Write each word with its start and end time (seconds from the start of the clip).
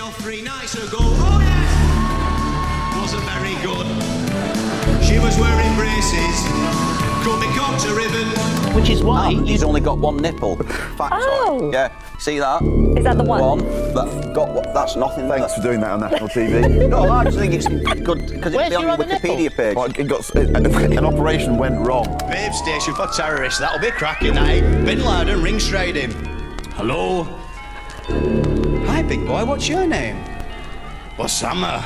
day 0.00 0.06
off 0.06 0.16
three 0.16 0.42
nights 0.42 0.74
ago. 0.74 0.98
Oh 1.00 1.40
yeah! 1.42 3.00
Wasn't 3.00 3.22
very 3.24 3.54
good. 3.62 3.86
She 5.04 5.18
was 5.18 5.38
wearing 5.38 5.74
braces. 5.76 6.36
Cut 7.24 7.38
me 7.40 7.46
cocked 7.54 7.84
a 7.86 7.94
ribbon. 7.94 8.28
Which 8.74 8.88
is 8.88 9.02
why 9.02 9.32
He's 9.32 9.62
only 9.62 9.80
got 9.80 9.98
one 9.98 10.16
nipple. 10.16 10.56
Fact 10.56 11.12
Oh. 11.16 11.70
Yeah. 11.72 11.92
See 12.18 12.38
that? 12.38 12.62
Is 12.96 13.04
that 13.04 13.16
the 13.16 13.24
one? 13.24 13.40
One. 13.40 13.58
That 13.94 14.32
got 14.34 14.54
what? 14.54 14.72
That's 14.72 14.96
nothing. 14.96 15.28
Thanks 15.28 15.54
there. 15.54 15.56
for 15.56 15.68
doing 15.68 15.80
that 15.80 15.90
on 15.92 16.00
national 16.00 16.28
TV. 16.28 16.88
No, 16.90 17.02
I 17.02 17.24
just 17.24 17.38
think 17.38 17.54
it's 17.54 17.68
good 17.68 18.26
because 18.26 18.54
Where's 18.54 18.68
it's 18.68 18.76
on 18.76 18.82
your 18.82 18.96
the 18.96 19.02
other 19.02 19.06
nipple? 19.06 19.30
Wikipedia 19.30 19.56
page. 19.56 19.76
Well, 19.76 19.86
it 19.86 20.08
got, 20.08 20.36
it, 20.36 20.96
an 20.98 21.04
operation 21.04 21.56
went 21.58 21.78
wrong. 21.86 22.06
Babe 22.28 22.52
station 22.52 22.94
for 22.94 23.06
terrorists. 23.08 23.60
That'll 23.60 23.80
be 23.80 23.90
cracking, 23.90 24.36
eh? 24.36 24.60
Bin 24.84 25.04
Laden 25.04 25.42
ring 25.42 25.60
straight 25.60 25.96
him. 25.96 26.12
Hello? 26.74 27.26
Hi, 29.10 29.16
big 29.16 29.26
boy. 29.26 29.44
What's 29.44 29.68
your 29.68 29.88
name? 29.88 30.24
Osama. 31.16 31.82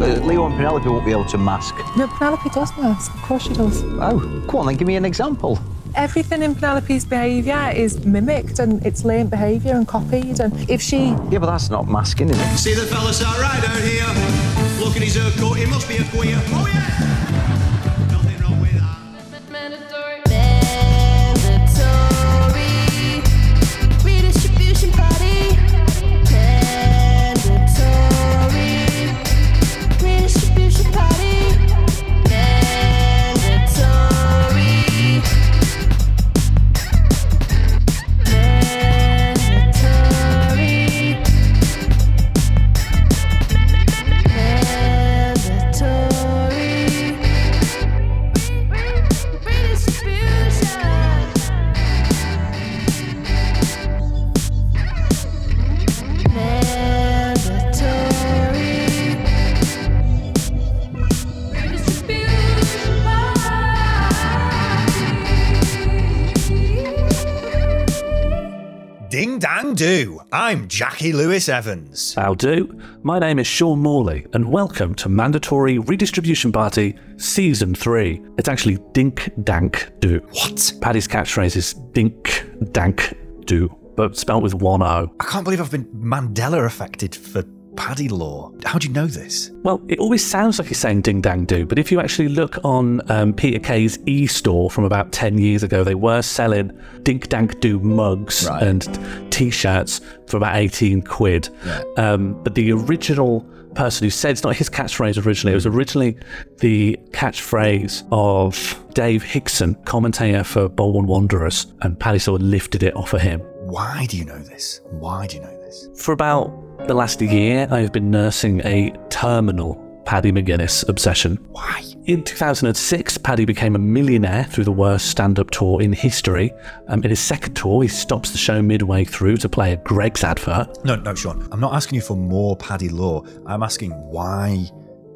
Uh, 0.00 0.24
Leo 0.24 0.46
and 0.46 0.54
Penelope 0.54 0.88
won't 0.88 1.04
be 1.04 1.10
able 1.10 1.24
to 1.24 1.36
mask. 1.36 1.74
No, 1.96 2.06
Penelope 2.06 2.48
does 2.50 2.70
mask. 2.78 3.12
Of 3.16 3.22
course 3.22 3.42
she 3.48 3.52
does. 3.52 3.82
Oh, 3.82 4.44
come 4.46 4.60
on 4.60 4.66
then, 4.66 4.76
give 4.76 4.86
me 4.86 4.94
an 4.94 5.04
example. 5.04 5.58
Everything 5.96 6.40
in 6.44 6.54
Penelope's 6.54 7.04
behaviour 7.04 7.72
is 7.74 8.06
mimicked 8.06 8.60
and 8.60 8.86
it's 8.86 9.04
learned 9.04 9.28
behaviour 9.28 9.74
and 9.74 9.88
copied. 9.88 10.38
And 10.38 10.70
if 10.70 10.80
she 10.80 11.06
Yeah, 11.32 11.40
but 11.40 11.46
that's 11.46 11.68
not 11.68 11.88
masking, 11.88 12.30
is 12.30 12.38
it? 12.38 12.56
See 12.56 12.74
the 12.74 12.86
fella 12.86 13.12
sat 13.12 13.36
right 13.40 13.68
out 13.70 13.82
here. 13.82 14.78
Look 14.78 14.94
at 14.94 15.02
his 15.02 15.16
coat, 15.36 15.54
He 15.54 15.66
must 15.66 15.88
be 15.88 15.96
a 15.96 16.04
queer. 16.04 16.40
Oh 16.50 16.70
yeah! 16.72 17.37
Do. 69.78 70.20
I'm 70.32 70.66
Jackie 70.66 71.12
Lewis 71.12 71.48
Evans. 71.48 72.12
How 72.14 72.34
do? 72.34 72.76
My 73.04 73.20
name 73.20 73.38
is 73.38 73.46
Sean 73.46 73.78
Morley, 73.78 74.26
and 74.32 74.50
welcome 74.50 74.92
to 74.96 75.08
Mandatory 75.08 75.78
Redistribution 75.78 76.50
Party 76.50 76.98
Season 77.16 77.76
3. 77.76 78.20
It's 78.38 78.48
actually 78.48 78.78
Dink 78.90 79.30
Dank 79.44 79.88
Do. 80.00 80.18
What? 80.32 80.72
Paddy's 80.80 81.06
catchphrase 81.06 81.54
is 81.54 81.74
Dink 81.92 82.44
Dank 82.72 83.16
Do, 83.44 83.68
but 83.94 84.16
spelled 84.16 84.42
with 84.42 84.54
one 84.54 84.82
O. 84.82 85.14
I 85.20 85.24
can't 85.24 85.44
believe 85.44 85.60
I've 85.60 85.70
been 85.70 85.84
Mandela 85.94 86.66
affected 86.66 87.14
for 87.14 87.42
Paddy 87.78 88.08
law. 88.08 88.50
How 88.64 88.78
do 88.78 88.88
you 88.88 88.92
know 88.92 89.06
this? 89.06 89.52
Well, 89.62 89.80
it 89.88 89.98
always 90.00 90.24
sounds 90.26 90.58
like 90.58 90.66
he's 90.68 90.78
saying 90.78 91.02
ding 91.02 91.20
dang 91.20 91.44
do, 91.44 91.64
but 91.64 91.78
if 91.78 91.92
you 91.92 92.00
actually 92.00 92.28
look 92.28 92.58
on 92.64 93.00
um, 93.10 93.32
Peter 93.32 93.60
Kay's 93.60 93.98
e 94.06 94.26
store 94.26 94.68
from 94.68 94.82
about 94.84 95.12
10 95.12 95.38
years 95.38 95.62
ago, 95.62 95.84
they 95.84 95.94
were 95.94 96.20
selling 96.20 96.72
dink 97.04 97.28
dank 97.28 97.60
do 97.60 97.78
mugs 97.78 98.46
Right. 98.48 98.62
and 98.64 99.32
t 99.32 99.50
shirts 99.50 100.00
for 100.26 100.36
about 100.38 100.56
18 100.56 101.02
quid. 101.02 101.48
Yeah. 101.64 101.82
Um, 101.96 102.42
but 102.42 102.56
the 102.56 102.72
original 102.72 103.42
person 103.76 104.04
who 104.04 104.10
said 104.10 104.32
it's 104.32 104.42
not 104.42 104.56
his 104.56 104.68
catchphrase 104.68 105.24
originally, 105.24 105.52
it 105.52 105.54
was 105.54 105.66
originally 105.66 106.16
the 106.58 106.98
catchphrase 107.12 108.02
of 108.10 108.84
Dave 108.94 109.22
Hickson, 109.22 109.76
commentator 109.84 110.42
for 110.42 110.68
Bolton 110.68 111.06
Wanderers, 111.06 111.66
and 111.82 111.98
Paddy 111.98 112.18
sort 112.18 112.40
of 112.40 112.46
lifted 112.48 112.82
it 112.82 112.96
off 112.96 113.12
of 113.14 113.20
him. 113.20 113.38
Why 113.60 114.06
do 114.08 114.16
you 114.16 114.24
know 114.24 114.38
this? 114.40 114.80
Why 114.90 115.28
do 115.28 115.36
you 115.36 115.42
know 115.42 115.60
this? 115.62 115.88
For 115.94 116.10
about 116.12 116.50
the 116.86 116.94
last 116.94 117.20
year, 117.20 117.68
I 117.70 117.80
have 117.80 117.92
been 117.92 118.10
nursing 118.10 118.60
a 118.64 118.90
terminal 119.10 119.84
Paddy 120.04 120.32
McGuinness 120.32 120.88
obsession. 120.88 121.36
Why? 121.50 121.84
In 122.04 122.24
2006, 122.24 123.18
Paddy 123.18 123.44
became 123.44 123.76
a 123.76 123.78
millionaire 123.78 124.44
through 124.44 124.64
the 124.64 124.72
worst 124.72 125.10
stand 125.10 125.38
up 125.38 125.50
tour 125.50 125.82
in 125.82 125.92
history. 125.92 126.50
Um, 126.86 127.02
in 127.04 127.10
his 127.10 127.20
second 127.20 127.54
tour, 127.54 127.82
he 127.82 127.88
stops 127.88 128.30
the 128.30 128.38
show 128.38 128.62
midway 128.62 129.04
through 129.04 129.36
to 129.38 129.48
play 129.48 129.72
a 129.74 129.76
Greggs 129.76 130.24
advert. 130.24 130.82
No, 130.84 130.96
no, 130.96 131.14
Sean. 131.14 131.46
I'm 131.52 131.60
not 131.60 131.74
asking 131.74 131.96
you 131.96 132.00
for 132.00 132.16
more 132.16 132.56
Paddy 132.56 132.88
law. 132.88 133.22
I'm 133.44 133.62
asking 133.62 133.90
why 133.90 134.64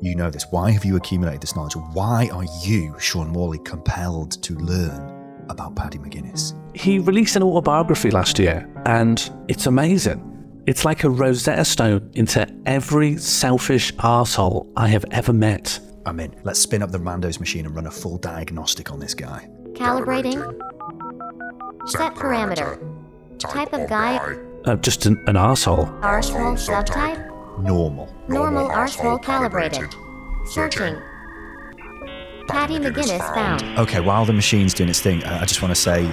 you 0.02 0.14
know 0.14 0.30
this. 0.30 0.44
Why 0.50 0.70
have 0.72 0.84
you 0.84 0.96
accumulated 0.96 1.40
this 1.40 1.56
knowledge? 1.56 1.76
Why 1.94 2.28
are 2.32 2.44
you, 2.62 2.94
Sean 2.98 3.28
Morley, 3.28 3.60
compelled 3.60 4.42
to 4.42 4.54
learn 4.56 5.44
about 5.48 5.74
Paddy 5.74 5.96
McGuinness? 5.96 6.52
He 6.76 6.98
released 6.98 7.36
an 7.36 7.42
autobiography 7.42 8.10
last 8.10 8.38
year, 8.38 8.68
and 8.84 9.30
it's 9.48 9.66
amazing. 9.66 10.31
It's 10.64 10.84
like 10.84 11.02
a 11.02 11.10
Rosetta 11.10 11.64
Stone 11.64 12.12
into 12.14 12.46
every 12.66 13.16
selfish 13.16 13.92
arsehole 13.94 14.70
I 14.76 14.86
have 14.88 15.04
ever 15.10 15.32
met. 15.32 15.80
I'm 16.06 16.20
in. 16.20 16.36
Let's 16.44 16.60
spin 16.60 16.82
up 16.82 16.92
the 16.92 16.98
Randos 16.98 17.40
machine 17.40 17.66
and 17.66 17.74
run 17.74 17.88
a 17.88 17.90
full 17.90 18.16
diagnostic 18.16 18.92
on 18.92 19.00
this 19.00 19.12
guy. 19.12 19.48
Calibrating. 19.72 20.40
Set 21.86 22.14
parameter. 22.14 22.78
Type 23.40 23.72
of 23.72 23.88
guy. 23.88 24.18
Uh, 24.64 24.76
just 24.76 25.04
an, 25.06 25.20
an 25.26 25.34
arsehole. 25.34 26.00
Arsehole 26.00 26.56
subtype. 26.56 27.28
Normal. 27.60 28.14
Normal 28.28 28.68
arsehole 28.68 29.20
calibrated. 29.20 29.92
Searching. 30.46 30.94
Paddy 32.46 32.78
McGuinness 32.78 33.34
found. 33.34 33.78
Okay, 33.80 33.98
while 33.98 34.24
the 34.24 34.32
machine's 34.32 34.74
doing 34.74 34.90
its 34.90 35.00
thing, 35.00 35.24
uh, 35.24 35.38
I 35.42 35.44
just 35.44 35.60
want 35.60 35.74
to 35.74 35.80
say 35.80 36.04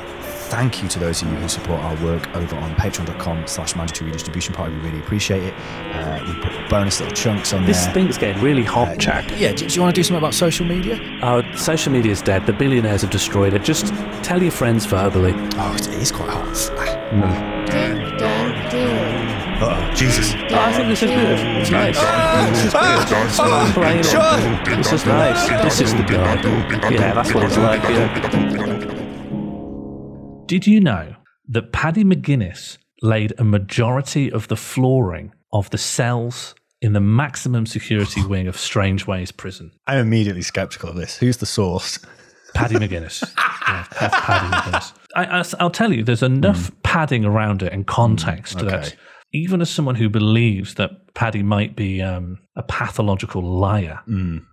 thank 0.50 0.82
you 0.82 0.90
to 0.90 1.00
those 1.00 1.22
of 1.22 1.30
you 1.30 1.36
who 1.36 1.48
support 1.48 1.80
our 1.82 1.96
work 2.04 2.28
over 2.36 2.56
on 2.58 2.76
patreon.com 2.76 3.48
slash 3.48 3.76
mandatory 3.76 4.08
redistribution 4.08 4.54
party. 4.54 4.74
We 4.76 4.82
really 4.82 5.00
appreciate 5.00 5.44
it. 5.44 5.54
Uh, 5.94 6.24
we 6.28 6.34
put 6.42 6.70
bonus 6.70 7.00
little 7.00 7.16
chunks 7.16 7.54
on 7.54 7.62
there. 7.62 7.68
This 7.68 7.86
there. 7.86 7.94
thing's 7.94 8.18
getting 8.18 8.42
really 8.42 8.64
hot, 8.64 8.90
uh, 8.90 8.96
Jack. 8.96 9.30
Yeah, 9.40 9.54
do, 9.54 9.68
do 9.68 9.74
you 9.74 9.82
want 9.82 9.96
to 9.96 10.00
do 10.00 10.04
something 10.04 10.18
about 10.18 10.34
social 10.34 10.66
media? 10.66 11.00
Our 11.22 11.44
social 11.56 11.92
media 11.92 12.12
is 12.12 12.22
dead. 12.22 12.46
The 12.46 12.54
billionaires 12.54 13.02
have 13.02 13.12
destroyed 13.12 13.54
it. 13.54 13.64
Just 13.64 13.88
tell 14.24 14.42
your 14.42 14.52
friends 14.52 14.86
verbally. 14.86 15.34
Oh, 15.36 15.76
it 15.76 15.88
is 15.88 16.12
quite 16.12 16.30
hot. 16.30 16.56
Ding, 17.70 17.96
ding, 18.18 18.70
ding. 18.72 19.30
Oh, 19.62 19.92
Jesus. 19.94 20.34
I 20.34 20.72
think 20.72 20.88
this 20.88 21.04
is 21.04 21.10
good. 21.10 21.40
It's 21.62 21.70
nice. 21.70 22.00
This 22.50 22.66
is 22.66 22.74
good. 22.74 23.46
I'm 23.46 23.74
playing 23.74 24.00
it. 24.00 24.78
This 24.78 24.94
is 24.94 25.06
nice. 25.06 25.64
This 25.64 25.82
is 25.82 25.94
the 25.94 26.04
god. 26.04 26.44
Yeah, 26.92 27.14
that's 27.14 27.34
what 27.34 27.44
it's 27.44 27.58
like. 27.58 27.84
Yeah. 27.84 28.99
Did 30.50 30.66
you 30.66 30.80
know 30.80 31.16
that 31.48 31.72
Paddy 31.72 32.04
McGuinness 32.04 32.80
laid 33.04 33.34
a 33.38 33.44
majority 33.44 34.32
of 34.32 34.48
the 34.48 34.56
flooring 34.56 35.32
of 35.54 35.70
the 35.70 35.78
cells 35.78 36.56
in 36.82 36.94
the 36.94 37.00
maximum 37.00 37.68
security 37.68 38.26
wing 38.26 38.48
of 38.48 38.58
Strangeways 38.58 39.32
prison? 39.32 39.72
I'm 39.86 40.00
immediately 40.00 40.42
skeptical 40.42 40.90
of 40.90 40.96
this. 40.96 41.18
Who's 41.18 41.38
the 41.38 41.46
source? 41.46 42.00
Paddy 42.56 42.78
McGuinness. 42.78 43.22
yeah, 43.38 43.86
Pa- 43.92 44.10
Paddy 44.26 44.48
McGuinness. 44.56 44.94
I, 45.16 45.64
will 45.64 45.70
tell 45.70 45.94
you, 45.94 46.04
there's 46.04 46.24
enough 46.24 46.72
padding 46.82 47.26
around 47.26 47.62
it 47.62 47.72
and 47.72 47.86
context 47.86 48.58
Mm, 48.58 48.64
okay. 48.64 48.72
that 48.78 48.96
even 49.32 49.62
as 49.62 49.70
someone 49.70 49.94
who 49.94 50.10
believes 50.10 50.74
that 50.76 51.14
Paddy 51.14 51.44
might 51.44 51.76
be 51.76 52.02
um, 52.02 52.40
a 52.56 52.64
pathological 52.64 53.44
liar, 53.44 54.00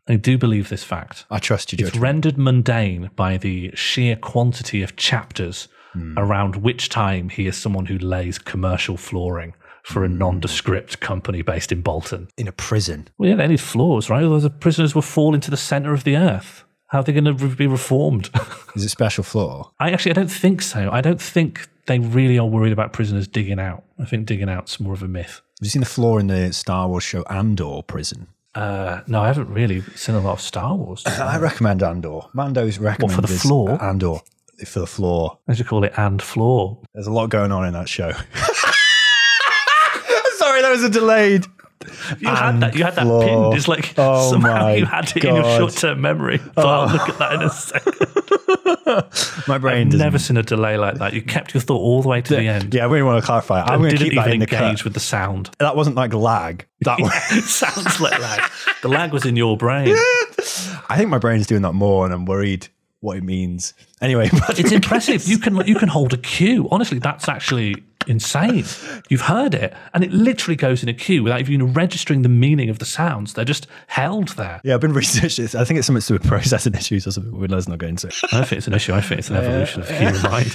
I 0.06 0.16
do 0.16 0.37
believe 0.37 0.69
this 0.69 0.84
fact. 0.84 1.25
I 1.31 1.38
trust 1.38 1.72
your 1.72 1.78
It's 1.81 1.88
judgment. 1.94 2.02
rendered 2.02 2.37
mundane 2.37 3.08
by 3.16 3.38
the 3.38 3.70
sheer 3.75 4.16
quantity 4.16 4.82
of 4.82 4.96
chapters 4.96 5.69
Hmm. 5.96 6.19
around 6.19 6.56
which 6.56 6.88
time 6.90 7.28
he 7.31 7.46
is 7.46 7.56
someone 7.56 7.87
who 7.87 7.96
lays 7.98 8.38
commercial 8.38 8.96
flooring 8.96 9.54
for 9.82 10.00
Hmm. 10.04 10.12
a 10.12 10.16
nondescript 10.16 11.00
company 11.00 11.43
based 11.43 11.72
in 11.72 11.81
Bolton. 11.81 12.28
In 12.37 12.48
a 12.48 12.52
prison. 12.52 13.08
Well, 13.19 13.31
yeah, 13.31 13.37
they 13.37 13.46
need 13.48 13.60
floors, 13.60 14.10
right? 14.10 14.22
Otherwise, 14.22 14.43
the 14.43 14.50
prisoners 14.50 14.94
will 14.94 15.02
fall 15.02 15.34
into 15.34 15.50
the 15.50 15.56
center 15.56 15.93
of 15.94 16.04
the 16.04 16.16
earth. 16.16 16.64
How 16.88 17.00
are 17.00 17.02
they 17.04 17.12
going 17.12 17.25
to 17.37 17.48
be 17.56 17.66
reformed? 17.66 18.31
Is 18.76 18.84
it 18.84 18.90
special 18.90 19.25
floor? 19.25 19.70
I 19.81 19.90
actually 19.90 20.12
I 20.12 20.14
don't 20.14 20.31
think 20.31 20.60
so. 20.62 20.90
I 20.93 21.00
don't 21.00 21.20
think 21.20 21.69
they 21.87 21.98
really 21.98 22.38
are 22.38 22.46
worried 22.46 22.72
about 22.72 22.93
prisoners 22.93 23.26
digging 23.28 23.58
out. 23.58 23.82
I 23.98 24.04
think 24.04 24.26
digging 24.26 24.48
out's 24.48 24.78
more 24.78 24.93
of 24.93 25.02
a 25.02 25.08
myth. 25.08 25.40
Have 25.58 25.64
you 25.66 25.70
seen 25.70 25.81
the 25.81 25.87
floor 25.87 26.20
in 26.20 26.26
the 26.26 26.52
Star 26.52 26.87
Wars 26.88 27.02
show 27.04 27.22
Andor 27.31 27.82
prison? 27.82 28.26
Uh, 28.54 29.00
no, 29.06 29.20
I 29.22 29.26
haven't 29.28 29.50
really 29.50 29.81
seen 29.94 30.14
a 30.14 30.20
lot 30.20 30.32
of 30.34 30.40
Star 30.40 30.75
Wars. 30.75 31.04
I 31.06 31.38
recommend 31.38 31.82
Andor. 31.82 32.20
Mando's 32.34 32.78
recommended 32.78 33.22
the 33.25 33.38
floor? 33.38 33.82
Andor 33.82 34.19
for 34.64 34.81
the 34.81 34.87
floor. 34.87 35.38
As 35.49 35.58
you 35.58 35.64
call 35.64 35.85
it, 35.85 35.93
and 35.97 36.23
floor. 36.23 36.79
There's 36.94 37.06
a 37.06 37.12
lot 37.12 37.29
going 37.29 37.53
on 37.53 37.67
in 37.67 37.73
that 37.75 37.88
show. 37.88 38.12
Sorry, 40.37 40.62
that 40.62 40.70
was 40.70 40.85
a 40.85 40.91
delayed. 40.91 41.47
You 42.19 42.29
had 42.29 42.61
that. 42.61 42.75
You 42.75 42.85
had 42.85 42.94
that 42.94 43.03
floor. 43.03 43.23
pinned. 43.25 43.55
It's 43.55 43.69
like 43.69 43.94
Oh 43.99 44.31
somehow 44.32 44.69
you 44.73 44.87
had 44.87 45.05
it 45.14 45.25
in 45.25 45.35
your 45.35 45.44
short-term 45.58 46.00
memory. 46.00 46.41
But 46.55 46.67
I'll 46.67 46.93
look 46.93 47.08
at 47.08 47.19
that 47.19 47.32
in 47.35 47.43
a 47.43 47.50
second. 47.50 47.94
My 49.49 49.58
brain 49.58 49.88
I've 49.88 49.99
never 49.99 50.19
seen 50.19 50.37
a 50.37 50.43
delay 50.43 50.79
like 50.79 50.97
that. 50.99 51.12
You 51.12 51.23
kept 51.23 51.55
your 51.55 51.61
thought 51.61 51.81
all 51.81 52.03
the 52.03 52.08
way 52.08 52.23
to 52.23 52.37
the 52.37 52.47
end. 52.47 52.75
Yeah, 52.75 52.85
I 52.85 52.87
really 52.87 53.03
want 53.03 53.23
to 53.23 53.26
clarify. 53.26 53.62
I'm 53.62 53.81
going 53.81 53.97
to 53.97 53.99
keep 53.99 54.14
that 54.14 54.29
even 54.29 54.35
in 54.35 54.41
the 54.41 54.47
cut. 54.47 54.85
with 54.85 54.94
the 54.94 55.00
sound. 55.00 55.50
That 55.58 55.76
wasn't 55.76 55.97
like 55.97 56.14
lag. 56.14 56.67
That 56.82 56.99
sounds 57.44 58.00
like 58.00 58.19
lag. 58.19 58.50
The 58.82 58.88
lag 58.88 59.12
was 59.12 59.25
in 59.26 59.37
your 59.37 59.56
brain. 59.56 59.94
I 60.88 60.94
think 60.97 61.11
my 61.11 61.19
brain's 61.19 61.47
doing 61.47 61.62
that 61.62 61.73
more, 61.73 62.05
and 62.05 62.14
I'm 62.14 62.25
worried 62.26 62.69
what 63.06 63.17
it 63.17 63.25
means. 63.25 63.73
Anyway, 64.03 64.29
It's 64.50 64.73
impressive. 64.73 65.26
You 65.26 65.38
can 65.38 65.67
you 65.67 65.76
can 65.76 65.88
hold 65.88 66.12
a 66.12 66.19
queue. 66.19 66.69
Honestly, 66.70 66.99
that's 66.99 67.29
actually 67.29 67.82
insane. 68.06 68.64
You've 69.08 69.23
heard 69.23 69.55
it, 69.55 69.75
and 69.94 70.05
it 70.05 70.12
literally 70.12 70.56
goes 70.56 70.82
in 70.82 70.88
a 70.88 70.94
queue 70.94 71.23
without 71.23 71.41
even 71.41 71.73
registering 71.73 72.23
the 72.23 72.29
meaning 72.29 72.70
of 72.70 72.79
the 72.79 72.85
sounds. 72.85 73.35
They're 73.35 73.44
just 73.44 73.67
held 73.87 74.29
there. 74.31 74.61
Yeah, 74.64 74.75
I've 74.75 74.81
been 74.81 74.93
researching 74.93 75.44
this. 75.44 75.55
I 75.55 75.64
think 75.64 75.79
it's 75.79 75.87
something 75.87 76.03
to 76.03 76.08
do 76.08 76.14
with 76.14 76.26
processing 76.26 76.75
issues 76.75 77.06
or 77.06 77.12
something. 77.12 77.38
We're 77.38 77.49
let's 77.49 77.69
not 77.69 77.79
go 77.79 77.87
into. 77.87 78.08
it. 78.08 78.14
I 78.25 78.38
don't 78.38 78.49
think 78.49 78.58
it's 78.58 78.67
an 78.67 78.75
issue. 78.75 78.94
I 78.94 79.00
think 79.00 79.20
it's 79.20 79.31
an 79.31 79.37
evolution 79.37 79.82
of 79.82 79.91
human 79.91 80.23
mind. 80.23 80.50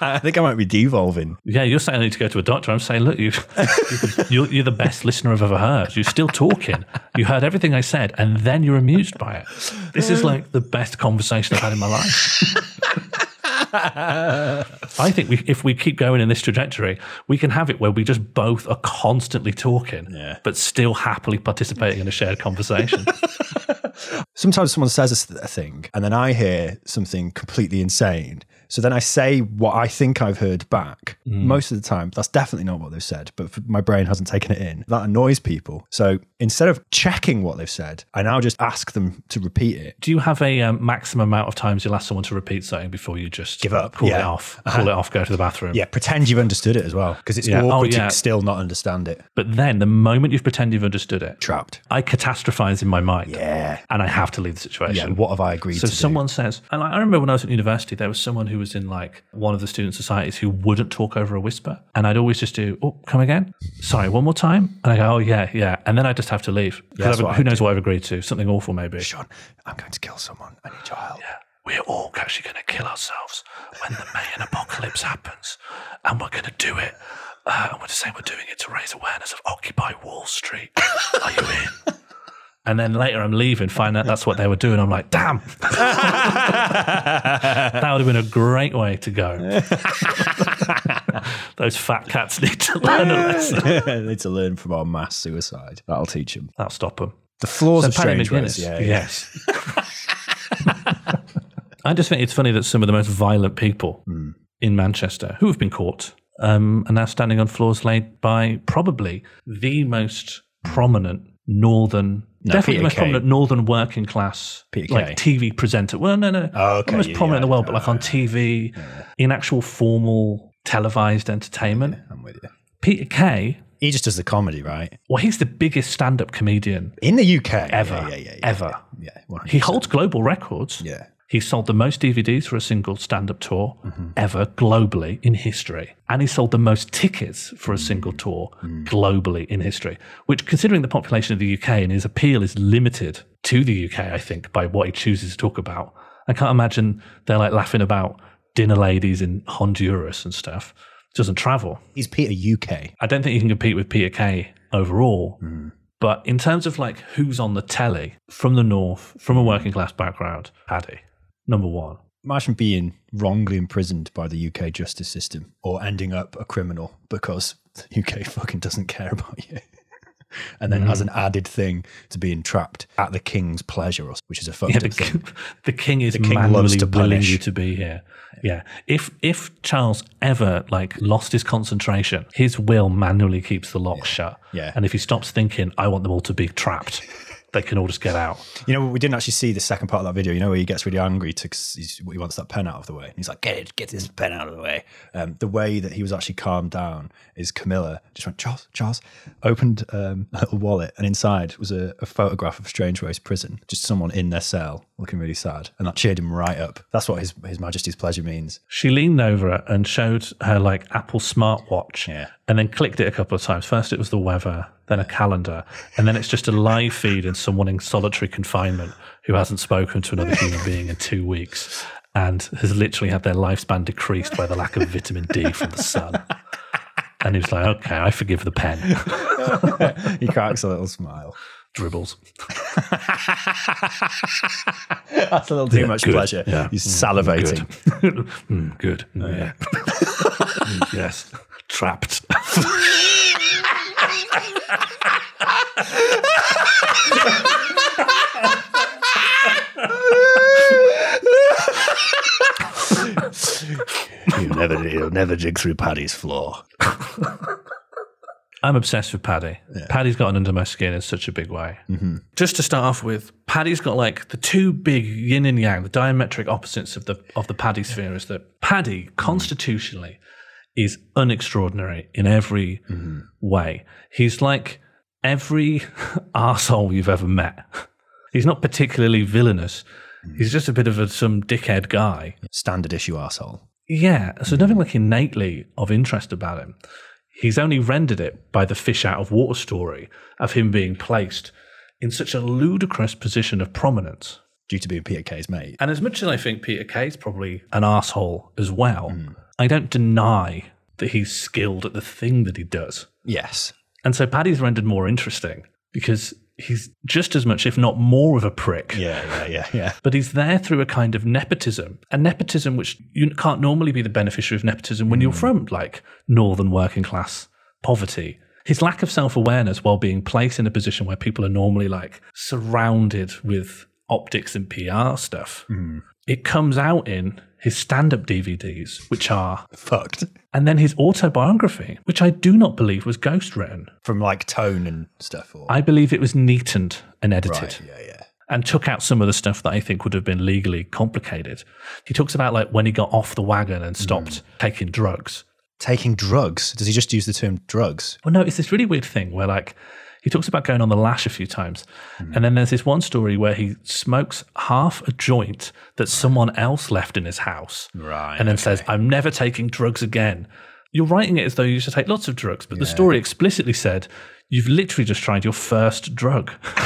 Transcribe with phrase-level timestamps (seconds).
[0.00, 1.36] I think I might be devolving.
[1.44, 2.72] Yeah, you're saying I need to go to a doctor.
[2.72, 3.32] I'm saying, look, you,
[4.30, 5.94] you're, you're the best listener I've ever heard.
[5.96, 6.84] You're still talking.
[7.16, 9.46] You heard everything I said, and then you're amused by it.
[9.92, 10.26] This is uh.
[10.26, 12.68] like the best conversation I've had in my life.
[13.72, 16.98] I think we, if we keep going in this trajectory,
[17.28, 20.38] we can have it where we just both are constantly talking, Yeah.
[20.44, 23.04] but still happily participating in a shared conversation.
[24.34, 28.42] Sometimes someone says a a thing, and then I hear something completely insane.
[28.72, 31.18] So then I say what I think I've heard back.
[31.26, 34.50] Most of the time, that's definitely not what they've said, but my brain hasn't taken
[34.50, 34.82] it in.
[34.88, 35.86] That annoys people.
[35.90, 40.00] So instead of checking what they've said, I now just ask them to repeat it.
[40.00, 42.88] Do you have a um, maximum amount of times you'll ask someone to repeat something
[42.90, 44.26] before you just Give up, call it yeah.
[44.26, 45.74] off, call it off, go to the bathroom?
[45.74, 47.60] Yeah, pretend you've understood it as well, because it's Yeah.
[47.62, 48.08] Oh, yeah.
[48.08, 49.20] to still not understand it.
[49.34, 51.82] But then the moment you've pretended you've understood it, Trapped.
[51.90, 53.32] I catastrophize in my mind.
[53.32, 53.80] Yeah.
[53.90, 55.16] And I have to leave the Yeah, situation.
[55.16, 55.80] what have I agreed to?
[55.80, 58.61] so someone says, and I remember when I was at university, there was someone who
[58.62, 61.80] was in like one of the student societies who wouldn't talk over a whisper.
[61.96, 63.52] And I'd always just do, oh, come again?
[63.80, 64.78] Sorry, one more time?
[64.84, 65.82] And I go, oh, yeah, yeah.
[65.84, 66.80] And then I just have to leave.
[66.92, 68.22] that's who I knows what I've agreed to?
[68.22, 69.00] Something awful, maybe.
[69.00, 69.26] Sean,
[69.66, 70.56] I'm going to kill someone.
[70.64, 71.18] I need your help.
[71.18, 71.36] Yeah.
[71.66, 73.42] We're all actually going to kill ourselves
[73.80, 75.58] when the Mayan apocalypse happens.
[76.04, 76.94] And we're going to do it.
[77.44, 80.70] Uh, and we're just saying we're doing it to raise awareness of Occupy Wall Street.
[81.22, 81.46] Are you
[81.88, 81.94] in?
[82.64, 84.78] And then later I'm leaving, find out that's what they were doing.
[84.78, 85.38] I'm like, damn.
[85.62, 85.80] that
[87.92, 89.36] would have been a great way to go.
[91.56, 93.60] Those fat cats need to learn a lesson.
[93.88, 95.82] I need to learn from our mass suicide.
[95.88, 96.50] That'll teach them.
[96.56, 97.12] That'll stop them.
[97.40, 98.58] The flaws of Paddy Strangeways.
[98.58, 98.86] Yeah, yeah.
[98.86, 99.46] Yes.
[101.84, 104.30] I just think it's funny that some of the most violent people Hmm.
[104.60, 109.24] in Manchester who have been caught um, are now standing on floors laid by probably
[109.46, 112.98] the most prominent northern, No, definitely Peter the most Kay.
[112.98, 115.36] prominent northern working class Peter like Kay.
[115.38, 115.98] TV presenter.
[115.98, 117.50] Well, no, no, Oh, okay, not most yeah, prominent in the yeah.
[117.52, 118.76] world, but like on TV,
[119.18, 121.96] in actual formal televised entertainment.
[122.10, 122.48] I'm with you.
[122.80, 124.98] Peter Kay, He just does the comedy, right?
[125.08, 127.52] well, he's the biggest stand-up comedian In the UK.
[127.70, 128.76] ever, Yeah, yeah, yeah, yeah, ever.
[129.00, 129.10] Yeah.
[129.28, 129.60] yeah, He 100%.
[129.62, 130.80] holds global records.
[130.84, 131.06] Yeah.
[131.32, 134.08] He sold the most DVDs for a single stand up tour mm-hmm.
[134.18, 135.94] ever globally in history.
[136.10, 137.86] And he sold the most tickets for a mm.
[137.86, 138.84] single tour mm.
[138.84, 139.96] globally in history,
[140.26, 144.00] which, considering the population of the UK and his appeal is limited to the UK,
[144.00, 145.94] I think, by what he chooses to talk about.
[146.28, 148.20] I can't imagine they're like laughing about
[148.54, 150.74] dinner ladies in Honduras and stuff.
[151.14, 151.80] Doesn't travel.
[151.94, 152.90] He's Peter UK.
[153.00, 155.38] I don't think he can compete with Peter Kay overall.
[155.42, 155.72] Mm.
[155.98, 159.72] But in terms of like who's on the telly from the north, from a working
[159.72, 160.98] class background, Paddy,
[161.46, 161.98] number one.
[162.24, 167.56] Imagine being wrongly imprisoned by the UK justice system or ending up a criminal because
[167.74, 169.58] the UK fucking doesn't care about you.
[170.60, 171.02] And then as mm.
[171.02, 174.78] an added thing to being trapped at the king's pleasure, which is a fucked Yeah,
[174.80, 175.20] the, thing.
[175.20, 175.24] king-
[175.64, 177.30] the king is king manually loves to willing punish.
[177.30, 178.02] you to be here.
[178.42, 178.62] Yeah.
[178.86, 184.40] If if Charles ever like lost his concentration, his will manually keeps the lock shut.
[184.52, 184.72] Yeah.
[184.74, 187.06] And if he stops thinking, I want them all to be trapped,
[187.52, 188.38] they can all just get out.
[188.66, 190.32] You know, we didn't actually see the second part of that video.
[190.32, 192.86] You know, where he gets really angry to cause he wants that pen out of
[192.86, 193.12] the way.
[193.16, 195.92] He's like, "Get it, get this pen out of the way." Um, the way that
[195.92, 199.00] he was actually calmed down is Camilla just went, "Charles, Charles,"
[199.42, 203.82] opened um, a little wallet, and inside was a, a photograph of Strangeways Prison, just
[203.82, 206.80] someone in their cell looking really sad, and that cheered him right up.
[206.92, 208.60] That's what his His Majesty's pleasure means.
[208.68, 212.28] She leaned over and showed her like Apple smartwatch Yeah.
[212.52, 213.64] And then clicked it a couple of times.
[213.64, 215.64] First it was the weather, then a calendar,
[215.96, 218.92] and then it's just a live feed and someone in solitary confinement
[219.24, 221.82] who hasn't spoken to another human being in two weeks
[222.14, 225.82] and has literally had their lifespan decreased by the lack of vitamin D from the
[225.82, 226.22] sun.
[227.24, 228.78] And he was like, okay, I forgive the pen.
[230.20, 231.34] He cracks a little smile.
[231.72, 232.16] Dribbles.
[235.10, 236.12] That's a little too much good.
[236.12, 236.44] pleasure.
[236.46, 236.68] Yeah.
[236.68, 237.66] He's salivating.
[238.02, 238.14] Good.
[238.50, 239.06] Mm, good.
[239.16, 239.52] Mm, yeah.
[239.54, 241.32] Mm, yes.
[241.68, 242.21] Trapped.
[254.36, 256.62] He'll never, he'll never dig through Paddy's floor.
[258.64, 259.58] I'm obsessed with Paddy.
[259.88, 261.78] Paddy's gotten under my skin in such a big way.
[261.90, 262.18] Mm-hmm.
[262.36, 265.88] Just to start off with, Paddy's got like the two big yin and yang, the
[265.88, 268.14] diametric opposites of the of the Paddy sphere.
[268.14, 270.20] Is that Paddy constitutionally
[270.76, 273.20] is unextraordinary in every mm-hmm.
[273.40, 273.84] way.
[274.10, 274.80] He's like
[275.22, 275.82] every
[276.34, 277.64] asshole you've ever met.
[278.32, 279.84] He's not particularly villainous.
[280.26, 280.38] Mm.
[280.38, 282.36] He's just a bit of a, some dickhead guy.
[282.50, 283.68] Standard issue asshole.
[283.88, 284.80] Yeah, so nothing mm.
[284.80, 286.74] like innately of interest about him.
[287.34, 291.50] He's only rendered it by the fish out of water story of him being placed
[292.00, 294.38] in such a ludicrous position of prominence.
[294.68, 295.76] Due to being Peter Kay's mate.
[295.80, 299.34] And as much as I think Peter Kay is probably an asshole as well, mm.
[299.62, 300.64] I don't deny
[300.96, 303.06] that he's skilled at the thing that he does.
[303.24, 303.72] Yes.
[304.04, 308.42] And so Paddy's rendered more interesting because he's just as much, if not more, of
[308.42, 308.96] a prick.
[308.98, 309.92] Yeah, yeah, yeah, yeah.
[310.02, 314.02] But he's there through a kind of nepotism, a nepotism which you can't normally be
[314.02, 315.38] the beneficiary of nepotism when you're hmm.
[315.38, 317.46] from like northern working class
[317.84, 318.40] poverty.
[318.64, 321.86] His lack of self awareness while being placed in a position where people are normally
[321.86, 326.00] like surrounded with optics and PR stuff, hmm.
[326.26, 330.24] it comes out in his stand up DVDs, which are, Fucked.
[330.52, 333.86] and then his autobiography, which I do not believe was ghost written.
[334.02, 335.54] From like tone and stuff.
[335.54, 338.22] Or, I believe it was neatened and edited right, yeah, yeah.
[338.48, 341.62] and took out some of the stuff that I think would have been legally complicated.
[342.04, 344.42] He talks about like when he got off the wagon and stopped mm.
[344.58, 345.44] taking drugs.
[345.78, 346.72] Taking drugs.
[346.72, 348.18] Does he just use the term drugs?
[348.24, 349.76] Well, no, it's this really weird thing where like
[350.22, 351.84] he talks about going on the lash a few times,
[352.18, 352.32] mm-hmm.
[352.34, 356.90] and then there's this one story where he smokes half a joint that someone else
[356.90, 360.46] left in his house, Right, And then says, "I'm never taking drugs again."
[360.94, 363.16] You're writing it as though you used to take lots of drugs, but the story
[363.16, 364.08] explicitly said
[364.52, 366.50] you've literally just tried your first drug.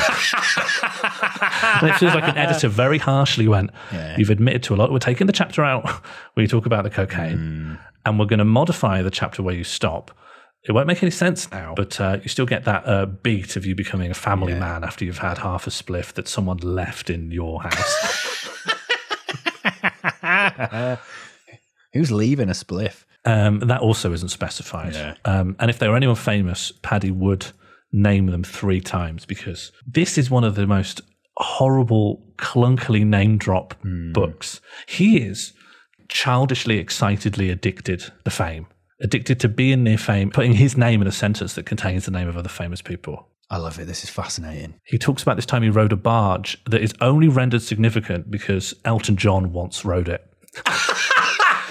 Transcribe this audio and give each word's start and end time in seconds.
and 1.81 1.88
it 1.88 1.97
feels 1.97 2.14
like 2.14 2.28
an 2.28 2.38
editor 2.38 2.69
very 2.69 2.99
harshly 2.99 3.49
went, 3.49 3.71
You've 4.16 4.31
admitted 4.31 4.62
to 4.64 4.75
a 4.75 4.76
lot. 4.76 4.93
We're 4.93 5.00
taking 5.00 5.26
the 5.26 5.33
chapter 5.33 5.64
out 5.64 5.85
where 6.35 6.43
you 6.43 6.47
talk 6.47 6.64
about 6.64 6.85
the 6.85 6.90
cocaine, 6.90 7.38
mm. 7.38 7.78
and 8.07 8.19
we're 8.19 8.26
going 8.26 8.38
to 8.38 8.45
modify 8.45 9.02
the 9.02 9.11
chapter 9.11 9.43
where 9.43 9.55
you 9.55 9.64
stop. 9.64 10.16
It 10.65 10.73
won't 10.73 10.89
make 10.89 11.03
any 11.03 11.13
sense 11.13 11.51
now, 11.51 11.75
but 11.77 12.01
uh, 12.01 12.19
you 12.23 12.29
still 12.29 12.47
get 12.47 12.65
that 12.65 12.87
uh, 12.87 13.07
beat 13.07 13.57
of 13.57 13.65
you 13.65 13.75
becoming 13.77 14.11
a 14.11 14.15
family 14.15 14.55
man 14.55 14.83
after 14.83 15.05
you've 15.05 15.19
had 15.19 15.39
half 15.39 15.67
a 15.69 15.71
spliff 15.71 16.13
that 16.15 16.27
someone 16.27 16.57
left 16.59 17.09
in 17.09 17.31
your 17.31 17.63
house. 17.63 18.49
Who's 21.93 22.11
leaving 22.11 22.49
a 22.49 22.53
spliff? 22.53 23.05
Um, 23.25 23.61
that 23.61 23.81
also 23.81 24.13
isn't 24.13 24.29
specified. 24.29 24.95
Um, 25.25 25.57
and 25.59 25.71
if 25.71 25.79
they 25.79 25.89
were 25.89 25.97
anyone 25.97 26.17
famous, 26.17 26.73
Paddy 26.83 27.11
would 27.11 27.47
name 27.93 28.27
them 28.27 28.45
three 28.45 28.81
times 28.81 29.25
because 29.25 29.73
this 29.87 30.19
is 30.19 30.31
one 30.31 30.45
of 30.45 30.55
the 30.55 30.67
most 30.67 31.01
horrible, 31.37 32.23
clunkily 32.39 33.05
name 33.05 33.39
drop 33.39 33.75
books. 34.13 34.61
He 34.87 35.19
is 35.19 35.53
childishly, 36.09 36.79
excitedly 36.79 37.51
addicted 37.51 38.13
to 38.25 38.31
fame, 38.31 38.67
addicted 39.00 39.41
to 39.41 39.49
being 39.49 39.83
near 39.83 39.99
fame, 39.99 40.31
putting 40.31 40.55
his 40.55 40.76
name 40.76 41.03
in 41.03 41.09
a 41.09 41.12
sentence 41.12 41.55
that 41.55 41.67
contains 41.67 42.05
the 42.05 42.11
name 42.11 42.29
of 42.29 42.37
other 42.37 42.49
famous 42.49 42.83
people. 42.83 43.29
I 43.49 43.59
love 43.59 43.79
it. 43.79 43.87
This 43.87 44.03
is 44.03 44.11
fascinating. 44.11 44.75
He 44.85 44.99
talks 44.99 45.23
about 45.23 45.37
this 45.37 45.47
time 45.47 45.62
he 45.62 45.71
rode 45.71 45.93
a 45.93 45.97
barge 45.97 46.62
that 46.65 46.83
is 46.83 46.93
only 47.00 47.29
rendered 47.29 47.62
significant 47.62 48.31
because 48.31 48.75
Elton 48.85 49.17
John 49.17 49.53
once 49.53 49.85
rode 49.85 50.09
it. 50.09 50.29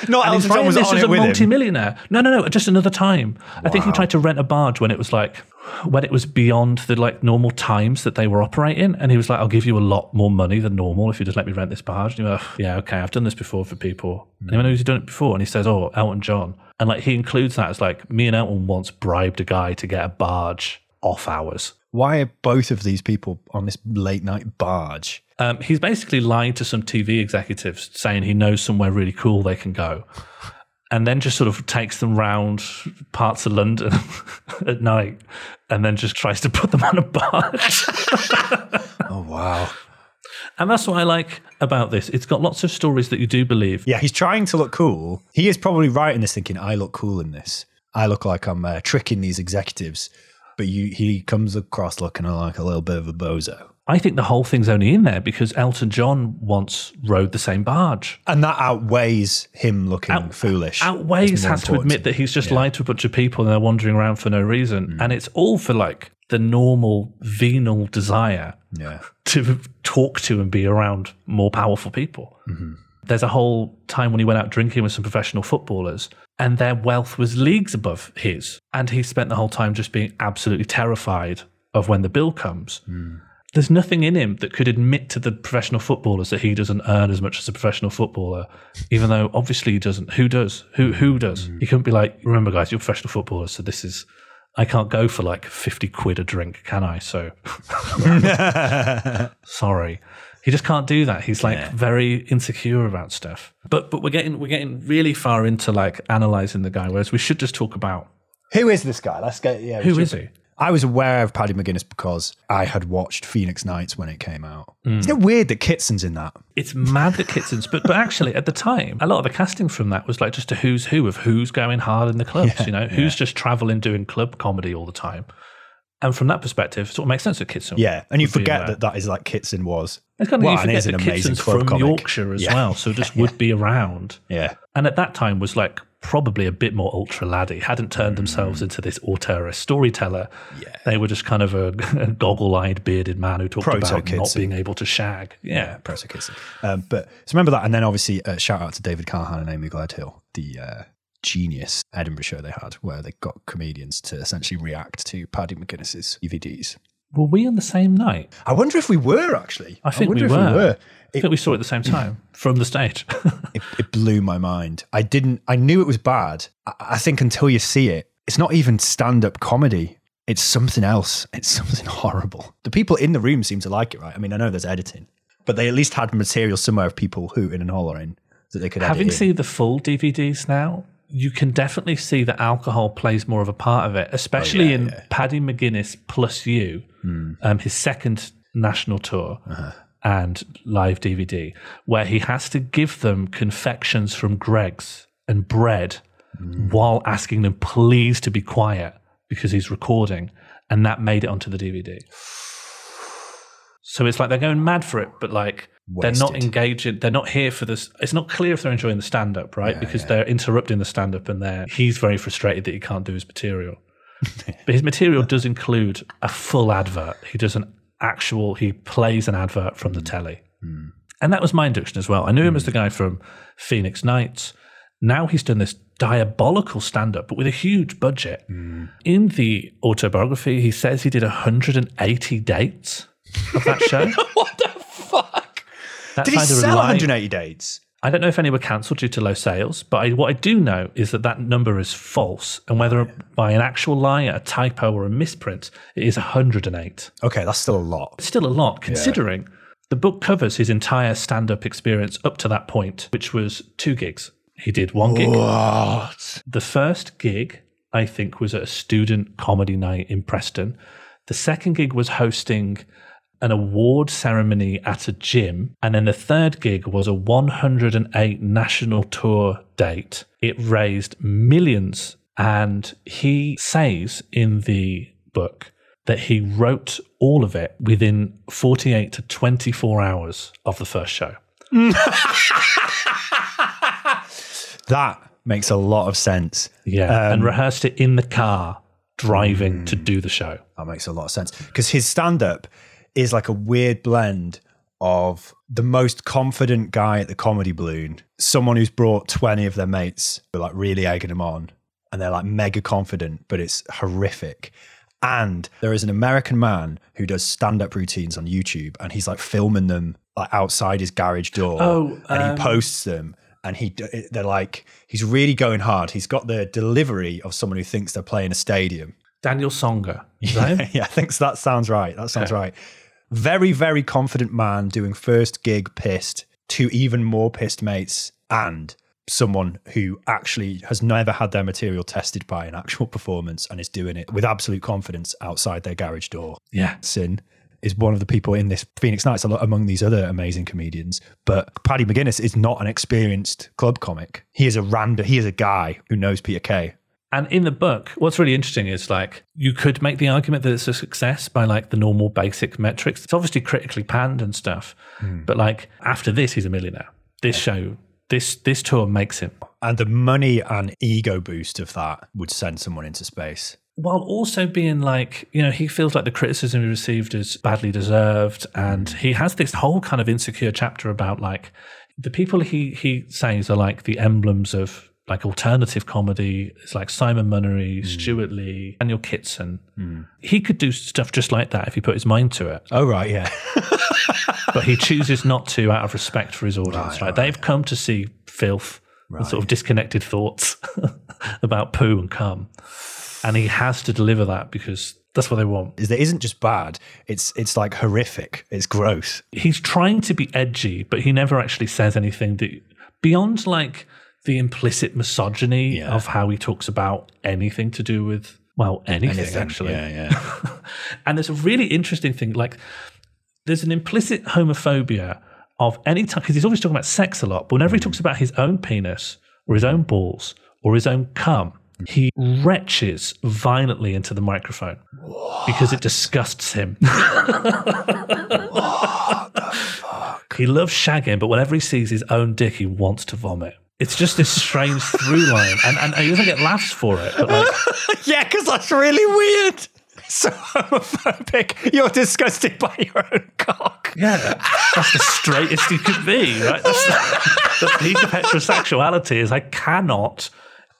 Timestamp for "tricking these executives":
48.83-50.09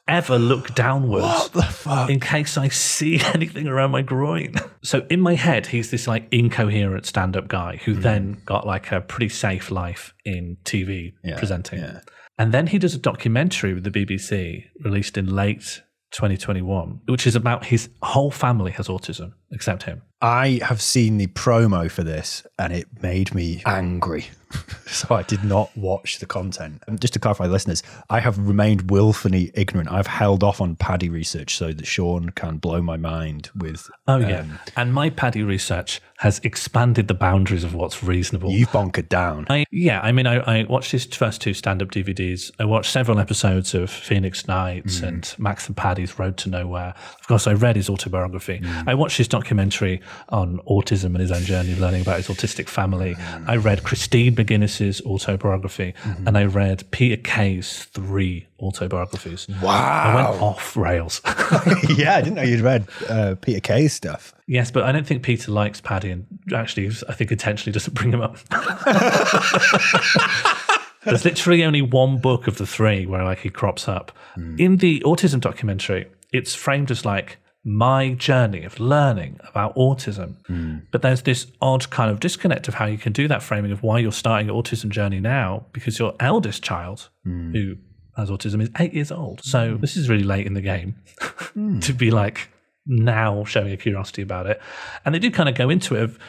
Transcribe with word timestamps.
ever 0.07 0.37
look 0.37 0.73
downwards 0.75 1.23
What 1.25 1.53
the 1.53 1.63
fuck? 1.63 2.09
in 2.09 2.19
case 2.19 2.57
I 2.57 2.69
see 2.69 3.19
anything 3.33 3.67
around 3.67 3.91
my 3.91 4.01
groin. 4.01 4.55
So 4.83 5.05
in 5.09 5.19
my 5.19 5.35
head, 5.35 5.67
he's 5.67 5.91
this 5.91 6.07
like 6.07 6.27
incoherent 6.31 7.05
stand-up 7.05 7.47
guy 7.47 7.77
who 7.83 7.95
hmm. 7.95 8.01
then 8.01 8.37
got 8.45 8.65
like 8.67 8.91
a 8.91 9.01
pretty 9.01 9.29
safe 9.29 9.71
life 9.71 10.13
in 10.23 10.57
TV 10.63 11.13
Yeah, 11.23 11.37
presenting. 11.37 11.79
yeah. 11.79 12.01
And 12.37 12.53
then 12.53 12.67
he 12.67 12.77
does 12.77 12.93
a 12.93 12.99
documentary 12.99 13.73
with 13.73 13.83
the 13.83 13.91
BBC 13.91 14.65
released 14.83 15.17
in 15.17 15.33
late 15.33 15.81
2021, 16.11 17.01
which 17.07 17.25
is 17.25 17.35
about 17.35 17.65
his 17.65 17.89
whole 18.01 18.31
family 18.31 18.71
has 18.73 18.87
autism 18.87 19.33
except 19.51 19.83
him. 19.83 20.01
I 20.21 20.59
have 20.63 20.81
seen 20.81 21.17
the 21.17 21.27
promo 21.27 21.89
for 21.91 22.03
this 22.03 22.45
and 22.57 22.73
it 22.73 22.87
made 23.01 23.35
me 23.35 23.61
angry. 23.65 24.29
so 24.87 25.13
I 25.13 25.23
did 25.23 25.43
not 25.43 25.75
watch 25.75 26.19
the 26.19 26.25
content. 26.25 26.83
And 26.87 26.99
just 26.99 27.13
to 27.13 27.19
clarify, 27.19 27.45
listeners, 27.45 27.83
I 28.09 28.19
have 28.19 28.37
remained 28.37 28.89
willfully 28.89 29.51
ignorant. 29.53 29.91
I've 29.91 30.07
held 30.07 30.43
off 30.43 30.61
on 30.61 30.75
Paddy 30.75 31.09
research 31.09 31.55
so 31.55 31.73
that 31.73 31.85
Sean 31.85 32.29
can 32.29 32.57
blow 32.57 32.81
my 32.81 32.97
mind 32.97 33.49
with. 33.55 33.89
Oh 34.07 34.17
yeah. 34.17 34.41
um, 34.41 34.59
and 34.75 34.93
my 34.93 35.09
Paddy 35.09 35.43
research 35.43 36.01
has 36.19 36.39
expanded 36.43 37.09
the 37.09 37.13
boundaries 37.13 37.63
of 37.65 37.73
what's 37.73 38.01
reasonable. 38.01 38.49
You've 38.49 38.69
bonkered 38.69 39.09
down. 39.09 39.45
I, 39.49 39.65
yeah, 39.69 39.99
I 39.99 40.13
mean, 40.13 40.27
I, 40.27 40.37
I 40.37 40.63
watched 40.63 40.91
his 40.91 41.05
first 41.05 41.41
two 41.41 41.53
stand-up 41.53 41.91
DVDs. 41.91 42.51
I 42.57 42.63
watched 42.63 42.89
several 42.89 43.19
episodes 43.19 43.73
of 43.73 43.89
Phoenix 43.89 44.47
Nights 44.47 45.01
and 45.01 45.35
Max 45.37 45.67
and 45.67 45.75
Paddy's 45.75 46.17
Road 46.17 46.37
to 46.37 46.49
Nowhere. 46.49 46.93
Of 47.19 47.27
course, 47.27 47.47
I 47.47 47.53
read 47.53 47.75
his 47.75 47.89
autobiography. 47.89 48.61
I 48.87 48.93
watched 48.93 49.17
his 49.17 49.27
documentary 49.27 50.01
on 50.29 50.59
autism 50.67 51.05
and 51.05 51.17
his 51.17 51.31
own 51.31 51.43
journey, 51.43 51.75
learning 51.75 52.01
about 52.01 52.17
his 52.17 52.27
autistic 52.27 52.67
family. 52.67 53.15
I 53.47 53.57
read 53.57 53.83
Christine 53.83 54.35
McGuinness's 54.35 55.01
autobiography, 55.01 55.93
and 56.25 56.37
I 56.37 56.45
read 56.45 56.89
Peter 56.91 57.21
Kay's 57.21 57.83
three 57.85 58.47
autobiographies. 58.59 59.47
Wow. 59.61 59.71
I 59.71 60.15
went 60.15 60.41
off 60.41 60.75
rails. 60.77 61.21
yeah, 61.89 62.15
I 62.15 62.21
didn't 62.21 62.35
know 62.35 62.43
you'd 62.43 62.61
read 62.61 62.87
uh, 63.09 63.35
Peter 63.41 63.59
Kay's 63.59 63.93
stuff. 63.93 64.33
yes, 64.47 64.71
but 64.71 64.83
I 64.83 64.91
don't 64.91 65.05
think 65.05 65.23
Peter 65.23 65.51
likes 65.51 65.81
Paddy, 65.81 66.11
and 66.11 66.25
actually, 66.53 66.87
I 67.09 67.13
think 67.13 67.31
intentionally 67.31 67.73
doesn't 67.73 67.93
bring 67.93 68.11
him 68.11 68.21
up. 68.21 68.37
There's 71.03 71.23
literally 71.23 71.63
only 71.63 71.83
one 71.83 72.17
book 72.17 72.47
of 72.47 72.57
the 72.57 72.65
three 72.65 73.05
where 73.05 73.23
like 73.23 73.39
he 73.39 73.49
crops 73.49 73.87
up. 73.87 74.11
In 74.57 74.77
the 74.77 74.99
autism 75.01 75.39
documentary, 75.39 76.07
it's 76.33 76.55
framed 76.55 76.89
as 76.91 77.05
like 77.05 77.37
my 77.65 78.13
journey 78.13 78.63
of 78.63 78.79
learning 78.79 79.39
about 79.49 79.75
autism. 79.75 80.35
Hmm. 80.45 80.77
But 80.91 81.01
there's 81.01 81.23
this 81.23 81.47
odd 81.61 81.89
kind 81.89 82.11
of 82.11 82.19
disconnect 82.19 82.67
of 82.67 82.75
how 82.75 82.85
you 82.85 82.99
can 82.99 83.11
do 83.11 83.27
that 83.27 83.41
framing 83.41 83.71
of 83.71 83.81
why 83.81 83.97
you're 83.97 84.11
starting 84.11 84.47
your 84.47 84.61
autism 84.61 84.89
journey 84.89 85.19
now 85.19 85.65
because 85.73 85.97
your 85.97 86.13
eldest 86.19 86.63
child 86.63 87.09
hmm. 87.23 87.51
who 87.51 87.75
has 88.15 88.29
autism 88.29 88.61
is 88.61 88.69
eight 88.79 88.93
years 88.93 89.11
old. 89.11 89.43
So 89.43 89.73
hmm. 89.73 89.81
this 89.81 89.97
is 89.97 90.07
really 90.07 90.23
late 90.23 90.45
in 90.45 90.53
the 90.53 90.61
game 90.61 90.95
to 91.81 91.91
be 91.91 92.11
like 92.11 92.49
now 92.85 93.43
showing 93.45 93.73
a 93.73 93.77
curiosity 93.77 94.21
about 94.21 94.45
it. 94.45 94.61
And 95.03 95.15
they 95.15 95.19
do 95.19 95.31
kind 95.31 95.49
of 95.49 95.55
go 95.55 95.71
into 95.71 95.95
it 95.95 96.03
of 96.03 96.19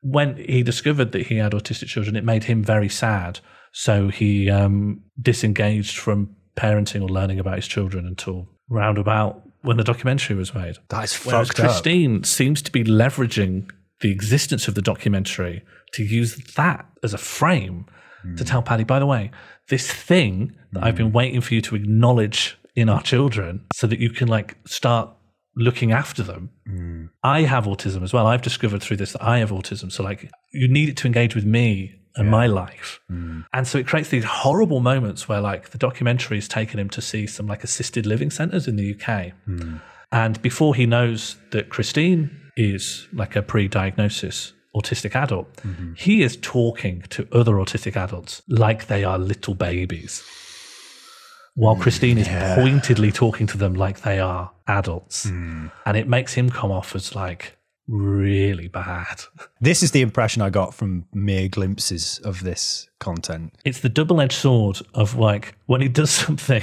when 0.00 0.36
he 0.36 0.62
discovered 0.62 1.10
that 1.12 1.26
he 1.26 1.38
had 1.38 1.52
autistic 1.52 1.88
children, 1.88 2.14
it 2.14 2.24
made 2.24 2.44
him 2.44 2.62
very 2.62 2.88
sad. 2.88 3.40
So 3.72 4.08
he 4.10 4.48
um, 4.48 5.02
disengaged 5.20 5.96
from 5.96 6.36
parenting 6.56 7.02
or 7.02 7.08
learning 7.08 7.40
about 7.40 7.56
his 7.56 7.66
children 7.66 8.06
until 8.06 8.46
roundabout 8.68 9.42
when 9.64 9.76
the 9.76 9.84
documentary 9.84 10.36
was 10.36 10.54
made. 10.54 10.76
That 10.90 11.04
is 11.04 11.24
Whereas 11.24 11.48
fucked 11.48 11.60
up. 11.60 11.66
Christine 11.66 12.22
seems 12.24 12.62
to 12.62 12.70
be 12.70 12.84
leveraging 12.84 13.70
the 14.00 14.10
existence 14.10 14.68
of 14.68 14.74
the 14.74 14.82
documentary 14.82 15.62
to 15.94 16.04
use 16.04 16.36
that 16.56 16.86
as 17.02 17.14
a 17.14 17.18
frame 17.18 17.86
to 18.22 18.28
hmm. 18.28 18.44
tell 18.44 18.62
Paddy, 18.62 18.84
by 18.84 18.98
the 18.98 19.06
way, 19.06 19.30
this 19.68 19.90
thing 19.90 20.54
that 20.72 20.84
I've 20.84 20.96
been 20.96 21.08
hmm. 21.08 21.16
waiting 21.16 21.40
for 21.40 21.54
you 21.54 21.60
to 21.62 21.74
acknowledge 21.74 22.58
in 22.76 22.88
our 22.88 23.02
children 23.02 23.64
so 23.72 23.86
that 23.86 23.98
you 23.98 24.10
can 24.10 24.28
like 24.28 24.56
start 24.66 25.10
looking 25.56 25.92
after 25.92 26.22
them. 26.22 26.50
Hmm. 26.66 27.06
I 27.22 27.42
have 27.42 27.64
autism 27.64 28.02
as 28.02 28.12
well. 28.12 28.26
I've 28.26 28.42
discovered 28.42 28.82
through 28.82 28.98
this 28.98 29.12
that 29.12 29.22
I 29.22 29.38
have 29.38 29.50
autism. 29.50 29.90
So 29.90 30.02
like 30.02 30.30
you 30.52 30.68
need 30.68 30.88
it 30.88 30.96
to 30.98 31.06
engage 31.06 31.34
with 31.34 31.44
me 31.44 31.94
and 32.16 32.30
my 32.30 32.46
life. 32.46 33.00
Hmm. 33.08 33.40
And 33.52 33.66
so 33.66 33.78
it 33.78 33.86
creates 33.86 34.08
these 34.08 34.24
horrible 34.24 34.80
moments 34.80 35.28
where 35.28 35.40
like 35.40 35.70
the 35.70 35.78
documentary 35.78 36.36
has 36.36 36.48
taken 36.48 36.78
him 36.78 36.88
to 36.90 37.00
see 37.00 37.26
some 37.26 37.46
like 37.46 37.64
assisted 37.64 38.06
living 38.06 38.30
centers 38.30 38.68
in 38.68 38.76
the 38.76 38.94
UK. 38.94 39.32
Hmm. 39.44 39.76
And 40.12 40.40
before 40.42 40.74
he 40.74 40.86
knows 40.86 41.36
that 41.50 41.70
Christine 41.70 42.30
is 42.56 43.08
like 43.12 43.34
a 43.34 43.42
pre-diagnosis 43.42 44.52
autistic 44.76 45.14
adult, 45.16 45.52
mm-hmm. 45.56 45.94
he 45.94 46.22
is 46.22 46.36
talking 46.40 47.02
to 47.10 47.26
other 47.32 47.54
autistic 47.54 47.96
adults 47.96 48.42
like 48.48 48.86
they 48.86 49.02
are 49.02 49.18
little 49.18 49.54
babies. 49.54 50.22
While 51.56 51.76
hmm, 51.76 51.82
Christine 51.82 52.18
is 52.18 52.28
pointedly 52.28 53.12
talking 53.12 53.46
to 53.48 53.58
them 53.58 53.74
like 53.74 54.02
they 54.02 54.18
are 54.18 54.52
adults. 54.66 55.26
And 55.86 55.96
it 55.96 56.08
makes 56.08 56.34
him 56.34 56.50
come 56.50 56.70
off 56.70 56.94
as 56.94 57.14
like 57.14 57.53
really 57.86 58.68
bad. 58.68 59.22
This 59.60 59.82
is 59.82 59.92
the 59.92 60.02
impression 60.02 60.42
I 60.42 60.50
got 60.50 60.74
from 60.74 61.06
mere 61.14 61.48
glimpses 61.48 62.18
of 62.22 62.42
this 62.42 62.90
content. 63.00 63.54
It's 63.64 63.80
the 63.80 63.88
double 63.88 64.20
edged 64.20 64.34
sword 64.34 64.78
of 64.92 65.16
like 65.16 65.56
when 65.64 65.80
he 65.80 65.88
does 65.88 66.10
something, 66.24 66.62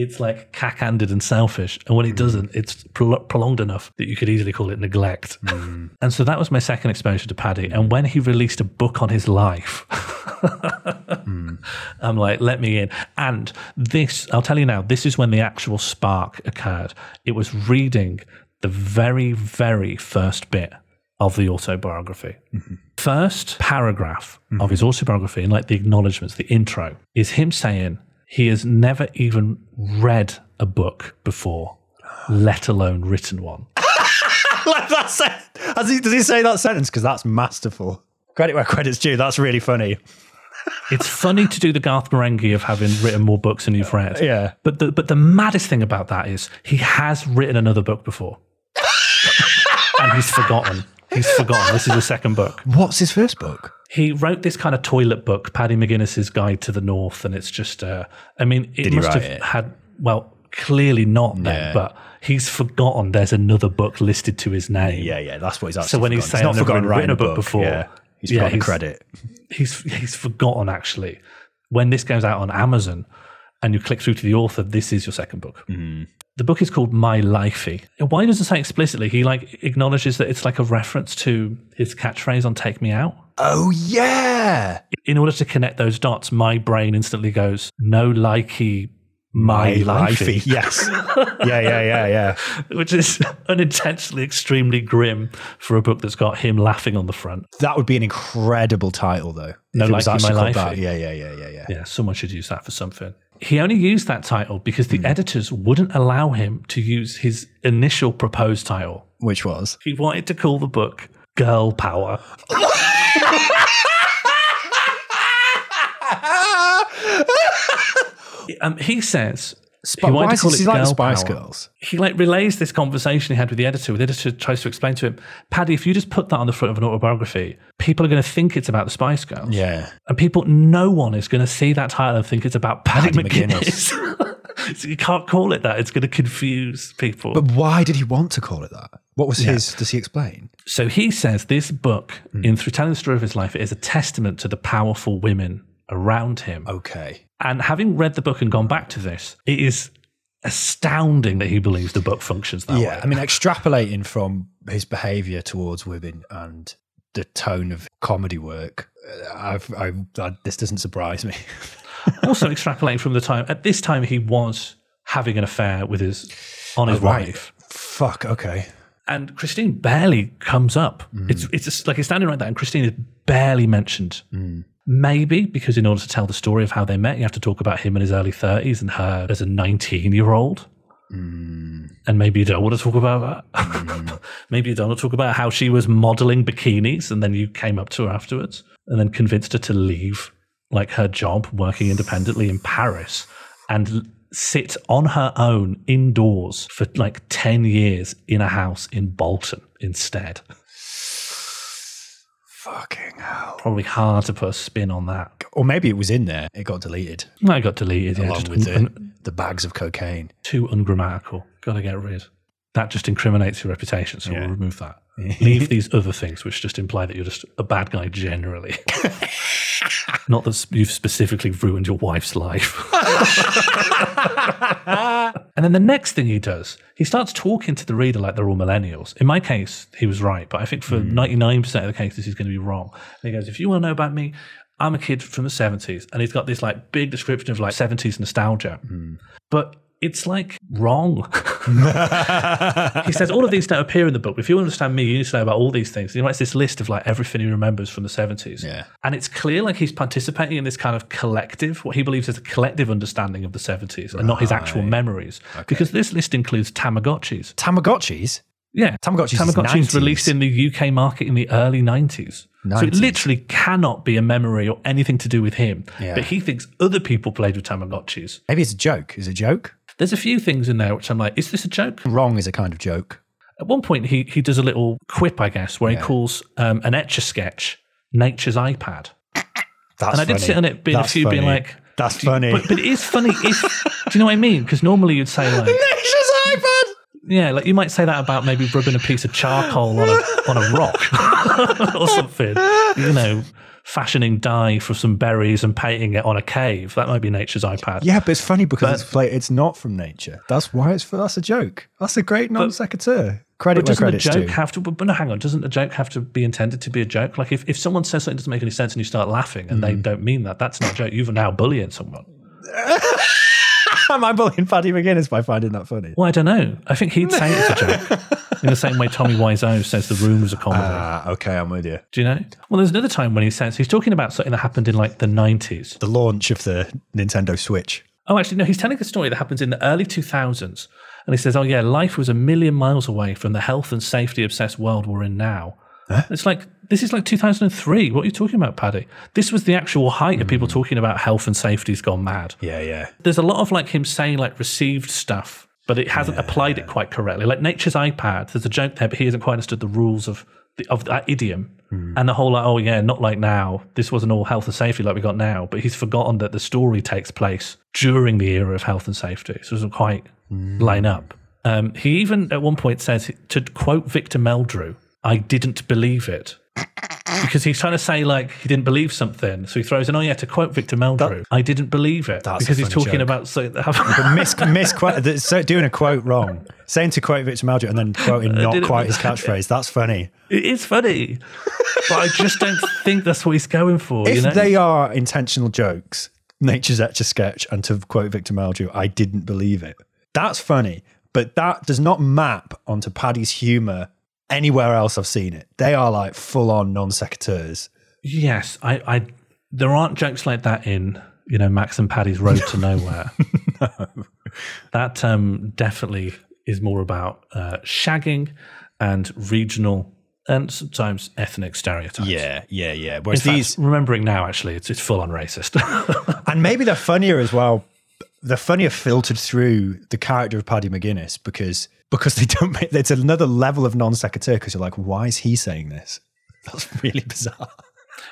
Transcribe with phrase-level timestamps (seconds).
[0.00, 2.16] it's like cack-handed and selfish, and when he hmm.
[2.16, 5.38] doesn't, it's prol- prolonged enough that you could easily call it neglect.
[5.46, 5.88] Hmm.
[6.02, 7.70] And so that was my second exposure to Paddy.
[7.70, 9.84] And when he released a book on his life,
[11.24, 11.56] hmm.
[12.00, 12.88] I'm like, let me in.
[13.18, 16.94] And this, I'll tell you now, this is when the actual spark occurred.
[17.26, 18.20] It was reading
[18.60, 20.72] the very, very first bit
[21.18, 22.36] of the autobiography.
[22.52, 22.74] Mm-hmm.
[22.96, 24.88] First paragraph of his mm-hmm.
[24.88, 30.34] autobiography, and like the acknowledgements, the intro, is him saying he has never even read
[30.58, 31.76] a book before,
[32.28, 33.66] let alone written one.
[34.66, 36.90] like that sen- he, does he say that sentence?
[36.90, 38.02] Because that's masterful.
[38.34, 39.16] Credit where credit's due.
[39.16, 39.98] That's really funny.
[40.90, 44.20] It's funny to do the Garth Marenghi of having written more books than you've read.
[44.20, 44.52] Yeah.
[44.62, 48.38] But the but the maddest thing about that is he has written another book before.
[50.00, 50.84] And he's forgotten.
[51.12, 51.72] He's forgotten.
[51.74, 52.60] This is the second book.
[52.64, 53.74] What's his first book?
[53.90, 57.50] He wrote this kind of toilet book, Paddy McGuinness's Guide to the North, and it's
[57.50, 58.04] just uh
[58.38, 59.42] I mean it Did must have it?
[59.42, 61.72] had well, clearly not then, Yeah.
[61.72, 65.02] but he's forgotten there's another book listed to his name.
[65.04, 65.88] Yeah, yeah, that's what he's actually.
[65.88, 66.44] So when he's forgotten.
[66.44, 67.88] saying not forgotten written writing a book before, yeah,
[68.20, 69.04] he's yeah, he's- credit.
[69.50, 71.18] he's he's forgotten actually.
[71.70, 73.06] When this goes out on Amazon
[73.62, 75.64] and you click through to the author, this is your second book.
[76.40, 77.82] The book is called My Lifey.
[77.98, 79.10] Why does it say explicitly?
[79.10, 83.14] He like acknowledges that it's like a reference to his catchphrase on "Take Me Out."
[83.36, 88.88] Oh yeah, In order to connect those dots, my brain instantly goes, "No likey,
[89.34, 90.88] my, lifey," Yes.
[91.44, 92.36] yeah, yeah, yeah, yeah.
[92.70, 97.44] which is unintentionally extremely grim for a book that's got him laughing on the front.
[97.58, 99.52] That would be an incredible title, though.
[99.74, 100.72] No Likey, My called that.
[100.72, 100.78] Lifey.
[100.78, 101.66] Yeah, yeah, yeah, yeah, yeah.
[101.68, 103.12] Yeah, someone should use that for something.
[103.40, 108.12] He only used that title because the editors wouldn't allow him to use his initial
[108.12, 109.06] proposed title.
[109.18, 112.20] Which was He wanted to call the book Girl Power.
[118.60, 121.24] um, he says Sp- he why wanted is to call he it like the Spice
[121.24, 121.36] power.
[121.36, 121.70] Girls?
[121.76, 123.96] He like relays this conversation he had with the editor.
[123.96, 125.16] The editor tries to explain to him,
[125.50, 128.22] Paddy, if you just put that on the front of an autobiography, people are going
[128.22, 129.50] to think it's about the Spice Girls.
[129.54, 129.90] Yeah.
[130.08, 133.10] And people, no one is going to see that title and think it's about Paddy,
[133.10, 134.76] Paddy McGuinness.
[134.76, 135.78] so you can't call it that.
[135.78, 137.32] It's going to confuse people.
[137.32, 138.90] But why did he want to call it that?
[139.14, 139.74] What was his?
[139.74, 140.50] Does he explain?
[140.66, 142.44] so he says this book, Hmm.
[142.44, 145.64] in through telling the story of his life, is a testament to the powerful women
[145.90, 146.64] around him.
[146.68, 147.26] Okay.
[147.40, 149.90] And having read the book and gone back to this, it is
[150.44, 153.00] astounding that he believes the book functions that yeah, way.
[153.02, 156.74] I mean, extrapolating from his behaviour towards women and
[157.14, 161.34] the tone of comedy work, uh, I've, I've, that, this doesn't surprise me.
[162.26, 166.30] also extrapolating from the time at this time he was having an affair with his
[166.76, 167.26] on his Oh, right.
[167.28, 167.52] wife.
[167.68, 168.24] Fuck.
[168.24, 168.66] Okay.
[169.10, 171.02] And Christine barely comes up.
[171.12, 171.30] Mm.
[171.30, 172.92] It's it's just like he's standing right there, and Christine is
[173.26, 174.22] barely mentioned.
[174.32, 174.64] Mm.
[174.86, 177.40] Maybe because in order to tell the story of how they met, you have to
[177.40, 180.68] talk about him in his early thirties and her as a nineteen-year-old.
[181.12, 181.90] Mm.
[182.06, 184.20] And maybe you don't want to talk about that.
[184.50, 187.48] maybe you don't want to talk about how she was modeling bikinis, and then you
[187.48, 190.30] came up to her afterwards, and then convinced her to leave
[190.70, 193.26] like her job working independently in Paris
[193.68, 199.60] and sit on her own indoors for like 10 years in a house in Bolton
[199.80, 200.40] instead.
[202.46, 203.56] Fucking hell.
[203.58, 205.44] Probably hard to put a spin on that.
[205.52, 206.48] Or maybe it was in there.
[206.54, 208.18] It got deleted No, it got deleted.
[208.18, 210.30] Yeah, along with un- the, the bags of cocaine.
[210.42, 211.46] too ungrammatical.
[211.62, 212.22] Got to get rid.
[212.74, 214.40] That just incriminates your reputation, so Yeah.
[214.40, 214.96] we'll remove that.
[215.40, 218.76] Leave these other things, which just imply that you're just a bad guy generally.
[220.28, 222.88] Not that you've specifically ruined your wife's life.
[225.56, 228.48] and then the next thing he does, he starts talking to the reader like they're
[228.48, 229.16] all millennials.
[229.16, 231.18] In my case, he was right, but I think for hmm.
[231.18, 232.90] 99% of the cases, he's going to be wrong.
[232.92, 234.34] And he goes, If you want to know about me,
[234.78, 236.06] I'm a kid from the 70s.
[236.12, 238.78] And he's got this like big description of like 70s nostalgia.
[238.86, 239.14] Hmm.
[239.50, 241.28] But it's like wrong.
[243.04, 244.38] he says all of these don't appear in the book.
[244.38, 246.14] If you understand me, you need to know about all these things.
[246.14, 248.64] He writes this list of like everything he remembers from the 70s.
[248.64, 248.84] Yeah.
[249.04, 252.38] And it's clear like he's participating in this kind of collective, what he believes is
[252.38, 255.40] a collective understanding of the 70s and not his actual memories.
[255.66, 257.54] Because this list includes Tamagotchis.
[257.54, 258.40] Tamagotchis?
[258.72, 258.96] Yeah.
[259.02, 259.94] Tamagotchis is Tamagotchis 90s.
[259.94, 262.46] released in the UK market in the early 90s.
[262.68, 265.84] So it literally cannot be a memory or anything to do with him.
[265.98, 266.14] Yeah.
[266.14, 268.40] But he thinks other people played with Tamagotchis.
[268.48, 269.14] Maybe it's a joke.
[269.16, 269.74] Is it a joke?
[270.00, 272.00] There's a few things in there which I'm like, is this a joke?
[272.06, 273.20] Wrong is a kind of joke.
[273.60, 275.98] At one point, he, he does a little quip, I guess, where Yeah.
[275.98, 277.78] he calls um, an etch a sketch
[278.10, 279.10] nature's iPad.
[279.34, 280.38] That's and I did funny.
[280.38, 282.50] sit on it being That's a few being like, That's funny.
[282.50, 284.62] but, but it is funny if, do you know what I mean?
[284.62, 286.92] Because normally you'd say like, Nature's iPad!
[287.28, 290.22] yeah, like you might say that about maybe rubbing a piece of charcoal on a,
[290.50, 292.56] on a rock or something,
[292.96, 293.42] you know,
[293.84, 296.94] fashioning dye for some berries and painting it on a cave.
[296.94, 298.00] That might be nature's iPad.
[298.02, 300.40] Yeah, but it's funny because But- it's like it's not from nature.
[300.48, 301.88] That's why it's that's a joke.
[301.98, 303.44] That's a great non sequitur.
[303.58, 304.52] Credit But doesn't a credit's joke due.
[304.54, 304.80] have to?
[304.80, 305.38] But no, hang on.
[305.38, 307.36] Doesn't a joke have to be intended to be a joke?
[307.36, 309.78] Like if, if someone says something doesn't make any sense and you start laughing and
[309.78, 309.82] Mm.
[309.82, 311.12] they don't mean that, that's not a joke.
[311.12, 312.24] You're now bullying someone.
[314.10, 316.14] Am I'm bullying Paddy McGuinness by finding that funny?
[316.16, 316.76] Well, I don't know.
[316.86, 318.20] I think he'd say it's a joke.
[318.62, 320.82] In the same way Tommy Wiseau says the room was a comedy.
[320.84, 321.98] Ah, okay, I'm with you.
[322.12, 322.40] Do you know?
[322.68, 325.18] Well, there's another time when he says he's talking about something that happened in like
[325.18, 325.98] the 90s.
[325.98, 328.04] The launch of the Nintendo Switch.
[328.26, 330.88] Oh, actually, no, he's telling a story that happens in the early 2000s.
[331.26, 334.02] And he says, oh, yeah, life was a million miles away from the health and
[334.02, 335.76] safety obsessed world we're in now.
[336.28, 338.10] It's like, this is like 2003.
[338.10, 339.06] What are you talking about, Paddy?
[339.34, 340.72] This was the actual height of people hmm.
[340.72, 342.56] talking about health and safety's gone mad.
[342.60, 343.10] Yeah, yeah.
[343.20, 346.86] There's a lot of like him saying like received stuff, but it hasn't applied it
[346.86, 347.46] quite correctly.
[347.46, 350.44] Like nature's iPad, there's a joke there, but he hasn't quite understood the rules of
[350.76, 351.76] the, of that idiom.
[351.90, 352.14] Hmm.
[352.16, 353.82] And the whole like, oh yeah, not like now.
[353.94, 355.68] This wasn't all health and safety like we got now.
[355.70, 359.60] But he's forgotten that the story takes place during the era of health and safety.
[359.62, 360.78] So it doesn't quite hmm.
[360.80, 361.34] line up.
[361.64, 366.56] Um, he even at one point says to quote Victor Meldrew, I didn't believe it.
[367.42, 370.16] Because he's trying to say like he didn't believe something, so he throws in.
[370.16, 373.22] Oh yeah, to quote Victor Meldrew, I didn't believe it because he's talking joke.
[373.22, 373.70] about so,
[374.34, 376.66] Mis, misquote, the- so doing a quote wrong.
[376.86, 379.68] Saying to quote Victor Meldrew and then quoting not quite his catchphrase.
[379.68, 380.30] That's funny.
[380.48, 381.38] It is funny,
[382.08, 384.28] but I just don't think that's what he's going for.
[384.28, 384.50] If you know?
[384.50, 386.30] they are intentional jokes,
[386.60, 389.96] Nature's Etch a Sketch, and to quote Victor Meldrew, I didn't believe it.
[390.32, 394.08] That's funny, but that does not map onto Paddy's humour
[394.50, 395.68] anywhere else I've seen it.
[395.78, 397.88] They are like full on non sequiturs.
[398.22, 399.26] yes, I, I,
[399.72, 403.30] there aren't jokes like that in you know Max and Paddy's Road to Nowhere.
[404.92, 406.34] That um, definitely
[406.66, 408.52] is more about uh, shagging
[408.98, 410.12] and regional
[410.48, 412.28] and sometimes ethnic stereotypes.
[412.28, 413.20] Yeah, yeah, yeah.
[413.22, 415.80] Whereas fact, these, remembering now, actually, it's, it's full on racist.
[416.46, 417.84] and maybe they're funnier as well.
[418.42, 422.72] They're funnier filtered through the character of Paddy McGuinness because because they don't.
[422.72, 426.20] Make, it's another level of non sequitur because you're like, why is he saying this?
[426.66, 427.68] That's really bizarre.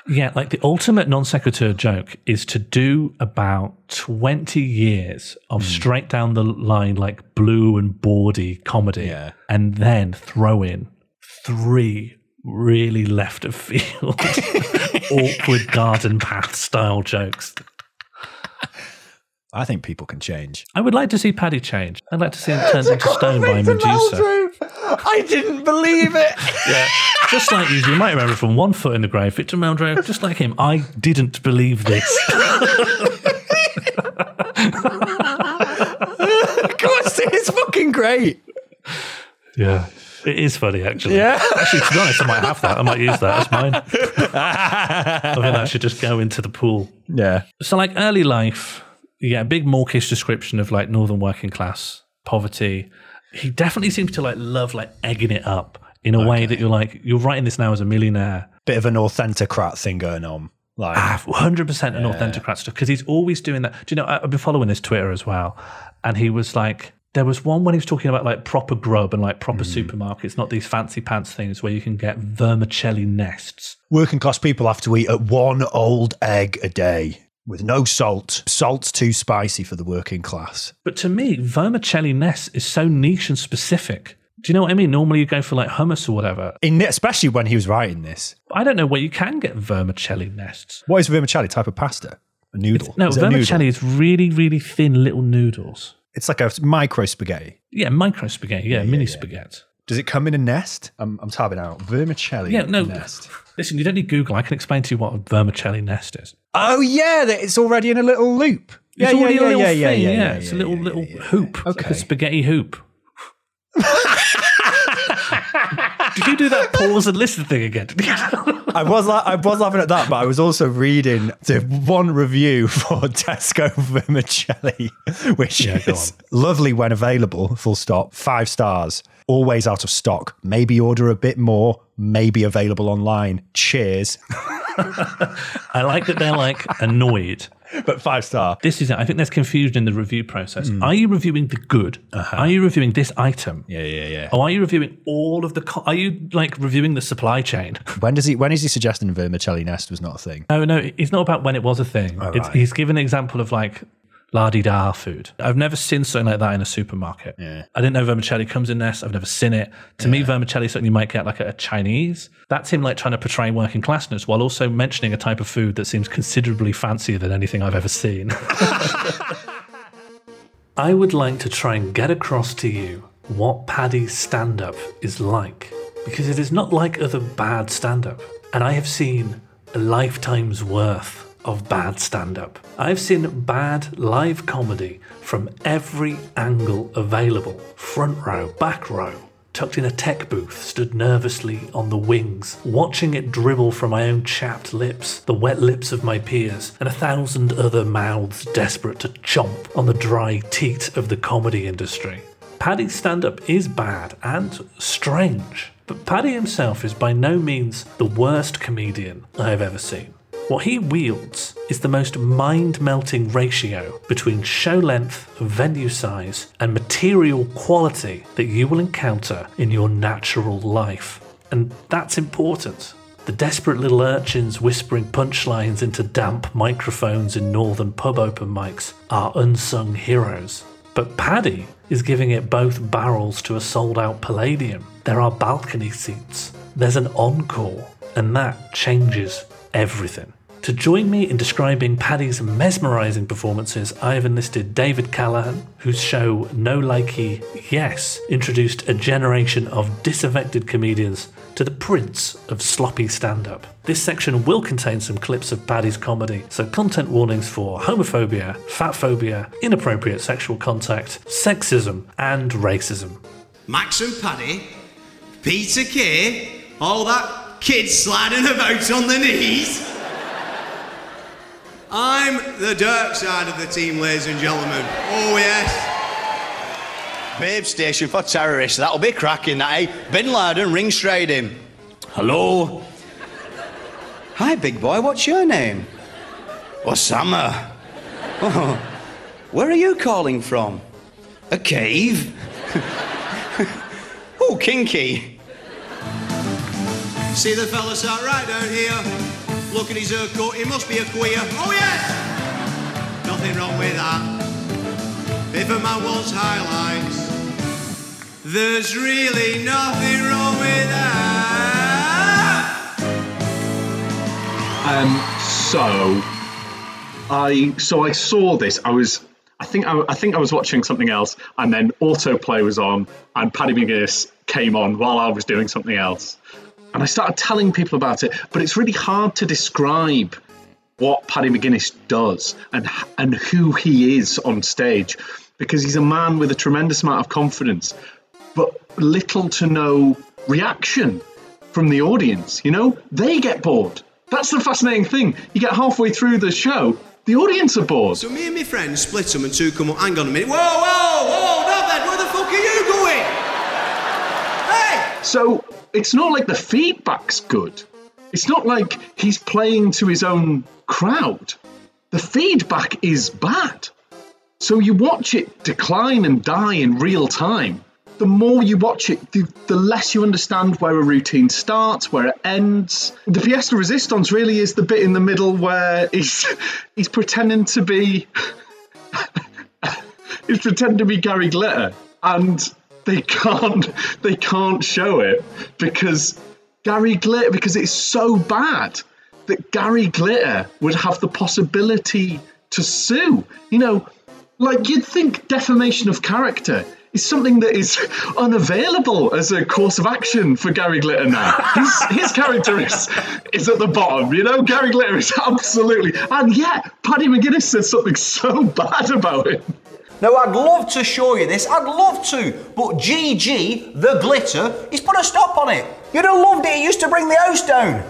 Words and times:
yeah, 0.07 0.31
like 0.35 0.49
the 0.49 0.59
ultimate 0.63 1.07
non 1.07 1.25
sequitur 1.25 1.73
joke 1.73 2.17
is 2.25 2.45
to 2.47 2.59
do 2.59 3.13
about 3.19 3.87
20 3.89 4.61
years 4.61 5.37
of 5.49 5.61
hmm. 5.63 5.67
straight 5.67 6.09
down 6.09 6.33
the 6.33 6.43
line, 6.43 6.95
like 6.95 7.35
blue 7.35 7.77
and 7.77 7.99
bawdy 7.99 8.57
comedy, 8.57 9.05
Yeah. 9.05 9.31
and 9.47 9.75
then 9.75 10.13
throw 10.13 10.63
in 10.63 10.87
three 11.45 12.15
really 12.43 13.05
left 13.05 13.45
of 13.45 13.55
field, 13.55 14.19
awkward 15.11 15.67
garden 15.71 16.19
path 16.19 16.55
style 16.55 17.01
jokes. 17.01 17.53
I 19.51 19.65
think 19.65 19.81
people 19.81 20.05
can 20.05 20.19
change. 20.19 20.65
I 20.75 20.81
would 20.81 20.93
like 20.93 21.09
to 21.09 21.17
see 21.17 21.31
Paddy 21.31 21.59
change. 21.59 22.03
I'd 22.11 22.19
like 22.19 22.33
to 22.33 22.39
see 22.39 22.51
him 22.51 22.59
turned 22.71 22.87
into 22.87 23.07
stone 23.07 23.41
by 23.41 23.63
Medusa. 23.63 24.51
I 24.61 25.25
didn't 25.27 25.63
believe 25.63 26.15
it. 26.15 26.33
Yeah. 26.67 26.87
Just 27.31 27.51
like 27.51 27.69
you, 27.69 27.77
you 27.77 27.95
might 27.95 28.11
remember 28.11 28.35
from 28.35 28.55
One 28.55 28.73
Foot 28.73 28.93
in 28.93 29.01
the 29.01 29.07
Grave, 29.07 29.33
Victor 29.33 29.57
Meldrew, 29.57 30.05
just 30.05 30.21
like 30.21 30.37
him, 30.37 30.53
I 30.59 30.83
didn't 30.99 31.41
believe 31.41 31.85
this. 31.85 32.05
of 32.29 32.35
course, 36.77 37.19
it's 37.19 37.49
fucking 37.49 37.91
great. 37.91 38.43
Yeah. 39.57 39.87
It 40.25 40.37
is 40.37 40.57
funny, 40.57 40.83
actually. 40.83 41.15
Yeah. 41.15 41.41
Actually, 41.55 41.79
to 41.81 41.93
be 41.93 41.99
honest, 41.99 42.21
I 42.21 42.27
might 42.27 42.43
have 42.43 42.61
that. 42.61 42.77
I 42.77 42.81
might 42.83 42.99
use 42.99 43.19
that 43.19 43.39
as 43.39 43.51
mine. 43.51 43.73
I 43.73 45.31
think 45.33 45.55
that 45.55 45.69
should 45.69 45.81
just 45.81 46.01
go 46.01 46.19
into 46.19 46.41
the 46.41 46.49
pool. 46.49 46.89
Yeah. 47.07 47.43
So, 47.61 47.77
like 47.77 47.93
early 47.95 48.23
life, 48.23 48.83
yeah, 49.19 49.43
big 49.43 49.65
mawkish 49.65 50.09
description 50.09 50.59
of 50.59 50.71
like 50.71 50.89
northern 50.89 51.19
working 51.19 51.49
class 51.49 52.03
poverty. 52.25 52.89
He 53.33 53.49
definitely 53.49 53.89
seems 53.91 54.11
to 54.13 54.21
like 54.21 54.35
love 54.37 54.73
like 54.73 54.91
egging 55.03 55.31
it 55.31 55.45
up 55.45 55.77
in 56.03 56.15
a 56.15 56.25
way 56.27 56.45
that 56.45 56.59
you're 56.59 56.69
like, 56.69 57.01
you're 57.03 57.19
writing 57.19 57.43
this 57.43 57.59
now 57.59 57.71
as 57.73 57.81
a 57.81 57.85
millionaire. 57.85 58.49
Bit 58.65 58.77
of 58.77 58.85
an 58.85 58.93
authenticrat 58.95 59.77
thing 59.77 59.97
going 59.97 60.23
on. 60.25 60.49
Like, 60.77 60.97
Ah, 60.97 61.21
100% 61.27 61.95
an 61.97 62.03
authenticrat 62.05 62.57
stuff 62.57 62.73
because 62.73 62.87
he's 62.87 63.03
always 63.03 63.41
doing 63.41 63.63
that. 63.63 63.73
Do 63.85 63.93
you 63.93 63.95
know, 63.97 64.05
I- 64.05 64.23
I've 64.23 64.29
been 64.29 64.39
following 64.39 64.69
his 64.69 64.79
Twitter 64.79 65.11
as 65.11 65.25
well. 65.25 65.57
And 66.05 66.15
he 66.17 66.29
was 66.29 66.55
like, 66.55 66.93
there 67.13 67.25
was 67.25 67.43
one 67.43 67.63
when 67.65 67.73
he 67.73 67.77
was 67.77 67.85
talking 67.85 68.07
about 68.07 68.23
like 68.23 68.45
proper 68.45 68.75
grub 68.75 69.13
and 69.13 69.21
like 69.21 69.39
proper 69.41 69.63
supermarkets, 69.65 70.37
not 70.37 70.49
these 70.49 70.65
fancy 70.65 71.01
pants 71.01 71.33
things 71.33 71.61
where 71.61 71.73
you 71.73 71.81
can 71.81 71.97
get 71.97 72.17
vermicelli 72.17 73.03
nests. 73.05 73.75
working 73.89 74.19
class 74.19 74.37
people 74.37 74.67
have 74.67 74.79
to 74.81 74.95
eat 74.95 75.09
at 75.09 75.19
one 75.21 75.63
old 75.73 76.13
egg 76.21 76.57
a 76.63 76.69
day 76.69 77.19
with 77.45 77.63
no 77.63 77.83
salt. 77.85 78.43
Salt's 78.47 78.91
too 78.91 79.13
spicy 79.13 79.63
for 79.63 79.75
the 79.75 79.83
working 79.83 80.21
class. 80.21 80.73
But 80.83 80.95
to 80.97 81.09
me, 81.09 81.37
vermicelli 81.39 82.13
nests 82.13 82.49
is 82.49 82.65
so 82.65 82.87
niche 82.87 83.29
and 83.29 83.37
specific. 83.37 84.17
Do 84.41 84.51
you 84.51 84.53
know 84.53 84.61
what 84.61 84.71
I 84.71 84.73
mean? 84.75 84.91
Normally 84.91 85.19
you 85.19 85.25
go 85.25 85.41
for 85.41 85.55
like 85.55 85.69
hummus 85.69 86.07
or 86.07 86.13
whatever. 86.13 86.55
In, 86.61 86.81
especially 86.81 87.29
when 87.29 87.45
he 87.45 87.55
was 87.55 87.67
writing 87.67 88.03
this. 88.03 88.35
I 88.53 88.63
don't 88.63 88.77
know 88.77 88.85
where 88.85 89.01
you 89.01 89.09
can 89.09 89.39
get 89.39 89.55
vermicelli 89.55 90.29
nests. 90.29 90.83
What 90.87 90.99
is 90.99 91.07
vermicelli? 91.09 91.49
Type 91.49 91.67
of 91.67 91.75
pasta? 91.75 92.19
A 92.53 92.57
noodle? 92.57 92.93
No, 92.97 93.09
Is 93.09 93.17
vermicelli 93.17 93.67
is 93.67 93.83
really, 93.83 94.29
really 94.29 94.59
thin 94.59 95.03
little 95.03 95.21
noodles. 95.21 95.95
It's 96.13 96.27
like 96.29 96.41
a 96.41 96.49
micro 96.61 97.05
spaghetti. 97.05 97.59
Yeah, 97.71 97.89
micro 97.89 98.27
spaghetti. 98.29 98.69
Yeah, 98.69 98.83
mini 98.83 99.05
spaghetti. 99.05 99.59
Does 99.87 99.97
it 99.97 100.03
come 100.07 100.27
in 100.27 100.33
a 100.33 100.37
nest? 100.37 100.91
I'm, 100.99 101.19
I'm 101.21 101.29
tabbing 101.29 101.59
out. 101.59 101.81
Vermicelli 101.81 102.51
Yeah, 102.53 102.61
no. 102.61 102.83
nest. 102.83 103.27
Listen, 103.59 103.77
you 103.77 103.83
don't 103.83 103.95
need 103.95 104.07
Google. 104.07 104.35
I 104.37 104.41
can 104.41 104.53
explain 104.53 104.83
to 104.83 104.95
you 104.95 104.97
what 104.97 105.13
a 105.13 105.17
vermicelli 105.17 105.81
nest 105.81 106.15
is. 106.15 106.33
Oh, 106.53 106.79
yeah, 106.79 107.25
it's 107.27 107.57
already 107.57 107.89
in 107.91 107.97
a 107.97 108.03
little 108.03 108.37
loop. 108.37 108.71
Yeah, 108.95 109.07
It's 109.07 109.13
yeah, 109.15 109.19
already 109.19 109.35
yeah, 109.35 109.41
a 109.41 109.43
little 109.43 109.59
yeah, 109.59 109.67
thing. 109.67 109.79
yeah, 109.81 109.89
yeah, 109.91 110.09
yeah, 110.09 110.17
yeah, 110.17 110.33
it's 110.35 110.51
a 110.53 110.55
little 110.55 110.77
little 110.77 111.03
hoop, 111.03 111.57
It's 111.57 111.65
like 111.65 111.77
Okay. 111.81 111.89
a 111.89 111.93
spaghetti 111.93 112.41
hoop. 112.43 112.77
Did 116.15 116.25
you 116.27 116.37
do 116.37 116.47
that 116.49 116.69
pause 116.71 117.05
and 117.07 117.17
listen 117.17 117.43
thing 117.43 117.63
again? 117.63 117.87
I 118.75 118.83
was 118.83 119.07
la- 119.07 119.23
I 119.25 119.35
was 119.35 119.59
laughing 119.59 119.81
at 119.81 119.87
that, 119.89 120.09
but 120.09 120.17
I 120.17 120.25
was 120.25 120.39
also 120.39 120.67
reading 120.67 121.31
the 121.43 121.59
one 121.85 122.11
review 122.11 122.67
for 122.69 123.01
Tesco 123.01 123.73
vermicelli, 123.75 124.89
which 125.35 125.61
Yeah, 125.65 125.79
is 125.87 126.13
lovely 126.31 126.73
when 126.73 126.91
available. 126.91 127.55
Full 127.55 127.75
stop. 127.75 128.13
Five 128.13 128.49
stars. 128.49 129.03
Always 129.27 129.67
out 129.67 129.83
of 129.83 129.89
stock. 129.89 130.35
Maybe 130.43 130.79
order 130.79 131.09
a 131.09 131.15
bit 131.15 131.37
more. 131.37 131.81
Maybe 131.97 132.43
available 132.43 132.89
online. 132.89 133.41
Cheers. 133.53 134.17
I 135.73 135.81
like 135.83 136.05
that 136.07 136.17
they're 136.17 136.35
like 136.35 136.65
annoyed. 136.81 137.47
But 137.85 138.01
five 138.01 138.25
star. 138.25 138.57
This 138.61 138.81
is 138.81 138.89
it. 138.89 138.97
I 138.97 139.05
think 139.05 139.17
there's 139.17 139.29
confusion 139.29 139.77
in 139.77 139.85
the 139.85 139.93
review 139.93 140.23
process. 140.23 140.69
Hmm. 140.69 140.83
Are 140.83 140.93
you 140.93 141.07
reviewing 141.07 141.47
the 141.47 141.55
good? 141.55 141.99
Uh-huh. 142.13 142.37
Are 142.37 142.47
you 142.47 142.63
reviewing 142.63 142.91
this 142.93 143.11
item? 143.17 143.65
Yeah, 143.67 143.81
yeah, 143.83 144.07
yeah. 144.07 144.29
Or 144.31 144.43
are 144.43 144.51
you 144.51 144.59
reviewing 144.59 144.97
all 145.05 145.45
of 145.45 145.53
the? 145.53 145.61
Co- 145.61 145.83
are 145.85 145.93
you 145.93 146.29
like 146.33 146.57
reviewing 146.57 146.93
the 146.95 147.01
supply 147.01 147.41
chain? 147.41 147.77
When 147.99 148.13
does 148.13 148.25
he? 148.25 148.35
When 148.35 148.51
is 148.51 148.61
he 148.61 148.67
suggesting 148.67 149.13
vermicelli 149.13 149.63
nest 149.63 149.91
was 149.91 150.01
not 150.01 150.15
a 150.15 150.17
thing? 150.17 150.45
No, 150.49 150.65
no, 150.65 150.77
it's 150.97 151.11
not 151.11 151.21
about 151.21 151.43
when 151.43 151.55
it 151.55 151.63
was 151.63 151.79
a 151.79 151.85
thing. 151.85 152.17
Oh, 152.21 152.31
it's, 152.31 152.47
right. 152.47 152.55
He's 152.55 152.73
given 152.73 152.97
an 152.97 153.01
example 153.01 153.41
of 153.41 153.51
like 153.51 153.83
la 154.31 154.49
di 154.49 154.61
da 154.61 154.91
food. 154.91 155.31
I've 155.39 155.57
never 155.57 155.75
seen 155.75 156.03
something 156.03 156.27
like 156.27 156.39
that 156.39 156.53
in 156.53 156.61
a 156.61 156.65
supermarket. 156.65 157.35
Yeah. 157.37 157.65
I 157.75 157.81
didn't 157.81 157.93
know 157.93 158.05
vermicelli 158.05 158.45
comes 158.45 158.69
in 158.69 158.77
this. 158.77 159.03
I've 159.03 159.13
never 159.13 159.25
seen 159.25 159.53
it. 159.53 159.71
To 159.99 160.07
me, 160.07 160.21
vermicelli 160.21 160.65
is 160.65 160.73
something 160.73 160.85
you 160.85 160.91
might 160.91 161.11
get 161.11 161.25
like 161.25 161.41
at 161.41 161.47
a 161.47 161.53
Chinese. 161.53 162.29
That's 162.49 162.69
him 162.69 162.81
like 162.81 162.97
trying 162.97 163.11
to 163.13 163.17
portray 163.17 163.51
working 163.51 163.81
classness 163.81 164.27
while 164.27 164.41
also 164.41 164.69
mentioning 164.69 165.13
a 165.13 165.17
type 165.17 165.39
of 165.39 165.47
food 165.47 165.75
that 165.75 165.85
seems 165.85 166.07
considerably 166.07 166.73
fancier 166.73 167.17
than 167.17 167.31
anything 167.31 167.61
I've 167.61 167.75
ever 167.75 167.89
seen. 167.89 168.31
I 170.77 170.93
would 170.93 171.13
like 171.13 171.39
to 171.39 171.49
try 171.49 171.75
and 171.75 171.93
get 171.93 172.09
across 172.09 172.53
to 172.55 172.69
you 172.69 173.03
what 173.27 173.67
Paddy's 173.67 174.17
stand 174.17 174.61
up 174.61 174.75
is 175.01 175.19
like, 175.19 175.71
because 176.05 176.29
it 176.29 176.39
is 176.39 176.51
not 176.51 176.73
like 176.73 177.01
other 177.01 177.19
bad 177.19 177.69
stand 177.69 178.07
up. 178.07 178.21
And 178.53 178.63
I 178.63 178.71
have 178.71 178.87
seen 178.87 179.41
a 179.75 179.79
lifetime's 179.79 180.63
worth 180.63 181.28
of 181.45 181.69
bad 181.69 181.99
stand 181.99 182.37
up. 182.37 182.59
I've 182.77 182.99
seen 182.99 183.41
bad 183.41 183.97
live 183.97 184.45
comedy 184.45 184.99
from 185.21 185.49
every 185.65 186.17
angle 186.35 186.91
available 186.95 187.59
front 187.75 188.25
row, 188.25 188.53
back 188.59 188.89
row. 188.89 189.13
Tucked 189.51 189.77
in 189.77 189.85
a 189.85 189.91
tech 189.91 190.29
booth, 190.29 190.61
stood 190.61 190.93
nervously 190.93 191.59
on 191.73 191.89
the 191.89 191.97
wings, 191.97 192.57
watching 192.63 193.13
it 193.13 193.31
dribble 193.31 193.71
from 193.71 193.91
my 193.91 194.03
own 194.03 194.23
chapped 194.23 194.73
lips, 194.73 195.19
the 195.21 195.33
wet 195.33 195.61
lips 195.61 195.91
of 195.91 196.03
my 196.03 196.19
peers, 196.19 196.77
and 196.79 196.87
a 196.87 196.93
thousand 196.93 197.53
other 197.53 197.83
mouths 197.83 198.45
desperate 198.53 198.99
to 198.99 199.09
chomp 199.09 199.75
on 199.75 199.85
the 199.85 199.93
dry 199.93 200.39
teat 200.49 200.95
of 200.95 201.09
the 201.09 201.17
comedy 201.17 201.67
industry. 201.67 202.21
Paddy's 202.59 202.95
stand 202.95 203.25
up 203.25 203.49
is 203.49 203.67
bad 203.67 204.15
and 204.21 204.69
strange, 204.77 205.71
but 205.87 206.05
Paddy 206.05 206.33
himself 206.33 206.85
is 206.85 206.93
by 206.93 207.11
no 207.11 207.39
means 207.39 207.85
the 207.97 208.05
worst 208.05 208.59
comedian 208.59 209.25
I 209.37 209.49
have 209.49 209.61
ever 209.61 209.79
seen. 209.79 210.13
What 210.49 210.63
he 210.63 210.79
wields 210.79 211.55
is 211.69 211.79
the 211.79 211.87
most 211.87 212.17
mind 212.17 212.81
melting 212.81 213.29
ratio 213.29 213.99
between 214.07 214.41
show 214.41 214.79
length, 214.79 215.31
venue 215.37 215.89
size, 215.89 216.51
and 216.59 216.73
material 216.73 217.45
quality 217.53 218.23
that 218.33 218.45
you 218.45 218.67
will 218.67 218.79
encounter 218.79 219.45
in 219.59 219.69
your 219.69 219.87
natural 219.87 220.59
life. 220.59 221.23
And 221.51 221.71
that's 221.89 222.17
important. 222.17 222.95
The 223.25 223.31
desperate 223.31 223.77
little 223.77 224.01
urchins 224.01 224.59
whispering 224.59 225.05
punchlines 225.05 225.83
into 225.83 226.01
damp 226.01 226.55
microphones 226.55 227.37
in 227.37 227.51
northern 227.51 227.91
pub 227.91 228.17
open 228.17 228.47
mics 228.47 228.93
are 229.11 229.31
unsung 229.35 229.93
heroes. 229.93 230.63
But 230.95 231.15
Paddy 231.15 231.67
is 231.91 232.01
giving 232.01 232.31
it 232.31 232.49
both 232.49 232.89
barrels 232.89 233.43
to 233.43 233.55
a 233.55 233.61
sold 233.61 233.99
out 233.99 234.21
Palladium. 234.21 234.83
There 235.03 235.21
are 235.21 235.29
balcony 235.29 235.91
seats, 235.91 236.53
there's 236.75 236.95
an 236.95 237.05
encore, 237.09 237.87
and 238.15 238.35
that 238.35 238.73
changes 238.73 239.45
everything. 239.75 240.33
To 240.63 240.73
join 240.73 241.09
me 241.09 241.27
in 241.27 241.37
describing 241.37 241.95
Paddy's 241.95 242.41
mesmerising 242.41 243.27
performances, 243.27 243.93
I 244.01 244.15
have 244.15 244.25
enlisted 244.25 244.75
David 244.75 245.11
Callahan, 245.11 245.65
whose 245.77 246.01
show 246.01 246.49
No 246.53 246.79
Likey 246.79 247.43
Yes 247.71 248.19
introduced 248.29 248.87
a 248.89 248.93
generation 248.93 249.67
of 249.69 250.03
disaffected 250.03 250.67
comedians 250.67 251.29
to 251.55 251.63
the 251.63 251.71
prince 251.71 252.35
of 252.49 252.61
sloppy 252.61 253.07
stand 253.07 253.47
up. 253.47 253.67
This 253.83 254.03
section 254.03 254.43
will 254.43 254.61
contain 254.61 254.99
some 254.99 255.17
clips 255.17 255.51
of 255.51 255.65
Paddy's 255.65 255.97
comedy, 255.97 256.43
so 256.49 256.65
content 256.65 257.09
warnings 257.09 257.47
for 257.47 257.79
homophobia, 257.79 258.55
fatphobia, 258.67 259.51
inappropriate 259.61 260.21
sexual 260.21 260.57
contact, 260.57 261.25
sexism, 261.25 262.03
and 262.17 262.51
racism. 262.51 263.17
Max 263.67 264.01
and 264.01 264.13
Paddy, 264.21 264.63
Peter 265.41 265.85
Kay, 265.85 266.63
all 266.81 267.05
that 267.05 267.61
kids 267.61 267.93
sliding 267.97 268.45
about 268.45 268.91
on 268.91 269.07
the 269.07 269.17
knees. 269.17 269.98
I'm 271.91 272.59
the 272.59 272.75
dark 272.75 273.15
side 273.15 273.47
of 273.47 273.57
the 273.57 273.65
team, 273.65 273.99
ladies 273.99 274.27
and 274.27 274.39
gentlemen. 274.39 274.85
Oh, 275.09 275.37
yes. 275.37 275.97
Babe 277.39 277.65
station 277.65 278.07
for 278.07 278.21
terrorists. 278.21 278.77
That'll 278.77 278.99
be 278.99 279.11
cracking, 279.11 279.57
that, 279.57 279.81
eh? 279.81 280.11
Bin 280.11 280.31
Laden 280.31 280.71
ring 280.71 280.91
straight 280.91 281.29
him. 281.29 281.57
Hello? 282.09 282.83
Hi, 284.35 284.53
big 284.55 284.79
boy, 284.79 285.01
what's 285.01 285.25
your 285.25 285.45
name? 285.45 285.87
Osama. 286.83 287.71
Oh, 288.41 288.75
where 289.51 289.67
are 289.69 289.75
you 289.75 289.95
calling 289.95 290.41
from? 290.41 290.81
A 291.49 291.57
cave? 291.57 292.35
oh, 294.39 294.57
kinky. 294.61 295.39
See 297.33 297.55
the 297.55 297.65
fella 297.65 297.95
sat 297.95 298.21
right 298.21 298.47
down 298.47 298.69
here. 298.69 299.38
Look 299.73 299.91
at 299.91 299.97
his 299.97 300.09
haircut, 300.09 300.55
he 300.55 300.65
must 300.65 300.89
be 300.89 300.97
a 300.97 301.05
queer. 301.05 301.37
Oh, 301.37 301.71
yes! 301.71 303.25
Nothing 303.25 303.55
wrong 303.55 303.77
with 303.77 303.95
that. 303.95 304.39
If 305.53 305.69
a 305.69 305.79
man 305.79 306.03
wants 306.03 306.31
highlights, 306.33 307.29
there's 308.43 308.95
really 308.97 309.63
nothing 309.63 310.23
wrong 310.23 310.57
with 310.59 310.89
that. 310.89 311.19
Um, 314.89 315.21
so 315.39 316.23
I 317.29 317.75
so 317.77 318.03
I 318.03 318.11
saw 318.11 318.57
this. 318.57 318.79
I 318.83 318.89
was 318.89 319.23
I 319.59 319.65
think 319.65 319.85
I, 319.85 320.01
I 320.09 320.15
think 320.15 320.33
I 320.33 320.39
was 320.39 320.51
watching 320.51 320.83
something 320.83 321.09
else, 321.11 321.35
and 321.59 321.71
then 321.71 321.91
autoplay 322.01 322.63
was 322.63 322.79
on, 322.79 323.07
and 323.35 323.53
Paddy 323.53 323.73
McGuinness 323.73 324.31
came 324.47 324.75
on 324.75 324.97
while 324.97 325.19
I 325.19 325.27
was 325.27 325.45
doing 325.45 325.67
something 325.67 325.95
else, 325.95 326.38
and 326.93 327.03
I 327.03 327.05
started 327.05 327.37
telling 327.37 327.71
people 327.71 327.97
about 327.97 328.23
it. 328.23 328.33
But 328.51 328.61
it's 328.61 328.77
really 328.77 328.91
hard 328.91 329.35
to 329.37 329.45
describe 329.45 330.35
what 330.97 331.27
Paddy 331.27 331.49
McGuinness 331.49 331.95
does 332.07 332.55
and 332.73 332.87
and 333.17 333.33
who 333.33 333.71
he 333.71 334.17
is 334.17 334.37
on 334.39 334.63
stage, 334.63 335.17
because 335.57 335.83
he's 335.83 335.95
a 335.95 336.01
man 336.01 336.39
with 336.39 336.51
a 336.51 336.55
tremendous 336.55 337.03
amount 337.03 337.21
of 337.21 337.29
confidence, 337.29 337.93
but 338.55 338.79
little 338.97 339.49
to 339.49 339.67
no 339.67 340.17
reaction 340.47 341.21
from 341.71 341.89
the 341.89 342.01
audience. 342.01 342.61
You 342.65 342.71
know, 342.71 342.97
they 343.11 343.39
get 343.39 343.61
bored. 343.61 344.01
That's 344.29 344.51
the 344.51 344.59
fascinating 344.59 345.05
thing. 345.05 345.35
You 345.53 345.61
get 345.61 345.73
halfway 345.73 346.11
through 346.11 346.37
the 346.39 346.51
show, 346.51 346.97
the 347.25 347.35
audience 347.35 347.77
are 347.77 347.85
bored. 347.85 348.17
So 348.17 348.29
me 348.29 348.47
and 348.47 348.55
my 348.55 348.63
friends 348.63 349.01
split 349.01 349.27
them 349.27 349.43
and 349.45 349.53
two 349.53 349.71
come 349.71 349.89
up. 349.89 349.97
Hang 349.97 350.17
on 350.19 350.27
a 350.27 350.31
minute. 350.31 350.49
Whoa, 350.49 350.55
whoa, 350.55 351.25
whoa, 351.29 351.61
not 351.67 351.87
that. 351.89 352.05
Where 352.07 352.17
the 352.17 352.25
fuck 352.25 352.47
are 352.47 352.53
you 352.53 352.85
going? 352.91 353.23
Hey! 354.69 355.08
So 355.21 355.63
it's 355.93 356.13
not 356.13 356.31
like 356.31 356.47
the 356.47 356.55
feedback's 356.55 357.41
good. 357.41 357.81
It's 358.31 358.47
not 358.47 358.65
like 358.65 358.99
he's 359.19 359.37
playing 359.37 359.91
to 359.93 360.07
his 360.07 360.23
own 360.23 360.63
crowd. 360.85 361.53
The 362.11 362.19
feedback 362.19 363.03
is 363.03 363.29
bad. 363.29 363.89
So 364.59 364.79
you 364.79 364.93
watch 364.93 365.33
it 365.33 365.63
decline 365.63 366.25
and 366.25 366.43
die 366.43 366.75
in 366.75 366.99
real 366.99 367.27
time. 367.27 367.83
The 368.17 368.25
more 368.25 368.61
you 368.61 368.77
watch 368.77 369.09
it, 369.09 369.31
the, 369.31 369.49
the 369.67 369.77
less 369.77 370.13
you 370.13 370.23
understand 370.23 370.75
where 370.81 370.91
a 370.91 371.01
routine 371.01 371.47
starts, 371.47 372.11
where 372.11 372.27
it 372.27 372.35
ends. 372.43 373.13
The 373.25 373.39
Fiesta 373.39 373.77
Resistance 373.77 374.33
really 374.33 374.59
is 374.59 374.73
the 374.73 374.81
bit 374.83 375.01
in 375.01 375.13
the 375.13 375.21
middle 375.21 375.55
where 375.55 376.09
he's 376.11 376.45
he's 376.95 377.07
pretending 377.07 377.63
to 377.65 377.81
be 377.81 378.27
he's 380.47 380.59
pretending 380.59 380.97
to 380.97 381.05
be 381.05 381.17
Gary 381.17 381.49
Glitter, 381.49 381.93
and 382.21 382.61
they 383.05 383.21
can't 383.21 383.89
they 384.21 384.35
can't 384.35 384.83
show 384.83 385.19
it 385.19 385.43
because 385.77 386.39
Gary 386.83 387.15
Glitter 387.15 387.51
because 387.51 387.75
it's 387.75 387.91
so 387.91 388.37
bad 388.37 389.01
that 389.47 389.71
Gary 389.71 390.07
Glitter 390.07 390.69
would 390.81 390.95
have 390.95 391.19
the 391.19 391.27
possibility 391.27 392.39
to 392.71 392.83
sue. 392.83 393.43
You 393.69 393.79
know, 393.79 394.07
like 394.57 394.89
you'd 394.89 395.05
think 395.05 395.47
defamation 395.47 396.09
of 396.09 396.21
character 396.21 396.85
is 397.13 397.25
something 397.25 397.61
that 397.61 397.75
is 397.75 397.97
unavailable 398.37 399.33
as 399.33 399.51
a 399.51 399.65
course 399.65 399.97
of 399.99 400.05
action 400.05 400.55
for 400.55 400.71
Gary 400.71 400.99
Glitter 400.99 401.25
now. 401.25 401.51
His, 401.73 402.03
his 402.11 402.31
character 402.31 402.79
is, 402.79 403.09
is 403.51 403.67
at 403.67 403.79
the 403.79 403.87
bottom, 403.87 404.33
you 404.33 404.43
know? 404.43 404.61
Gary 404.61 404.91
Glitter 404.91 405.17
is 405.17 405.33
absolutely. 405.47 406.13
And 406.29 406.55
yet, 406.55 406.91
Paddy 407.03 407.27
McGuinness 407.27 407.63
says 407.63 407.89
something 407.89 408.15
so 408.15 408.63
bad 408.63 409.09
about 409.09 409.47
him. 409.47 409.63
Now, 410.21 410.35
I'd 410.35 410.55
love 410.55 410.89
to 410.91 411.03
show 411.03 411.35
you 411.35 411.47
this, 411.47 411.67
I'd 411.67 411.85
love 411.85 412.25
to, 412.27 412.51
but 412.75 412.97
GG, 412.97 413.99
the 413.99 414.19
glitter, 414.21 414.87
he's 414.91 415.01
put 415.01 415.17
a 415.17 415.23
stop 415.23 415.57
on 415.57 415.69
it. 415.69 415.85
You'd 416.13 416.25
have 416.25 416.37
loved 416.37 416.65
it, 416.65 416.77
it 416.77 416.83
used 416.83 416.99
to 417.01 417.07
bring 417.07 417.29
the 417.29 417.37
house 417.37 417.65
down. 417.65 418.03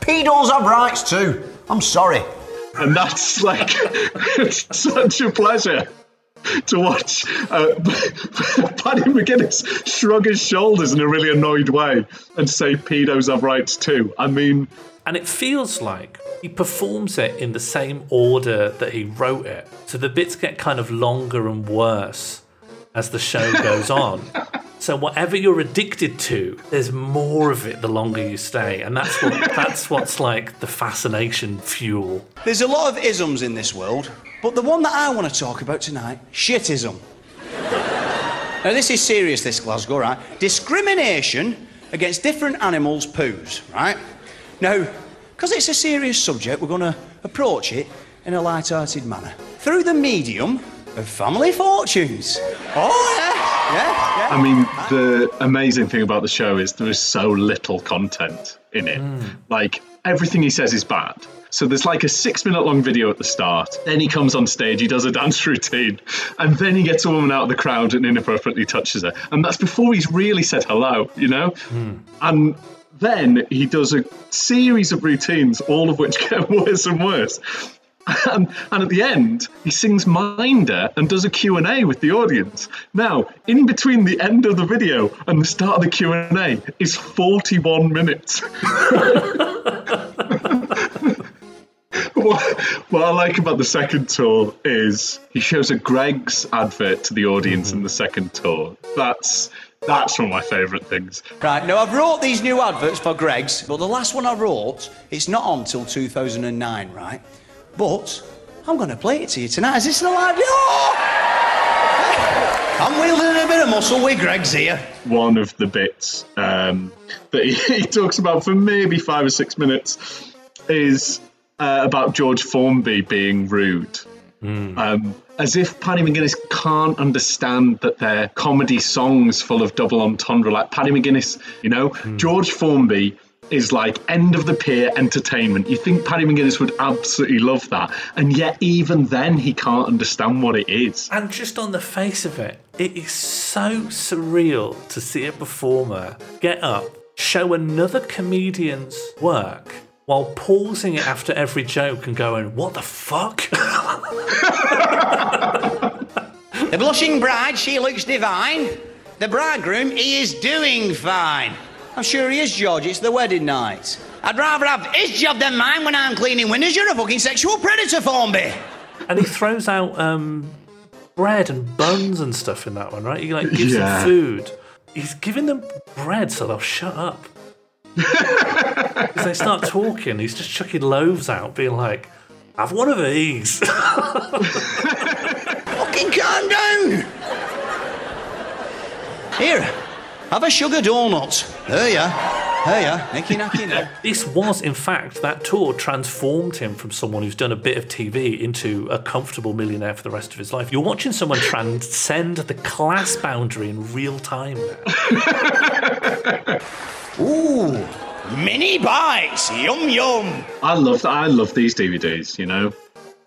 Pedals 0.00 0.50
have 0.50 0.64
rights 0.64 1.08
too. 1.08 1.48
I'm 1.70 1.80
sorry. 1.80 2.22
And 2.74 2.96
that's 2.96 3.42
like, 3.42 3.70
such 4.50 5.20
a 5.20 5.30
pleasure 5.30 5.86
to 6.66 6.78
watch 6.80 7.24
uh, 7.50 7.74
Paddy 7.76 9.02
McGuinness 9.02 9.86
shrug 9.86 10.24
his 10.24 10.44
shoulders 10.44 10.92
in 10.92 11.00
a 11.00 11.06
really 11.06 11.30
annoyed 11.30 11.68
way 11.68 12.04
and 12.36 12.50
say 12.50 12.74
pedos 12.74 13.32
have 13.32 13.42
rights 13.42 13.76
too. 13.76 14.12
I 14.18 14.26
mean, 14.26 14.68
And 15.04 15.16
it 15.16 15.26
feels 15.26 15.82
like 15.82 16.20
he 16.42 16.48
performs 16.48 17.18
it 17.18 17.36
in 17.36 17.52
the 17.52 17.60
same 17.60 18.04
order 18.08 18.68
that 18.68 18.92
he 18.92 19.04
wrote 19.04 19.46
it. 19.46 19.68
So 19.86 19.98
the 19.98 20.08
bits 20.08 20.36
get 20.36 20.58
kind 20.58 20.78
of 20.78 20.90
longer 20.90 21.48
and 21.48 21.68
worse 21.68 22.42
as 22.94 23.10
the 23.10 23.18
show 23.18 23.52
goes 23.62 23.90
on. 23.90 24.22
So 24.78 24.96
whatever 24.96 25.36
you're 25.36 25.60
addicted 25.60 26.18
to, 26.20 26.58
there's 26.70 26.92
more 26.92 27.50
of 27.50 27.66
it 27.66 27.80
the 27.80 27.88
longer 27.88 28.26
you 28.26 28.36
stay. 28.36 28.82
And 28.82 28.96
that's 28.96 29.22
what 29.22 29.32
that's 29.56 29.90
what's 29.90 30.20
like 30.20 30.60
the 30.60 30.66
fascination 30.66 31.58
fuel. 31.58 32.26
There's 32.44 32.62
a 32.62 32.68
lot 32.68 32.92
of 32.92 33.04
isms 33.04 33.42
in 33.42 33.54
this 33.54 33.74
world, 33.74 34.10
but 34.42 34.54
the 34.54 34.62
one 34.62 34.82
that 34.82 34.92
I 34.92 35.14
want 35.14 35.32
to 35.32 35.38
talk 35.38 35.62
about 35.62 35.80
tonight, 35.80 36.18
shitism. 36.32 36.98
now, 38.64 38.72
this 38.72 38.90
is 38.90 39.00
serious, 39.00 39.42
this 39.42 39.60
Glasgow, 39.60 39.98
right? 39.98 40.18
Discrimination 40.38 41.68
against 41.92 42.22
different 42.22 42.62
animals' 42.62 43.06
poos, 43.06 43.62
right? 43.72 43.96
Now, 44.62 44.86
because 45.34 45.50
it's 45.50 45.68
a 45.68 45.74
serious 45.74 46.22
subject, 46.22 46.62
we're 46.62 46.68
going 46.68 46.82
to 46.82 46.94
approach 47.24 47.72
it 47.72 47.88
in 48.24 48.34
a 48.34 48.40
light-hearted 48.40 49.04
manner 49.04 49.34
through 49.58 49.82
the 49.82 49.92
medium 49.92 50.60
of 50.96 51.08
family 51.08 51.50
fortunes. 51.50 52.38
Oh, 52.76 53.16
yeah, 53.18 53.74
yeah, 53.74 54.18
yeah. 54.18 54.28
I 54.30 54.40
mean, 54.40 54.62
the 54.88 55.28
amazing 55.40 55.88
thing 55.88 56.02
about 56.02 56.22
the 56.22 56.28
show 56.28 56.58
is 56.58 56.74
there 56.74 56.88
is 56.88 57.00
so 57.00 57.28
little 57.28 57.80
content 57.80 58.56
in 58.72 58.86
it. 58.86 59.00
Hmm. 59.00 59.20
Like, 59.48 59.82
everything 60.04 60.44
he 60.44 60.50
says 60.50 60.72
is 60.72 60.84
bad. 60.84 61.16
So 61.52 61.66
there's 61.66 61.84
like 61.84 62.02
a 62.02 62.08
six 62.08 62.46
minute 62.46 62.64
long 62.64 62.82
video 62.82 63.10
at 63.10 63.18
the 63.18 63.24
start. 63.24 63.76
Then 63.84 64.00
he 64.00 64.08
comes 64.08 64.34
on 64.34 64.46
stage, 64.46 64.80
he 64.80 64.88
does 64.88 65.04
a 65.04 65.12
dance 65.12 65.46
routine, 65.46 66.00
and 66.38 66.56
then 66.56 66.74
he 66.74 66.82
gets 66.82 67.04
a 67.04 67.10
woman 67.10 67.30
out 67.30 67.42
of 67.42 67.48
the 67.50 67.54
crowd 67.54 67.94
and 67.94 68.06
inappropriately 68.06 68.64
touches 68.64 69.02
her. 69.02 69.12
And 69.30 69.44
that's 69.44 69.58
before 69.58 69.92
he's 69.92 70.10
really 70.10 70.42
said 70.42 70.64
hello, 70.64 71.10
you 71.14 71.28
know? 71.28 71.50
Hmm. 71.50 71.98
And 72.22 72.54
then 72.98 73.46
he 73.50 73.66
does 73.66 73.92
a 73.92 74.04
series 74.30 74.92
of 74.92 75.04
routines, 75.04 75.60
all 75.60 75.90
of 75.90 75.98
which 75.98 76.18
get 76.30 76.48
worse 76.48 76.86
and 76.86 77.04
worse. 77.04 77.38
And, 78.30 78.48
and 78.72 78.82
at 78.82 78.88
the 78.88 79.02
end, 79.02 79.46
he 79.62 79.70
sings 79.70 80.06
Minder 80.06 80.88
and 80.96 81.08
does 81.08 81.24
a 81.24 81.30
Q&A 81.30 81.84
with 81.84 82.00
the 82.00 82.12
audience. 82.12 82.68
Now, 82.94 83.28
in 83.46 83.66
between 83.66 84.04
the 84.04 84.20
end 84.20 84.46
of 84.46 84.56
the 84.56 84.64
video 84.64 85.16
and 85.26 85.40
the 85.40 85.44
start 85.44 85.76
of 85.76 85.84
the 85.84 85.90
Q&A 85.90 86.60
is 86.80 86.96
41 86.96 87.92
minutes. 87.92 88.42
what, 92.24 92.42
what 92.90 93.02
I 93.02 93.10
like 93.10 93.38
about 93.38 93.58
the 93.58 93.64
second 93.64 94.08
tour 94.08 94.54
is 94.64 95.20
he 95.30 95.40
shows 95.40 95.70
a 95.70 95.76
Greggs 95.76 96.46
advert 96.52 97.04
to 97.04 97.14
the 97.14 97.26
audience 97.26 97.72
in 97.72 97.82
the 97.82 97.88
second 97.88 98.32
tour. 98.34 98.76
That's 98.96 99.50
that's 99.86 100.18
one 100.18 100.28
of 100.28 100.30
my 100.30 100.42
favourite 100.42 100.86
things. 100.86 101.22
Right, 101.42 101.66
now 101.66 101.78
I've 101.78 101.92
wrote 101.92 102.22
these 102.22 102.40
new 102.40 102.60
adverts 102.60 103.00
for 103.00 103.14
Greggs, 103.14 103.62
but 103.66 103.78
the 103.78 103.88
last 103.88 104.14
one 104.14 104.26
I 104.26 104.34
wrote, 104.34 104.90
it's 105.10 105.26
not 105.26 105.42
on 105.42 105.64
till 105.64 105.84
2009, 105.84 106.92
right? 106.92 107.20
But 107.76 108.22
I'm 108.68 108.76
going 108.76 108.90
to 108.90 108.96
play 108.96 109.24
it 109.24 109.30
to 109.30 109.40
you 109.40 109.48
tonight. 109.48 109.78
Is 109.78 109.86
this 109.86 110.02
a 110.02 110.08
live? 110.08 110.36
Oh! 110.38 111.12
I'm 112.78 112.98
wielding 113.00 113.42
a 113.42 113.46
bit 113.46 113.62
of 113.62 113.68
muscle 113.68 114.02
with 114.02 114.20
Greggs 114.20 114.52
here. 114.52 114.76
One 115.04 115.36
of 115.36 115.56
the 115.56 115.66
bits 115.66 116.24
um, 116.36 116.92
that 117.30 117.44
he, 117.44 117.54
he 117.74 117.82
talks 117.82 118.18
about 118.18 118.44
for 118.44 118.54
maybe 118.54 118.98
five 118.98 119.24
or 119.24 119.30
six 119.30 119.58
minutes 119.58 120.32
is 120.68 121.20
uh, 121.62 121.84
about 121.84 122.12
George 122.14 122.42
Formby 122.42 123.02
being 123.02 123.46
rude. 123.46 124.00
Um, 124.42 125.14
as 125.38 125.54
if 125.54 125.78
Paddy 125.78 126.02
McGuinness 126.02 126.34
can't 126.50 126.98
understand 126.98 127.78
that 127.80 127.98
they're 127.98 128.28
comedy 128.30 128.80
songs 128.80 129.40
full 129.40 129.62
of 129.62 129.76
double 129.76 130.02
entendre. 130.02 130.50
Like 130.50 130.72
Paddy 130.72 130.90
McGuinness, 130.90 131.38
you 131.62 131.70
know, 131.70 131.90
George 132.16 132.50
Formby 132.50 133.16
is 133.50 133.70
like 133.70 133.98
end 134.10 134.34
of 134.34 134.46
the 134.46 134.54
pier 134.54 134.90
entertainment. 134.96 135.70
You 135.70 135.76
think 135.76 136.04
Paddy 136.04 136.24
McGuinness 136.24 136.58
would 136.58 136.72
absolutely 136.80 137.38
love 137.38 137.70
that, 137.70 137.92
and 138.16 138.36
yet 138.36 138.56
even 138.58 139.06
then 139.06 139.38
he 139.38 139.54
can't 139.54 139.86
understand 139.86 140.42
what 140.42 140.56
it 140.56 140.68
is. 140.68 141.08
And 141.12 141.30
just 141.30 141.56
on 141.56 141.70
the 141.70 141.80
face 141.80 142.24
of 142.24 142.40
it, 142.40 142.58
it 142.78 142.96
is 142.96 143.12
so 143.12 143.82
surreal 143.82 144.76
to 144.88 145.00
see 145.00 145.26
a 145.26 145.32
performer 145.32 146.16
get 146.40 146.60
up, 146.64 146.84
show 147.14 147.54
another 147.54 148.00
comedian's 148.00 148.98
work 149.20 149.72
while 150.06 150.26
pausing 150.36 150.94
it 150.94 151.06
after 151.06 151.32
every 151.32 151.62
joke 151.64 152.06
and 152.06 152.16
going, 152.16 152.54
What 152.56 152.74
the 152.74 152.82
fuck? 152.82 153.48
The 156.70 156.78
blushing 156.78 157.20
bride, 157.20 157.58
she 157.58 157.78
looks 157.78 158.04
divine. 158.04 158.78
The 159.18 159.28
bridegroom, 159.28 159.90
he 159.90 160.22
is 160.22 160.32
doing 160.34 160.94
fine. 160.94 161.52
I'm 161.96 162.02
sure 162.02 162.30
he 162.30 162.40
is, 162.40 162.54
George. 162.56 162.86
It's 162.86 162.98
the 162.98 163.12
wedding 163.12 163.44
night. 163.44 163.98
I'd 164.22 164.38
rather 164.38 164.64
have 164.66 164.86
his 164.94 165.10
job 165.20 165.38
than 165.38 165.54
mine 165.58 165.84
when 165.84 165.94
I'm 165.94 166.16
cleaning 166.16 166.48
windows. 166.48 166.74
You're 166.74 166.90
a 166.90 166.94
fucking 166.94 167.18
sexual 167.18 167.58
predator, 167.58 168.00
Formby. 168.00 168.52
And 169.08 169.18
he 169.18 169.24
throws 169.26 169.68
out 169.68 169.98
um, 169.98 170.50
bread 171.14 171.50
and 171.50 171.76
buns 171.76 172.20
and 172.20 172.34
stuff 172.34 172.66
in 172.66 172.72
that 172.74 172.90
one, 172.90 173.04
right? 173.04 173.20
He 173.20 173.34
like 173.34 173.50
gives 173.50 173.74
Yeah. 173.74 173.98
them 173.98 174.04
food. 174.08 174.50
He's 174.94 175.12
giving 175.14 175.44
them 175.46 175.62
bread 175.94 176.32
so 176.32 176.46
they'll 176.46 176.58
shut 176.58 176.96
up. 176.96 177.22
Because 177.94 179.24
they 179.24 179.34
start 179.34 179.64
talking, 179.64 180.18
he's 180.18 180.34
just 180.34 180.50
chucking 180.50 180.82
loaves 180.82 181.28
out, 181.28 181.54
being 181.54 181.76
like, 181.76 182.08
"Have 182.56 182.72
one 182.72 182.88
of 182.88 182.98
these." 182.98 183.58
Fucking 185.72 186.10
calm 186.10 186.48
down. 186.48 186.90
Here, 189.38 189.62
have 190.30 190.42
a 190.42 190.50
sugar 190.50 190.80
donut. 190.80 191.66
There 191.66 191.90
ya. 191.90 192.10
There 192.64 192.82
ya. 192.82 193.12
Nicky 193.12 193.34
nacky. 193.34 193.88
This 194.02 194.26
was, 194.26 194.62
in 194.62 194.72
fact, 194.72 195.20
that 195.20 195.44
tour 195.44 195.74
transformed 195.74 196.56
him 196.56 196.74
from 196.74 196.92
someone 196.92 197.22
who's 197.22 197.34
done 197.34 197.50
a 197.50 197.56
bit 197.56 197.76
of 197.76 197.88
TV 197.88 198.40
into 198.40 198.86
a 198.88 198.98
comfortable 198.98 199.52
millionaire 199.52 199.94
for 199.94 200.04
the 200.04 200.10
rest 200.10 200.32
of 200.32 200.38
his 200.38 200.52
life. 200.52 200.70
You're 200.70 200.82
watching 200.82 201.12
someone 201.12 201.38
transcend 201.38 202.36
the 202.36 202.54
class 202.54 203.16
boundary 203.16 203.68
in 203.68 203.92
real 203.92 204.18
time 204.20 204.58
now. 204.58 206.58
Ooh, 207.20 207.86
mini 208.36 208.78
bites. 208.78 209.50
Yum 209.50 209.88
yum. 209.88 210.44
I 210.62 210.74
love 210.74 211.04
I 211.04 211.26
love 211.26 211.52
these 211.54 211.74
DVDs. 211.74 212.38
You 212.38 212.46
know, 212.46 212.72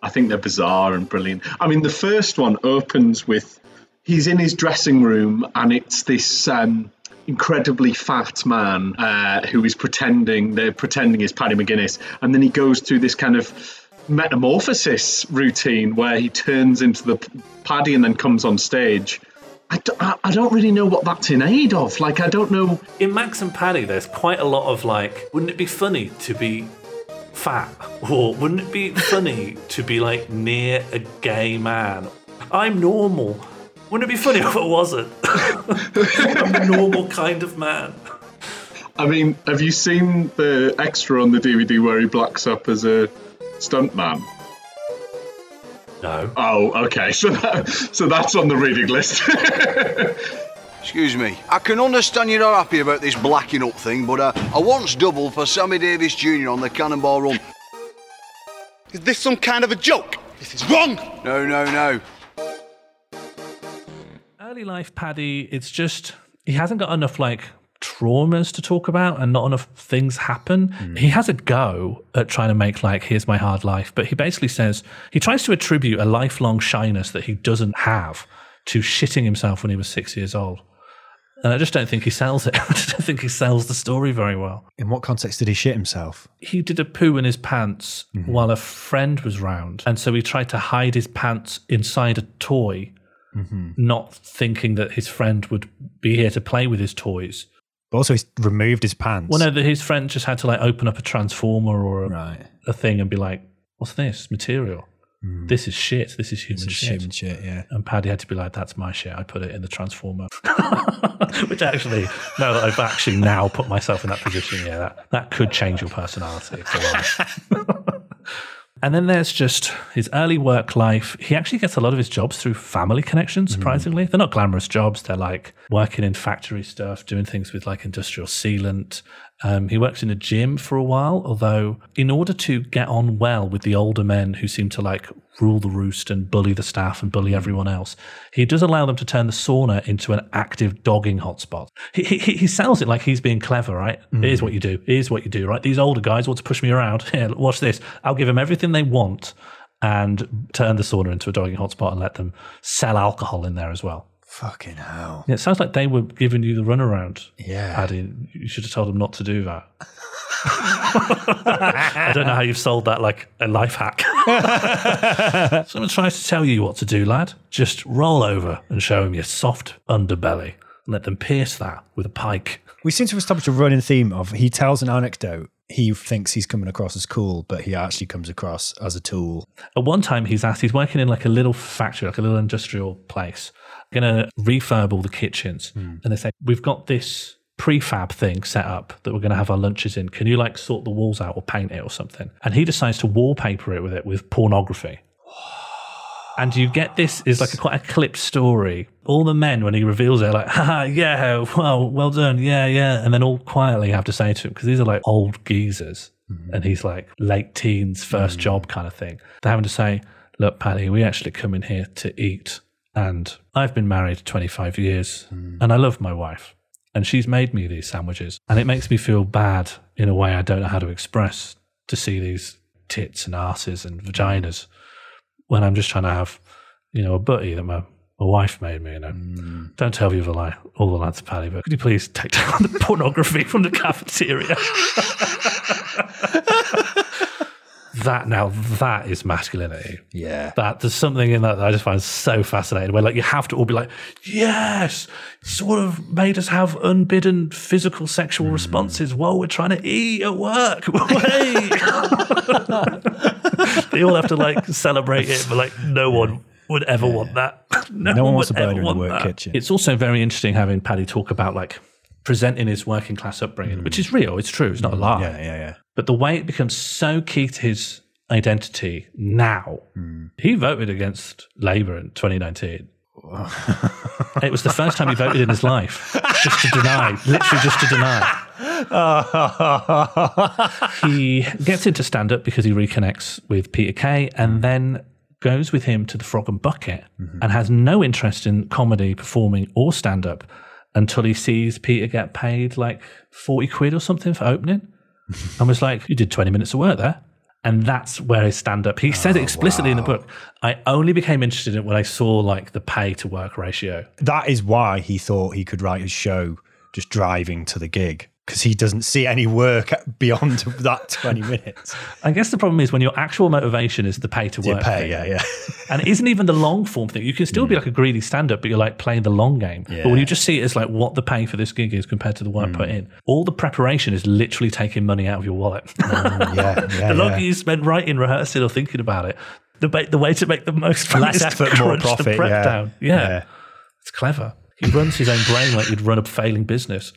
I 0.01 0.09
think 0.09 0.29
they're 0.29 0.37
bizarre 0.37 0.93
and 0.93 1.07
brilliant. 1.07 1.43
I 1.61 1.67
mean, 1.67 1.83
the 1.83 1.89
first 1.89 2.37
one 2.39 2.57
opens 2.63 3.27
with 3.27 3.59
he's 4.03 4.27
in 4.27 4.37
his 4.37 4.53
dressing 4.53 5.03
room 5.03 5.45
and 5.53 5.71
it's 5.71 6.03
this 6.03 6.47
um, 6.47 6.91
incredibly 7.27 7.93
fat 7.93 8.45
man 8.45 8.95
uh, 8.95 9.45
who 9.47 9.63
is 9.65 9.75
pretending 9.75 10.55
they're 10.55 10.71
pretending 10.71 11.21
is 11.21 11.31
Paddy 11.31 11.55
McGuinness, 11.55 11.99
and 12.21 12.33
then 12.33 12.41
he 12.41 12.49
goes 12.49 12.81
through 12.81 12.99
this 12.99 13.15
kind 13.15 13.35
of 13.35 13.81
metamorphosis 14.07 15.25
routine 15.31 15.95
where 15.95 16.17
he 16.19 16.29
turns 16.29 16.81
into 16.81 17.03
the 17.03 17.41
Paddy 17.63 17.93
and 17.93 18.03
then 18.03 18.15
comes 18.15 18.45
on 18.45 18.57
stage. 18.57 19.21
I, 19.69 19.77
d- 19.77 19.91
I- 19.99 20.17
I 20.23 20.31
don't 20.31 20.53
really 20.53 20.71
know 20.71 20.85
what 20.85 21.03
that's 21.05 21.29
in 21.31 21.41
aid 21.41 21.73
of. 21.73 21.99
Like, 21.99 22.19
I 22.19 22.29
don't 22.29 22.51
know. 22.51 22.79
In 22.99 23.13
Max 23.13 23.41
and 23.41 23.53
Paddy, 23.53 23.83
there's 23.85 24.05
quite 24.05 24.39
a 24.39 24.45
lot 24.45 24.71
of 24.71 24.85
like, 24.85 25.29
wouldn't 25.33 25.49
it 25.51 25.57
be 25.57 25.65
funny 25.65 26.09
to 26.21 26.33
be 26.35 26.67
fat? 27.33 27.69
Or 28.09 28.33
wouldn't 28.35 28.61
it 28.61 28.71
be 28.71 28.91
funny 28.91 29.57
to 29.69 29.83
be 29.83 29.99
like 29.99 30.29
near 30.29 30.83
a 30.91 30.99
gay 31.21 31.57
man? 31.57 32.07
I'm 32.51 32.79
normal. 32.79 33.39
Wouldn't 33.89 34.09
it 34.09 34.13
be 34.13 34.17
funny 34.21 34.39
if 34.49 34.55
I 34.55 34.65
wasn't? 34.65 35.11
I'm 35.23 36.55
a 36.55 36.65
normal 36.65 37.07
kind 37.07 37.43
of 37.43 37.57
man. 37.57 37.93
I 38.97 39.07
mean, 39.07 39.35
have 39.45 39.61
you 39.61 39.71
seen 39.71 40.31
the 40.37 40.73
extra 40.79 41.21
on 41.21 41.31
the 41.31 41.39
DVD 41.39 41.83
where 41.83 41.99
he 41.99 42.05
blacks 42.05 42.47
up 42.47 42.69
as 42.69 42.85
a 42.85 43.09
stuntman? 43.57 44.23
No. 46.05 46.31
Oh, 46.37 46.85
okay. 46.85 47.11
So 47.15 47.29
that, 47.31 47.67
so 47.67 48.07
that's 48.07 48.35
on 48.35 48.47
the 48.47 48.55
reading 48.55 48.87
list. 48.87 49.23
Excuse 50.81 51.15
me. 51.15 51.39
I 51.49 51.57
can 51.57 51.79
understand 51.79 52.29
you're 52.29 52.41
not 52.41 52.55
happy 52.55 52.79
about 52.79 53.01
this 53.01 53.15
blacking 53.15 53.63
up 53.63 53.73
thing, 53.73 54.05
but 54.05 54.19
uh, 54.19 54.31
I 54.53 54.59
once 54.59 54.93
doubled 54.93 55.33
for 55.33 55.47
Sammy 55.47 55.79
Davis 55.79 56.13
Jr. 56.13 56.49
on 56.49 56.61
the 56.61 56.69
Cannonball 56.69 57.23
Run. 57.23 57.39
Is 58.91 58.99
this 58.99 59.17
some 59.17 59.35
kind 59.35 59.63
of 59.63 59.71
a 59.71 59.75
joke? 59.75 60.17
This 60.37 60.53
is 60.53 60.69
wrong. 60.69 60.95
No, 61.23 61.43
no, 61.43 61.65
no. 61.65 61.99
Early 64.39 64.63
life 64.63 64.93
Paddy, 64.93 65.49
it's 65.51 65.71
just 65.71 66.13
he 66.45 66.51
hasn't 66.53 66.79
got 66.79 66.93
enough 66.93 67.17
like 67.17 67.45
traumas 67.85 68.51
to 68.53 68.61
talk 68.61 68.87
about 68.87 69.21
and 69.21 69.31
not 69.31 69.45
enough 69.45 69.67
things 69.75 70.17
happen. 70.17 70.69
Mm. 70.69 70.97
He 70.97 71.09
has 71.09 71.29
a 71.29 71.33
go 71.33 72.03
at 72.15 72.27
trying 72.27 72.49
to 72.49 72.55
make 72.55 72.83
like 72.83 73.03
here's 73.03 73.27
my 73.27 73.37
hard 73.37 73.63
life, 73.63 73.91
but 73.93 74.07
he 74.07 74.15
basically 74.15 74.47
says 74.47 74.83
he 75.11 75.19
tries 75.19 75.43
to 75.43 75.51
attribute 75.51 75.99
a 75.99 76.05
lifelong 76.05 76.59
shyness 76.59 77.11
that 77.11 77.25
he 77.25 77.35
doesn't 77.35 77.77
have 77.79 78.27
to 78.65 78.79
shitting 78.79 79.23
himself 79.23 79.61
when 79.61 79.69
he 79.69 79.75
was 79.75 79.87
6 79.87 80.17
years 80.17 80.33
old. 80.33 80.61
And 81.43 81.53
I 81.53 81.57
just 81.57 81.73
don't 81.73 81.87
think 81.87 82.03
he 82.03 82.09
sells 82.09 82.47
it. 82.47 82.55
I 82.69 82.73
just 82.73 82.89
don't 82.89 83.03
think 83.03 83.21
he 83.21 83.27
sells 83.27 83.67
the 83.67 83.73
story 83.73 84.11
very 84.11 84.35
well. 84.35 84.65
In 84.77 84.89
what 84.89 85.03
context 85.03 85.39
did 85.39 85.47
he 85.47 85.53
shit 85.53 85.75
himself? 85.75 86.27
He 86.39 86.61
did 86.61 86.79
a 86.79 86.85
poo 86.85 87.17
in 87.17 87.25
his 87.25 87.37
pants 87.37 88.05
mm-hmm. 88.15 88.31
while 88.31 88.49
a 88.49 88.55
friend 88.55 89.19
was 89.19 89.39
round. 89.39 89.83
And 89.85 89.99
so 89.99 90.13
he 90.13 90.23
tried 90.23 90.49
to 90.49 90.57
hide 90.57 90.95
his 90.95 91.07
pants 91.07 91.59
inside 91.69 92.17
a 92.17 92.23
toy, 92.39 92.93
mm-hmm. 93.35 93.71
not 93.77 94.15
thinking 94.15 94.73
that 94.75 94.93
his 94.93 95.07
friend 95.07 95.45
would 95.47 95.69
be 96.01 96.15
here 96.15 96.31
to 96.31 96.41
play 96.41 96.65
with 96.65 96.79
his 96.79 96.93
toys. 96.95 97.45
But 97.95 97.99
also, 97.99 98.13
he's 98.13 98.25
removed 98.41 98.83
his 98.83 98.93
pants. 98.93 99.29
Well, 99.29 99.39
no, 99.39 99.49
that 99.49 99.63
his 99.63 99.81
friend 99.81 100.09
just 100.09 100.25
had 100.25 100.37
to 100.39 100.47
like 100.47 100.59
open 100.59 100.85
up 100.89 100.97
a 100.99 101.01
transformer 101.01 101.81
or 101.81 102.03
a, 102.03 102.09
Right. 102.09 102.45
a 102.67 102.73
thing 102.73 102.99
and 102.99 103.09
be 103.09 103.15
like, 103.15 103.41
"What's 103.77 103.93
this 103.93 104.29
material? 104.29 104.85
Mm. 105.23 105.47
This 105.47 105.65
is 105.69 105.73
shit. 105.73 106.13
This 106.17 106.33
is 106.33 106.43
human 106.43 106.65
This 106.65 106.67
is 106.67 106.73
shit." 106.73 106.89
human 106.89 107.09
shit, 107.11 107.41
yeah. 107.41 107.63
And 107.71 107.85
Paddy 107.85 108.09
had 108.09 108.19
to 108.19 108.27
be 108.27 108.35
like, 108.35 108.51
"That's 108.51 108.75
my 108.75 108.91
shit. 108.91 109.13
I 109.15 109.23
put 109.23 109.43
it 109.43 109.51
in 109.55 109.61
the 109.61 109.69
transformer." 109.69 110.27
Which 111.47 111.61
actually, 111.61 112.03
now 112.37 112.51
that 112.51 112.65
I've 112.65 112.79
actually 112.79 113.15
now 113.15 113.47
put 113.47 113.69
myself 113.69 114.03
in 114.03 114.09
that 114.09 114.19
position, 114.19 114.65
yeah, 114.65 114.77
that 114.77 115.05
that 115.11 115.31
could 115.31 115.51
change 115.51 115.79
your 115.79 115.89
personality 115.89 116.63
for 116.63 116.79
life. 116.79 117.49
And 118.83 118.93
then 118.93 119.07
there's 119.07 119.31
just 119.31 119.67
his 119.93 120.09
early 120.13 120.37
work 120.37 120.75
life. 120.75 121.15
He 121.19 121.33
actually 121.33 121.59
gets 121.59 121.77
a 121.77 121.81
lot 121.81 121.93
of 121.93 121.97
his 121.97 122.09
jobs 122.09 122.37
through 122.37 122.55
family 122.55 123.01
connections, 123.01 123.51
mm-hmm. 123.51 123.61
surprisingly. 123.61 124.05
They're 124.05 124.17
not 124.17 124.31
glamorous 124.31 124.67
jobs. 124.67 125.01
They're 125.03 125.15
like 125.15 125.53
working 125.71 126.03
in 126.03 126.13
factory 126.13 126.63
stuff, 126.63 127.05
doing 127.05 127.25
things 127.25 127.53
with 127.53 127.65
like 127.65 127.85
industrial 127.85 128.27
sealant. 128.27 129.01
Um, 129.45 129.69
he 129.69 129.77
works 129.77 130.01
in 130.01 130.09
a 130.09 130.15
gym 130.15 130.57
for 130.57 130.75
a 130.75 130.83
while, 130.83 131.21
although, 131.23 131.77
in 131.95 132.09
order 132.09 132.33
to 132.33 132.61
get 132.61 132.87
on 132.87 133.19
well 133.19 133.47
with 133.47 133.61
the 133.61 133.75
older 133.75 134.03
men 134.03 134.33
who 134.33 134.47
seem 134.47 134.69
to 134.69 134.81
like 134.81 135.07
rule 135.39 135.59
the 135.59 135.69
roost 135.69 136.09
and 136.09 136.31
bully 136.31 136.51
the 136.51 136.63
staff 136.63 137.03
and 137.03 137.11
bully 137.11 137.35
everyone 137.35 137.67
else, 137.67 137.95
he 138.33 138.43
does 138.43 138.63
allow 138.63 138.87
them 138.87 138.95
to 138.95 139.05
turn 139.05 139.27
the 139.27 139.31
sauna 139.31 139.87
into 139.87 140.13
an 140.13 140.27
active 140.33 140.81
dogging 140.81 141.19
hotspot. 141.19 141.67
He, 141.93 142.01
he, 142.01 142.17
he 142.17 142.47
sells 142.47 142.81
it 142.81 142.87
like 142.87 143.03
he's 143.03 143.21
being 143.21 143.39
clever, 143.39 143.75
right? 143.75 143.99
Here's 144.19 144.41
what 144.41 144.51
you 144.51 144.59
do. 144.59 144.81
Here's 144.87 145.11
what 145.11 145.23
you 145.23 145.29
do, 145.29 145.45
right? 145.45 145.61
These 145.61 145.77
older 145.77 146.01
guys 146.01 146.27
want 146.27 146.39
to 146.39 146.43
push 146.43 146.63
me 146.63 146.71
around. 146.71 147.03
Here, 147.11 147.31
watch 147.35 147.59
this. 147.59 147.79
I'll 148.03 148.15
give 148.15 148.25
them 148.25 148.39
everything 148.39 148.71
they 148.71 148.81
want 148.81 149.35
and 149.79 150.47
turn 150.53 150.77
the 150.77 150.81
sauna 150.81 151.11
into 151.11 151.29
a 151.29 151.33
dogging 151.33 151.57
hotspot 151.57 151.91
and 151.91 151.99
let 151.99 152.15
them 152.15 152.33
sell 152.63 152.97
alcohol 152.97 153.45
in 153.45 153.53
there 153.53 153.69
as 153.69 153.83
well. 153.83 154.07
Fucking 154.35 154.75
hell. 154.75 155.23
Yeah, 155.29 155.35
it 155.35 155.39
sounds 155.39 155.61
like 155.61 155.71
they 155.71 155.87
were 155.87 156.01
giving 156.01 156.43
you 156.43 156.55
the 156.55 156.61
runaround. 156.61 157.29
Yeah. 157.37 157.73
Paddy, 157.73 158.11
you 158.33 158.49
should 158.49 158.65
have 158.65 158.73
told 158.73 158.89
them 158.89 158.97
not 158.97 159.13
to 159.13 159.23
do 159.23 159.45
that. 159.45 159.65
I 160.43 162.11
don't 162.13 162.27
know 162.27 162.35
how 162.35 162.41
you've 162.41 162.57
sold 162.57 162.83
that 162.83 163.01
like 163.01 163.31
a 163.39 163.47
life 163.47 163.75
hack. 163.75 164.01
Someone 165.69 165.87
tries 165.87 166.21
to 166.21 166.27
tell 166.27 166.43
you 166.43 166.63
what 166.63 166.75
to 166.77 166.85
do, 166.85 167.05
lad. 167.05 167.31
Just 167.49 167.85
roll 167.85 168.23
over 168.23 168.59
and 168.67 168.83
show 168.83 169.05
them 169.05 169.13
your 169.13 169.23
soft 169.23 169.75
underbelly 169.87 170.55
and 170.85 170.91
let 170.91 171.03
them 171.03 171.15
pierce 171.15 171.57
that 171.59 171.85
with 171.95 172.05
a 172.05 172.09
pike. 172.09 172.59
We 172.83 172.91
seem 172.91 173.07
to 173.07 173.11
have 173.11 173.19
established 173.19 173.47
a 173.47 173.53
running 173.53 173.79
theme 173.79 174.11
of 174.11 174.31
he 174.31 174.49
tells 174.49 174.83
an 174.83 174.89
anecdote. 174.89 175.49
He 175.69 175.93
thinks 175.93 176.33
he's 176.33 176.45
coming 176.45 176.67
across 176.67 176.97
as 176.97 177.05
cool, 177.05 177.43
but 177.47 177.61
he 177.61 177.73
actually 177.73 178.07
comes 178.07 178.27
across 178.27 178.73
as 178.79 178.97
a 178.97 178.99
tool. 178.99 179.47
At 179.77 179.85
one 179.85 180.01
time, 180.01 180.25
he's 180.25 180.43
asked, 180.43 180.61
he's 180.61 180.73
working 180.73 180.99
in 180.99 181.07
like 181.07 181.23
a 181.23 181.29
little 181.29 181.53
factory, 181.53 182.07
like 182.07 182.17
a 182.17 182.21
little 182.21 182.37
industrial 182.37 182.95
place, 182.95 183.51
going 183.99 184.23
to 184.23 184.29
refurb 184.39 184.93
all 184.93 185.01
the 185.01 185.09
kitchens. 185.09 185.69
Hmm. 185.69 185.95
And 186.03 186.11
they 186.11 186.15
say, 186.15 186.31
We've 186.43 186.61
got 186.61 186.87
this 186.87 187.37
prefab 187.57 188.11
thing 188.11 188.43
set 188.43 188.65
up 188.65 188.93
that 189.03 189.13
we're 189.13 189.19
going 189.19 189.31
to 189.31 189.37
have 189.37 189.49
our 189.49 189.57
lunches 189.57 189.97
in. 189.97 190.09
Can 190.09 190.27
you 190.27 190.37
like 190.37 190.57
sort 190.57 190.83
the 190.83 190.91
walls 190.91 191.21
out 191.21 191.35
or 191.35 191.41
paint 191.41 191.71
it 191.71 191.79
or 191.79 191.89
something? 191.89 192.29
And 192.43 192.53
he 192.53 192.65
decides 192.65 192.97
to 192.99 193.07
wallpaper 193.07 193.73
it 193.73 193.81
with 193.81 193.93
it 193.93 194.05
with 194.05 194.29
pornography. 194.29 194.99
And 196.37 196.53
you 196.53 196.67
get 196.67 196.97
this 196.97 197.23
is 197.25 197.39
like 197.39 197.53
a 197.53 197.57
quite 197.57 197.75
a 197.75 197.93
clipped 197.93 198.17
story. 198.17 198.89
All 199.05 199.23
the 199.23 199.33
men, 199.33 199.63
when 199.63 199.73
he 199.73 199.85
reveals 199.85 200.21
it, 200.21 200.27
are 200.27 200.33
like, 200.33 200.47
haha, 200.47 200.83
yeah, 200.83 201.45
well, 201.57 201.89
well 201.89 202.09
done, 202.09 202.39
yeah, 202.39 202.65
yeah. 202.65 203.03
And 203.03 203.13
then 203.13 203.23
all 203.23 203.37
quietly 203.37 203.91
have 203.91 204.03
to 204.05 204.11
say 204.11 204.33
to 204.33 204.47
him, 204.47 204.53
because 204.53 204.65
these 204.65 204.81
are 204.81 204.85
like 204.85 205.01
old 205.05 205.43
geezers. 205.45 206.11
Hmm. 206.27 206.53
And 206.53 206.63
he's 206.65 206.83
like 206.83 207.07
late 207.19 207.55
teens, 207.55 208.03
first 208.03 208.35
hmm. 208.35 208.41
job 208.41 208.67
kind 208.67 208.85
of 208.85 208.93
thing. 208.93 209.21
They're 209.41 209.51
having 209.51 209.63
to 209.63 209.69
say, 209.69 210.01
look, 210.39 210.59
Paddy, 210.59 210.89
we 210.89 211.03
actually 211.03 211.31
come 211.31 211.53
in 211.53 211.61
here 211.61 211.85
to 211.95 212.21
eat. 212.21 212.59
And 212.95 213.35
I've 213.53 213.75
been 213.75 213.87
married 213.87 214.25
25 214.25 214.77
years 214.77 215.23
hmm. 215.23 215.57
and 215.59 215.73
I 215.73 215.75
love 215.75 215.99
my 215.99 216.13
wife. 216.13 216.55
And 216.93 217.05
she's 217.05 217.27
made 217.27 217.53
me 217.53 217.67
these 217.67 217.87
sandwiches. 217.87 218.39
And 218.47 218.57
it 218.57 218.65
makes 218.65 218.89
me 218.89 218.95
feel 218.95 219.25
bad 219.25 219.71
in 219.97 220.07
a 220.07 220.15
way 220.15 220.33
I 220.33 220.41
don't 220.41 220.61
know 220.61 220.67
how 220.67 220.79
to 220.79 220.87
express 220.87 221.57
to 221.87 221.95
see 221.95 222.19
these 222.19 222.57
tits 222.87 223.25
and 223.25 223.35
asses 223.35 223.83
and 223.83 224.01
vaginas 224.01 224.67
when 225.47 225.63
I'm 225.63 225.75
just 225.75 225.89
trying 225.89 226.05
to 226.05 226.09
have, 226.09 226.39
you 226.93 227.03
know, 227.03 227.15
a 227.15 227.19
butty 227.19 227.53
that 227.53 227.63
my, 227.63 227.83
my 228.19 228.25
wife 228.25 228.61
made 228.61 228.81
me, 228.81 228.93
you 228.93 228.99
know. 228.99 229.11
Hmm. 229.11 229.65
Don't 229.75 229.93
tell 229.93 230.09
the 230.09 230.21
other 230.21 230.31
lie, 230.31 230.55
all 230.77 230.89
the 230.89 230.97
lads, 230.97 231.19
Paddy, 231.19 231.49
but 231.49 231.65
could 231.65 231.73
you 231.73 231.77
please 231.77 232.07
take 232.07 232.31
down 232.31 232.61
the 232.61 232.69
pornography 232.81 233.43
from 233.43 233.63
the 233.63 233.71
cafeteria? 233.71 234.55
that 238.03 238.27
now 238.27 238.49
that 238.79 239.07
is 239.09 239.23
masculinity. 239.25 239.99
Yeah. 240.11 240.51
That 240.55 240.81
there's 240.81 240.93
something 240.93 241.31
in 241.31 241.41
that 241.43 241.55
that 241.55 241.65
I 241.65 241.71
just 241.71 241.83
find 241.83 242.01
so 242.01 242.43
fascinating. 242.43 242.93
Where 242.93 243.01
like 243.01 243.15
you 243.15 243.21
have 243.21 243.47
to 243.49 243.55
all 243.55 243.65
be 243.65 243.73
like, 243.73 243.89
yes, 244.23 245.07
sort 245.43 245.79
of 245.79 246.09
made 246.09 246.37
us 246.37 246.47
have 246.49 246.75
unbidden 246.83 247.51
physical 247.51 248.07
sexual 248.07 248.49
responses 248.51 249.13
while 249.13 249.39
we're 249.39 249.47
trying 249.47 249.69
to 249.69 249.85
eat 249.85 250.23
at 250.23 250.35
work. 250.35 250.85
They 253.91 254.03
all 254.03 254.15
have 254.15 254.27
to 254.27 254.35
like 254.35 254.65
celebrate 254.67 255.29
it, 255.29 255.45
but 255.47 255.57
like 255.57 255.71
no 255.85 256.11
one 256.11 256.43
would 256.69 256.83
ever 256.83 257.07
want 257.07 257.35
that. 257.35 257.65
No, 257.91 258.13
No 258.13 258.23
one 258.25 258.33
wants 258.33 258.51
burn 258.51 258.63
ever 258.71 258.79
in 258.79 258.85
the 258.85 258.93
work 258.95 259.09
that. 259.09 259.21
kitchen. 259.21 259.51
It's 259.55 259.71
also 259.71 259.95
very 259.95 260.21
interesting 260.21 260.53
having 260.53 260.81
Paddy 260.81 261.05
talk 261.05 261.31
about 261.31 261.55
like 261.55 261.79
presenting 262.23 262.67
his 262.67 262.85
working 262.87 263.15
class 263.15 263.41
upbringing, 263.41 263.83
which 263.83 263.99
is 263.99 264.11
real. 264.11 264.37
It's 264.37 264.49
true. 264.49 264.71
It's 264.71 264.81
not 264.81 264.93
a 264.93 264.97
lie. 264.97 265.17
Mm. 265.17 265.21
Yeah, 265.21 265.37
yeah, 265.37 265.55
yeah. 265.55 265.73
But 265.95 266.05
the 266.07 266.13
way 266.13 266.35
it 266.37 266.45
becomes 266.45 266.75
so 266.75 267.21
key 267.21 267.47
to 267.47 267.61
his 267.61 268.01
identity 268.29 269.07
now, 269.15 269.79
hmm. 269.93 270.27
he 270.37 270.55
voted 270.55 270.89
against 270.89 271.47
Labour 271.57 271.97
in 271.97 272.11
2019. 272.11 272.89
it 274.43 274.51
was 274.51 274.63
the 274.63 274.73
first 274.73 274.97
time 274.97 275.07
he 275.07 275.15
voted 275.15 275.41
in 275.41 275.49
his 275.49 275.63
life, 275.63 276.11
just 276.43 276.61
to 276.61 276.67
deny, 276.69 277.11
literally 277.25 277.63
just 277.63 277.79
to 277.79 277.87
deny. 277.87 278.41
he 281.07 281.45
gets 281.63 281.87
into 281.87 282.03
stand 282.03 282.31
up 282.31 282.43
because 282.43 282.65
he 282.65 282.71
reconnects 282.71 283.39
with 283.47 283.71
Peter 283.71 283.93
Kay 283.93 284.29
and 284.35 284.55
hmm. 284.55 284.61
then 284.61 285.05
goes 285.39 285.71
with 285.71 285.85
him 285.85 286.05
to 286.07 286.17
the 286.17 286.23
Frog 286.23 286.49
and 286.49 286.61
Bucket 286.61 287.03
mm-hmm. 287.19 287.39
and 287.41 287.51
has 287.51 287.69
no 287.69 288.03
interest 288.03 288.47
in 288.47 288.67
comedy, 288.67 289.15
performing, 289.15 289.71
or 289.75 289.93
stand 289.93 290.25
up 290.25 290.43
until 290.95 291.23
he 291.23 291.33
sees 291.33 291.77
Peter 291.77 292.07
get 292.07 292.33
paid 292.33 292.77
like 292.77 293.01
40 293.31 293.67
quid 293.67 293.93
or 293.93 293.99
something 293.99 294.33
for 294.33 294.45
opening 294.45 294.87
and 295.59 295.67
was 295.67 295.81
like, 295.81 296.07
You 296.09 296.15
did 296.15 296.31
20 296.31 296.51
minutes 296.51 296.73
of 296.73 296.79
work 296.79 296.97
there. 296.97 297.21
And 297.63 297.83
that's 297.83 298.21
where 298.21 298.43
his 298.43 298.55
stand 298.55 298.85
up, 298.85 298.99
he 298.99 299.11
said 299.11 299.35
it 299.35 299.39
oh, 299.39 299.43
explicitly 299.43 299.89
in 299.89 299.97
the 299.97 300.03
book. 300.03 300.27
I 300.61 300.79
only 300.85 301.13
became 301.13 301.41
interested 301.41 301.73
in 301.73 301.79
it 301.79 301.85
when 301.85 301.97
I 301.97 302.03
saw 302.03 302.37
like 302.37 302.73
the 302.73 302.81
pay 302.81 303.15
to 303.15 303.27
work 303.27 303.57
ratio. 303.57 304.05
That 304.17 304.47
is 304.47 304.61
why 304.61 304.99
he 304.99 305.17
thought 305.17 305.55
he 305.55 305.65
could 305.65 305.81
write 305.81 306.01
his 306.01 306.11
show 306.11 306.57
just 306.93 307.09
driving 307.09 307.65
to 307.65 307.79
the 307.79 307.87
gig 307.87 308.29
because 308.45 308.61
he 308.61 308.75
doesn't 308.75 309.01
see 309.01 309.25
any 309.25 309.47
work 309.47 309.91
beyond 310.19 310.59
that 310.79 311.09
20 311.09 311.41
minutes. 311.41 311.95
I 312.23 312.31
guess 312.31 312.51
the 312.51 312.57
problem 312.57 312.79
is 312.79 312.91
when 312.91 313.01
your 313.01 313.17
actual 313.17 313.49
motivation 313.49 314.05
is 314.05 314.17
the 314.17 314.27
pay 314.27 314.49
to 314.49 314.61
Yeah, 314.61 314.75
work. 314.75 314.83
pay, 314.83 315.01
thing. 315.01 315.11
yeah, 315.11 315.25
yeah. 315.25 315.43
And 315.89 316.01
it 316.01 316.07
isn't 316.07 316.27
even 316.27 316.47
the 316.47 316.53
long 316.53 316.83
form 316.85 317.09
thing. 317.09 317.23
You 317.23 317.33
can 317.33 317.45
still 317.45 317.67
be 317.67 317.75
mm. 317.75 317.77
like 317.77 317.87
a 317.87 317.91
greedy 317.91 318.19
stand 318.19 318.51
up, 318.51 318.61
but 318.61 318.69
you're 318.69 318.77
like 318.77 318.97
playing 318.97 319.21
the 319.21 319.29
long 319.29 319.59
game. 319.59 319.85
But 319.87 320.05
when 320.05 320.17
you 320.17 320.25
just 320.25 320.43
see 320.43 320.59
it 320.59 320.63
as 320.63 320.75
like 320.75 320.89
what 320.89 321.13
the 321.13 321.21
pay 321.21 321.45
for 321.45 321.57
this 321.57 321.71
gig 321.71 321.93
is 321.93 322.07
compared 322.07 322.35
to 322.37 322.43
the 322.43 322.49
work 322.49 322.73
put 322.73 322.89
mm. 322.89 322.97
in, 322.97 323.09
all 323.25 323.43
the 323.43 323.51
preparation 323.51 324.13
is 324.13 324.25
literally 324.25 324.71
taking 324.71 325.05
money 325.05 325.27
out 325.27 325.39
of 325.39 325.45
your 325.45 325.53
wallet. 325.53 325.85
Mm, 325.99 326.55
yeah, 326.55 326.87
yeah, 326.99 327.07
the 327.09 327.13
longer 327.13 327.37
yeah. 327.37 327.43
you 327.43 327.53
spend 327.53 327.85
writing, 327.85 328.17
rehearsing, 328.17 328.63
or 328.63 328.69
thinking 328.69 328.99
about 328.99 329.25
it, 329.25 329.37
the, 329.79 329.87
ba- 329.87 330.07
the 330.09 330.17
way 330.17 330.33
to 330.33 330.45
make 330.47 330.65
the 330.65 330.71
most 330.71 331.11
money 331.13 331.25
Less 331.25 331.35
is 331.35 331.41
to 331.41 331.47
effort, 331.47 331.79
more 331.79 331.89
crunch 331.89 332.01
the 332.01 332.07
profit, 332.07 332.37
prep 332.37 332.49
yeah. 332.49 332.63
down. 332.63 332.93
Yeah. 332.99 333.27
Yeah. 333.27 333.43
It's 334.01 334.11
clever. 334.11 334.53
He 334.77 334.89
runs 334.89 335.15
his 335.15 335.29
own 335.29 335.39
brain 335.45 335.75
like 335.75 335.89
you'd 335.89 336.01
run 336.01 336.19
a 336.19 336.23
failing 336.23 336.65
business. 336.65 337.13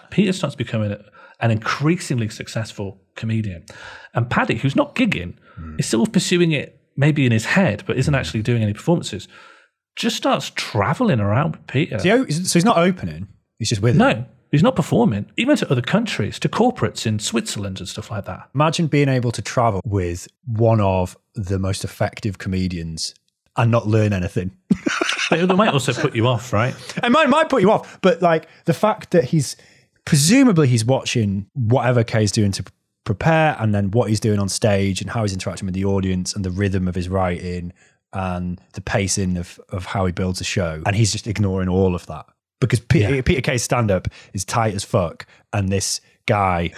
Peter 0.10 0.32
starts 0.32 0.56
becoming 0.56 0.96
an 1.40 1.50
increasingly 1.50 2.28
successful 2.28 3.00
comedian. 3.14 3.64
And 4.14 4.28
Paddy, 4.28 4.56
who's 4.56 4.76
not 4.76 4.94
gigging, 4.94 5.34
is 5.78 5.86
still 5.86 6.06
pursuing 6.06 6.52
it 6.52 6.80
maybe 6.96 7.24
in 7.24 7.32
his 7.32 7.46
head, 7.46 7.84
but 7.86 7.96
isn't 7.96 8.14
actually 8.14 8.42
doing 8.42 8.62
any 8.62 8.74
performances, 8.74 9.28
just 9.96 10.16
starts 10.16 10.50
traveling 10.54 11.20
around 11.20 11.52
with 11.52 11.66
Peter. 11.66 11.98
So, 11.98 12.26
so 12.26 12.58
he's 12.58 12.64
not 12.64 12.76
opening, 12.76 13.28
he's 13.58 13.68
just 13.68 13.80
with 13.80 13.94
him. 13.94 13.98
No, 13.98 14.24
he's 14.50 14.62
not 14.62 14.76
performing, 14.76 15.30
even 15.36 15.56
to 15.56 15.70
other 15.70 15.80
countries, 15.80 16.38
to 16.40 16.48
corporates 16.48 17.06
in 17.06 17.18
Switzerland 17.20 17.78
and 17.78 17.88
stuff 17.88 18.10
like 18.10 18.24
that. 18.24 18.48
Imagine 18.54 18.88
being 18.88 19.08
able 19.08 19.30
to 19.32 19.42
travel 19.42 19.80
with 19.84 20.28
one 20.44 20.80
of 20.80 21.16
the 21.34 21.58
most 21.58 21.84
effective 21.84 22.38
comedians 22.38 23.14
and 23.56 23.70
not 23.70 23.86
learn 23.86 24.12
anything. 24.12 24.56
It 25.30 25.54
might 25.54 25.72
also 25.72 25.92
put 25.92 26.14
you 26.14 26.26
off, 26.26 26.52
right? 26.52 26.74
It 27.02 27.10
might, 27.10 27.28
might 27.28 27.48
put 27.48 27.62
you 27.62 27.70
off, 27.70 28.00
but 28.00 28.22
like 28.22 28.48
the 28.64 28.74
fact 28.74 29.10
that 29.10 29.24
he's 29.24 29.56
presumably 30.04 30.68
he's 30.68 30.84
watching 30.84 31.46
whatever 31.54 32.02
Kay's 32.02 32.32
doing 32.32 32.52
to 32.52 32.64
prepare 33.08 33.56
and 33.58 33.74
then 33.74 33.90
what 33.90 34.10
he's 34.10 34.20
doing 34.20 34.38
on 34.38 34.50
stage 34.50 35.00
and 35.00 35.08
how 35.08 35.22
he's 35.22 35.32
interacting 35.32 35.64
with 35.64 35.74
the 35.74 35.84
audience 35.86 36.34
and 36.34 36.44
the 36.44 36.50
rhythm 36.50 36.86
of 36.86 36.94
his 36.94 37.08
writing 37.08 37.72
and 38.12 38.60
the 38.74 38.82
pacing 38.82 39.38
of, 39.38 39.58
of 39.70 39.86
how 39.86 40.04
he 40.04 40.12
builds 40.12 40.42
a 40.42 40.44
show. 40.44 40.82
And 40.84 40.94
he's 40.94 41.10
just 41.10 41.26
ignoring 41.26 41.70
all 41.70 41.94
of 41.94 42.04
that 42.06 42.26
because 42.60 42.80
Peter, 42.80 43.22
Peter 43.22 43.40
Kay's 43.40 43.62
stand 43.62 43.90
up 43.90 44.08
is 44.34 44.44
tight 44.44 44.74
as 44.74 44.84
fuck. 44.84 45.26
And 45.54 45.70
this 45.70 46.02
guy, 46.26 46.72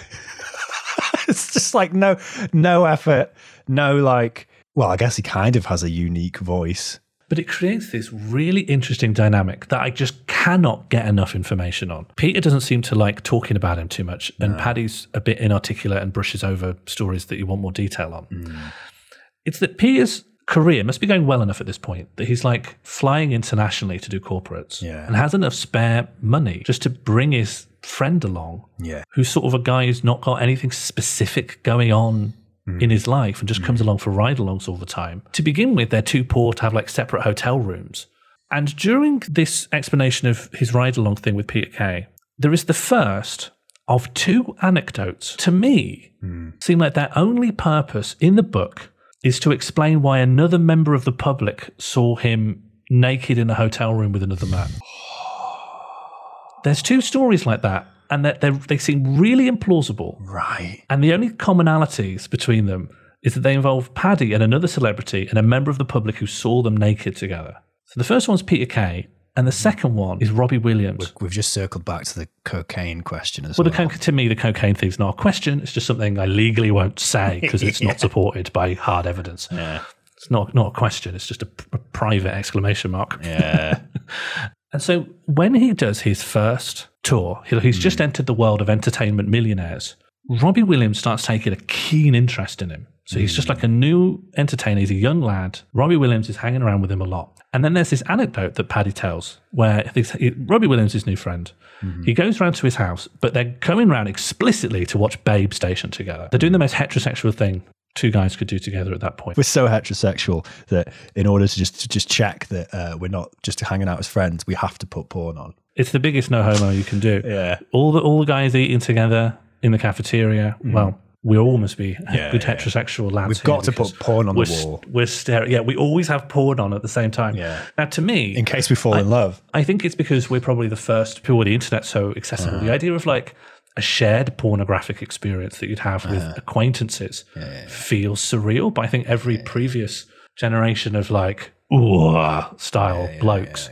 it's 1.27 1.51
just 1.51 1.73
like 1.73 1.91
no, 1.93 2.17
no 2.53 2.85
effort, 2.85 3.33
no 3.67 3.97
like, 3.97 4.47
well, 4.73 4.89
I 4.89 4.95
guess 4.95 5.17
he 5.17 5.21
kind 5.21 5.57
of 5.57 5.65
has 5.65 5.83
a 5.83 5.89
unique 5.89 6.37
voice. 6.37 7.00
But 7.31 7.39
it 7.39 7.47
creates 7.47 7.93
this 7.93 8.11
really 8.11 8.61
interesting 8.63 9.13
dynamic 9.13 9.69
that 9.69 9.79
I 9.79 9.89
just 9.89 10.27
cannot 10.27 10.89
get 10.89 11.07
enough 11.07 11.33
information 11.33 11.89
on. 11.89 12.05
Peter 12.17 12.41
doesn't 12.41 12.59
seem 12.59 12.81
to 12.81 12.95
like 12.95 13.23
talking 13.23 13.55
about 13.55 13.79
him 13.79 13.87
too 13.87 14.03
much, 14.03 14.33
and 14.41 14.57
Paddy's 14.57 15.07
a 15.13 15.21
bit 15.21 15.37
inarticulate 15.39 16.01
and 16.03 16.11
brushes 16.11 16.43
over 16.43 16.75
stories 16.87 17.27
that 17.27 17.37
you 17.37 17.45
want 17.45 17.61
more 17.61 17.71
detail 17.71 18.13
on. 18.13 18.23
Hmm. 18.25 18.57
It's 19.45 19.59
that 19.59 19.77
Peter's 19.77 20.25
career 20.45 20.83
must 20.83 20.99
be 20.99 21.07
going 21.07 21.25
well 21.25 21.41
enough 21.41 21.61
at 21.61 21.67
this 21.67 21.77
point 21.77 22.09
that 22.17 22.27
he's 22.27 22.43
like 22.43 22.75
flying 22.83 23.31
internationally 23.31 23.97
to 23.99 24.09
do 24.09 24.19
corporates 24.19 24.81
Yeah. 24.81 25.07
and 25.07 25.15
has 25.15 25.33
enough 25.33 25.53
spare 25.53 26.09
money 26.21 26.63
just 26.65 26.81
to 26.81 26.89
bring 26.89 27.31
his 27.31 27.65
friend 27.81 28.21
along, 28.25 28.65
Yeah. 28.77 29.03
who's 29.13 29.29
sort 29.29 29.45
of 29.45 29.53
a 29.53 29.59
guy 29.63 29.85
who's 29.85 30.03
not 30.03 30.19
got 30.19 30.41
anything 30.41 30.71
specific 30.71 31.63
going 31.63 31.93
on 31.93 32.33
in 32.67 32.89
mm. 32.89 32.91
his 32.91 33.07
life 33.07 33.39
and 33.39 33.47
just 33.47 33.63
comes 33.63 33.79
mm. 33.79 33.83
along 33.83 33.97
for 33.97 34.11
ride 34.11 34.37
alongs 34.37 34.67
all 34.67 34.77
the 34.77 34.85
time. 34.85 35.23
To 35.33 35.41
begin 35.41 35.75
with, 35.75 35.89
they're 35.89 36.01
too 36.01 36.23
poor 36.23 36.53
to 36.53 36.61
have 36.61 36.73
like 36.73 36.89
separate 36.89 37.23
hotel 37.23 37.59
rooms. 37.59 38.07
And 38.51 38.75
during 38.75 39.19
this 39.27 39.67
explanation 39.71 40.27
of 40.27 40.49
his 40.53 40.73
ride 40.73 40.97
along 40.97 41.15
thing 41.15 41.35
with 41.35 41.47
Peter 41.47 41.71
Kay, 41.71 42.07
there 42.37 42.53
is 42.53 42.65
the 42.65 42.73
first 42.73 43.51
of 43.87 44.13
two 44.13 44.55
anecdotes 44.61 45.35
to 45.37 45.51
me 45.51 46.13
mm. 46.23 46.63
seem 46.63 46.79
like 46.79 46.93
their 46.93 47.11
only 47.17 47.51
purpose 47.51 48.15
in 48.19 48.35
the 48.35 48.43
book 48.43 48.91
is 49.23 49.39
to 49.39 49.51
explain 49.51 50.01
why 50.01 50.19
another 50.19 50.57
member 50.57 50.93
of 50.93 51.05
the 51.05 51.11
public 51.11 51.69
saw 51.77 52.15
him 52.15 52.63
naked 52.89 53.37
in 53.37 53.49
a 53.49 53.55
hotel 53.55 53.93
room 53.93 54.11
with 54.11 54.23
another 54.23 54.45
man. 54.45 54.69
There's 56.63 56.81
two 56.81 57.01
stories 57.01 57.45
like 57.45 57.61
that, 57.63 57.87
and 58.11 58.23
that 58.25 58.41
they 58.41 58.49
they 58.51 58.77
seem 58.77 59.17
really 59.17 59.49
implausible. 59.49 60.17
Right. 60.19 60.83
And 60.89 61.03
the 61.03 61.13
only 61.13 61.29
commonalities 61.29 62.29
between 62.29 62.65
them 62.65 62.89
is 63.23 63.33
that 63.35 63.41
they 63.41 63.53
involve 63.53 63.93
Paddy 63.93 64.33
and 64.33 64.43
another 64.43 64.67
celebrity 64.67 65.27
and 65.29 65.37
a 65.39 65.43
member 65.43 65.71
of 65.71 65.77
the 65.77 65.85
public 65.85 66.15
who 66.17 66.27
saw 66.27 66.61
them 66.61 66.75
naked 66.77 67.15
together. 67.15 67.55
So 67.85 67.99
the 67.99 68.03
first 68.03 68.27
one's 68.27 68.41
Peter 68.41 68.65
Kay, 68.65 69.07
and 69.35 69.47
the 69.47 69.51
second 69.51 69.95
one 69.95 70.21
is 70.21 70.31
Robbie 70.31 70.57
Williams. 70.57 71.13
We've 71.21 71.31
just 71.31 71.53
circled 71.53 71.85
back 71.85 72.03
to 72.05 72.19
the 72.19 72.27
cocaine 72.45 73.01
question 73.01 73.45
as 73.45 73.57
Well, 73.57 73.65
well. 73.65 73.71
the 73.87 73.95
co- 73.95 73.97
to 73.97 74.11
me, 74.11 74.27
the 74.27 74.35
cocaine 74.35 74.75
thing's 74.75 74.97
not 74.99 75.13
a 75.15 75.17
question. 75.21 75.59
It's 75.61 75.71
just 75.71 75.87
something 75.87 76.17
I 76.19 76.25
legally 76.25 76.71
won't 76.71 76.99
say 76.99 77.39
because 77.41 77.63
it's 77.63 77.79
Yeah. 77.81 77.87
not 77.89 77.99
supported 77.99 78.51
by 78.53 78.73
hard 78.73 79.05
evidence. 79.05 79.47
Yeah. 79.51 79.83
It's 80.17 80.29
not 80.31 80.53
not 80.55 80.67
a 80.67 80.71
question. 80.71 81.15
It's 81.15 81.27
just 81.27 81.41
a, 81.41 81.45
p- 81.47 81.65
a 81.73 81.77
private 81.77 82.33
exclamation 82.33 82.91
mark. 82.91 83.19
Yeah. 83.23 83.79
And 84.73 84.81
so 84.81 85.05
when 85.25 85.53
he 85.53 85.73
does 85.73 85.99
his 86.01 86.23
first 86.23 86.87
tour, 87.03 87.41
he- 87.45 87.59
he's 87.59 87.79
just 87.79 87.97
hmm. 87.97 88.03
entered 88.03 88.25
the 88.25 88.33
world 88.33 88.61
of 88.61 88.69
entertainment 88.69 89.29
millionaires. 89.29 89.95
Robbie 90.29 90.63
Williams 90.63 90.99
starts 90.99 91.25
taking 91.25 91.51
a 91.51 91.57
keen 91.57 92.15
interest 92.15 92.61
in 92.61 92.69
him. 92.69 92.87
So 93.05 93.19
he's 93.19 93.33
just 93.33 93.47
hmm. 93.47 93.53
like 93.53 93.63
a 93.63 93.67
new 93.67 94.23
entertainer. 94.37 94.79
He's 94.79 94.91
a 94.91 94.95
young 94.95 95.21
lad. 95.21 95.59
Robbie 95.73 95.97
Williams 95.97 96.29
is 96.29 96.37
hanging 96.37 96.61
around 96.61 96.81
with 96.81 96.91
him 96.91 97.01
a 97.01 97.05
lot. 97.05 97.39
And 97.53 97.65
then 97.65 97.73
there's 97.73 97.89
this 97.89 98.01
anecdote 98.03 98.55
that 98.55 98.69
Paddy 98.69 98.91
tells 98.91 99.39
where 99.51 99.89
this, 99.93 100.11
he- 100.11 100.29
Robbie 100.29 100.67
Williams 100.67 100.91
is 100.91 101.01
his 101.01 101.07
new 101.07 101.15
friend. 101.15 101.51
Hmm. 101.81 102.03
He 102.03 102.13
goes 102.13 102.39
round 102.39 102.55
to 102.55 102.65
his 102.65 102.75
house, 102.75 103.07
but 103.19 103.33
they're 103.33 103.55
going 103.59 103.89
round 103.89 104.07
explicitly 104.07 104.85
to 104.85 104.97
watch 104.97 105.21
Babe 105.23 105.53
Station 105.53 105.91
together. 105.91 106.29
They're 106.31 106.39
doing 106.39 106.53
the 106.53 106.59
most 106.59 106.75
heterosexual 106.75 107.33
thing 107.33 107.63
two 107.95 108.11
guys 108.11 108.35
could 108.35 108.47
do 108.47 108.59
together 108.59 108.93
at 108.93 109.01
that 109.01 109.17
point. 109.17 109.37
We're 109.37 109.43
so 109.43 109.67
heterosexual 109.67 110.45
that 110.67 110.93
in 111.15 111.27
order 111.27 111.47
to 111.47 111.57
just 111.57 111.81
to 111.81 111.89
just 111.89 112.09
check 112.09 112.47
that 112.47 112.73
uh, 112.73 112.97
we're 112.97 113.09
not 113.09 113.31
just 113.43 113.59
hanging 113.59 113.87
out 113.87 113.99
as 113.99 114.07
friends, 114.07 114.47
we 114.47 114.53
have 114.55 114.77
to 114.79 114.85
put 114.85 115.09
porn 115.09 115.37
on. 115.37 115.53
It's 115.75 115.91
the 115.91 115.99
biggest 115.99 116.29
no 116.31 116.43
homo 116.43 116.69
you 116.71 116.83
can 116.83 116.99
do. 116.99 117.21
Yeah. 117.25 117.59
All 117.71 117.91
the 117.91 117.99
all 117.99 118.19
the 118.19 118.25
guys 118.25 118.55
eating 118.55 118.79
together 118.79 119.37
in 119.63 119.71
the 119.71 119.77
cafeteria. 119.79 120.57
Well, 120.63 120.99
we 121.23 121.37
all 121.37 121.57
must 121.57 121.77
be 121.77 121.95
Yeah, 122.11 122.31
good 122.31 122.43
yeah. 122.43 122.55
heterosexual 122.55 123.11
lads. 123.11 123.27
We've 123.29 123.43
got 123.43 123.63
to 123.65 123.71
put 123.71 123.93
porn 123.99 124.27
on 124.27 124.35
the 124.35 124.39
we're 124.39 124.45
st- 124.45 124.67
wall. 124.67 124.83
we're 124.89 125.05
staring. 125.05 125.51
Yeah, 125.51 125.59
we 125.61 125.75
always 125.75 126.07
have 126.07 126.27
porn 126.27 126.59
on 126.59 126.73
at 126.73 126.81
the 126.81 126.87
same 126.87 127.11
time. 127.11 127.35
Yeah. 127.35 127.61
Now, 127.77 127.85
to 127.85 128.01
me, 128.01 128.35
In 128.35 128.43
case 128.43 128.69
we 128.69 128.75
fall 128.75 128.95
in 128.95 129.09
love. 129.09 129.41
I 129.53 129.63
think 129.63 129.85
it's 129.85 129.93
because 129.95 130.29
we're 130.31 130.41
probably 130.41 130.67
the 130.67 130.75
first 130.75 131.21
people 131.23 131.37
with 131.37 131.45
the 131.45 131.53
internet 131.53 131.85
so 131.85 132.11
accessible. 132.17 132.57
Uh-huh. 132.57 132.65
The 132.65 132.71
idea 132.73 132.93
of 132.93 133.05
like 133.05 133.35
a 133.77 133.81
shared 133.81 134.35
pornographic 134.37 135.01
experience 135.01 135.59
that 135.59 135.69
you'd 135.69 135.79
have 135.79 136.03
with 136.09 136.21
Uh-huh. 136.23 136.33
acquaintances 136.37 137.23
feels 137.67 138.19
surreal. 138.19 138.73
But 138.73 138.85
I 138.85 138.87
think 138.87 139.07
every 139.07 139.37
previous 139.37 140.05
generation 140.35 140.95
of 140.95 141.11
like 141.11 141.51
ooh 141.71 142.17
style 142.57 143.09
blokes, 143.19 143.69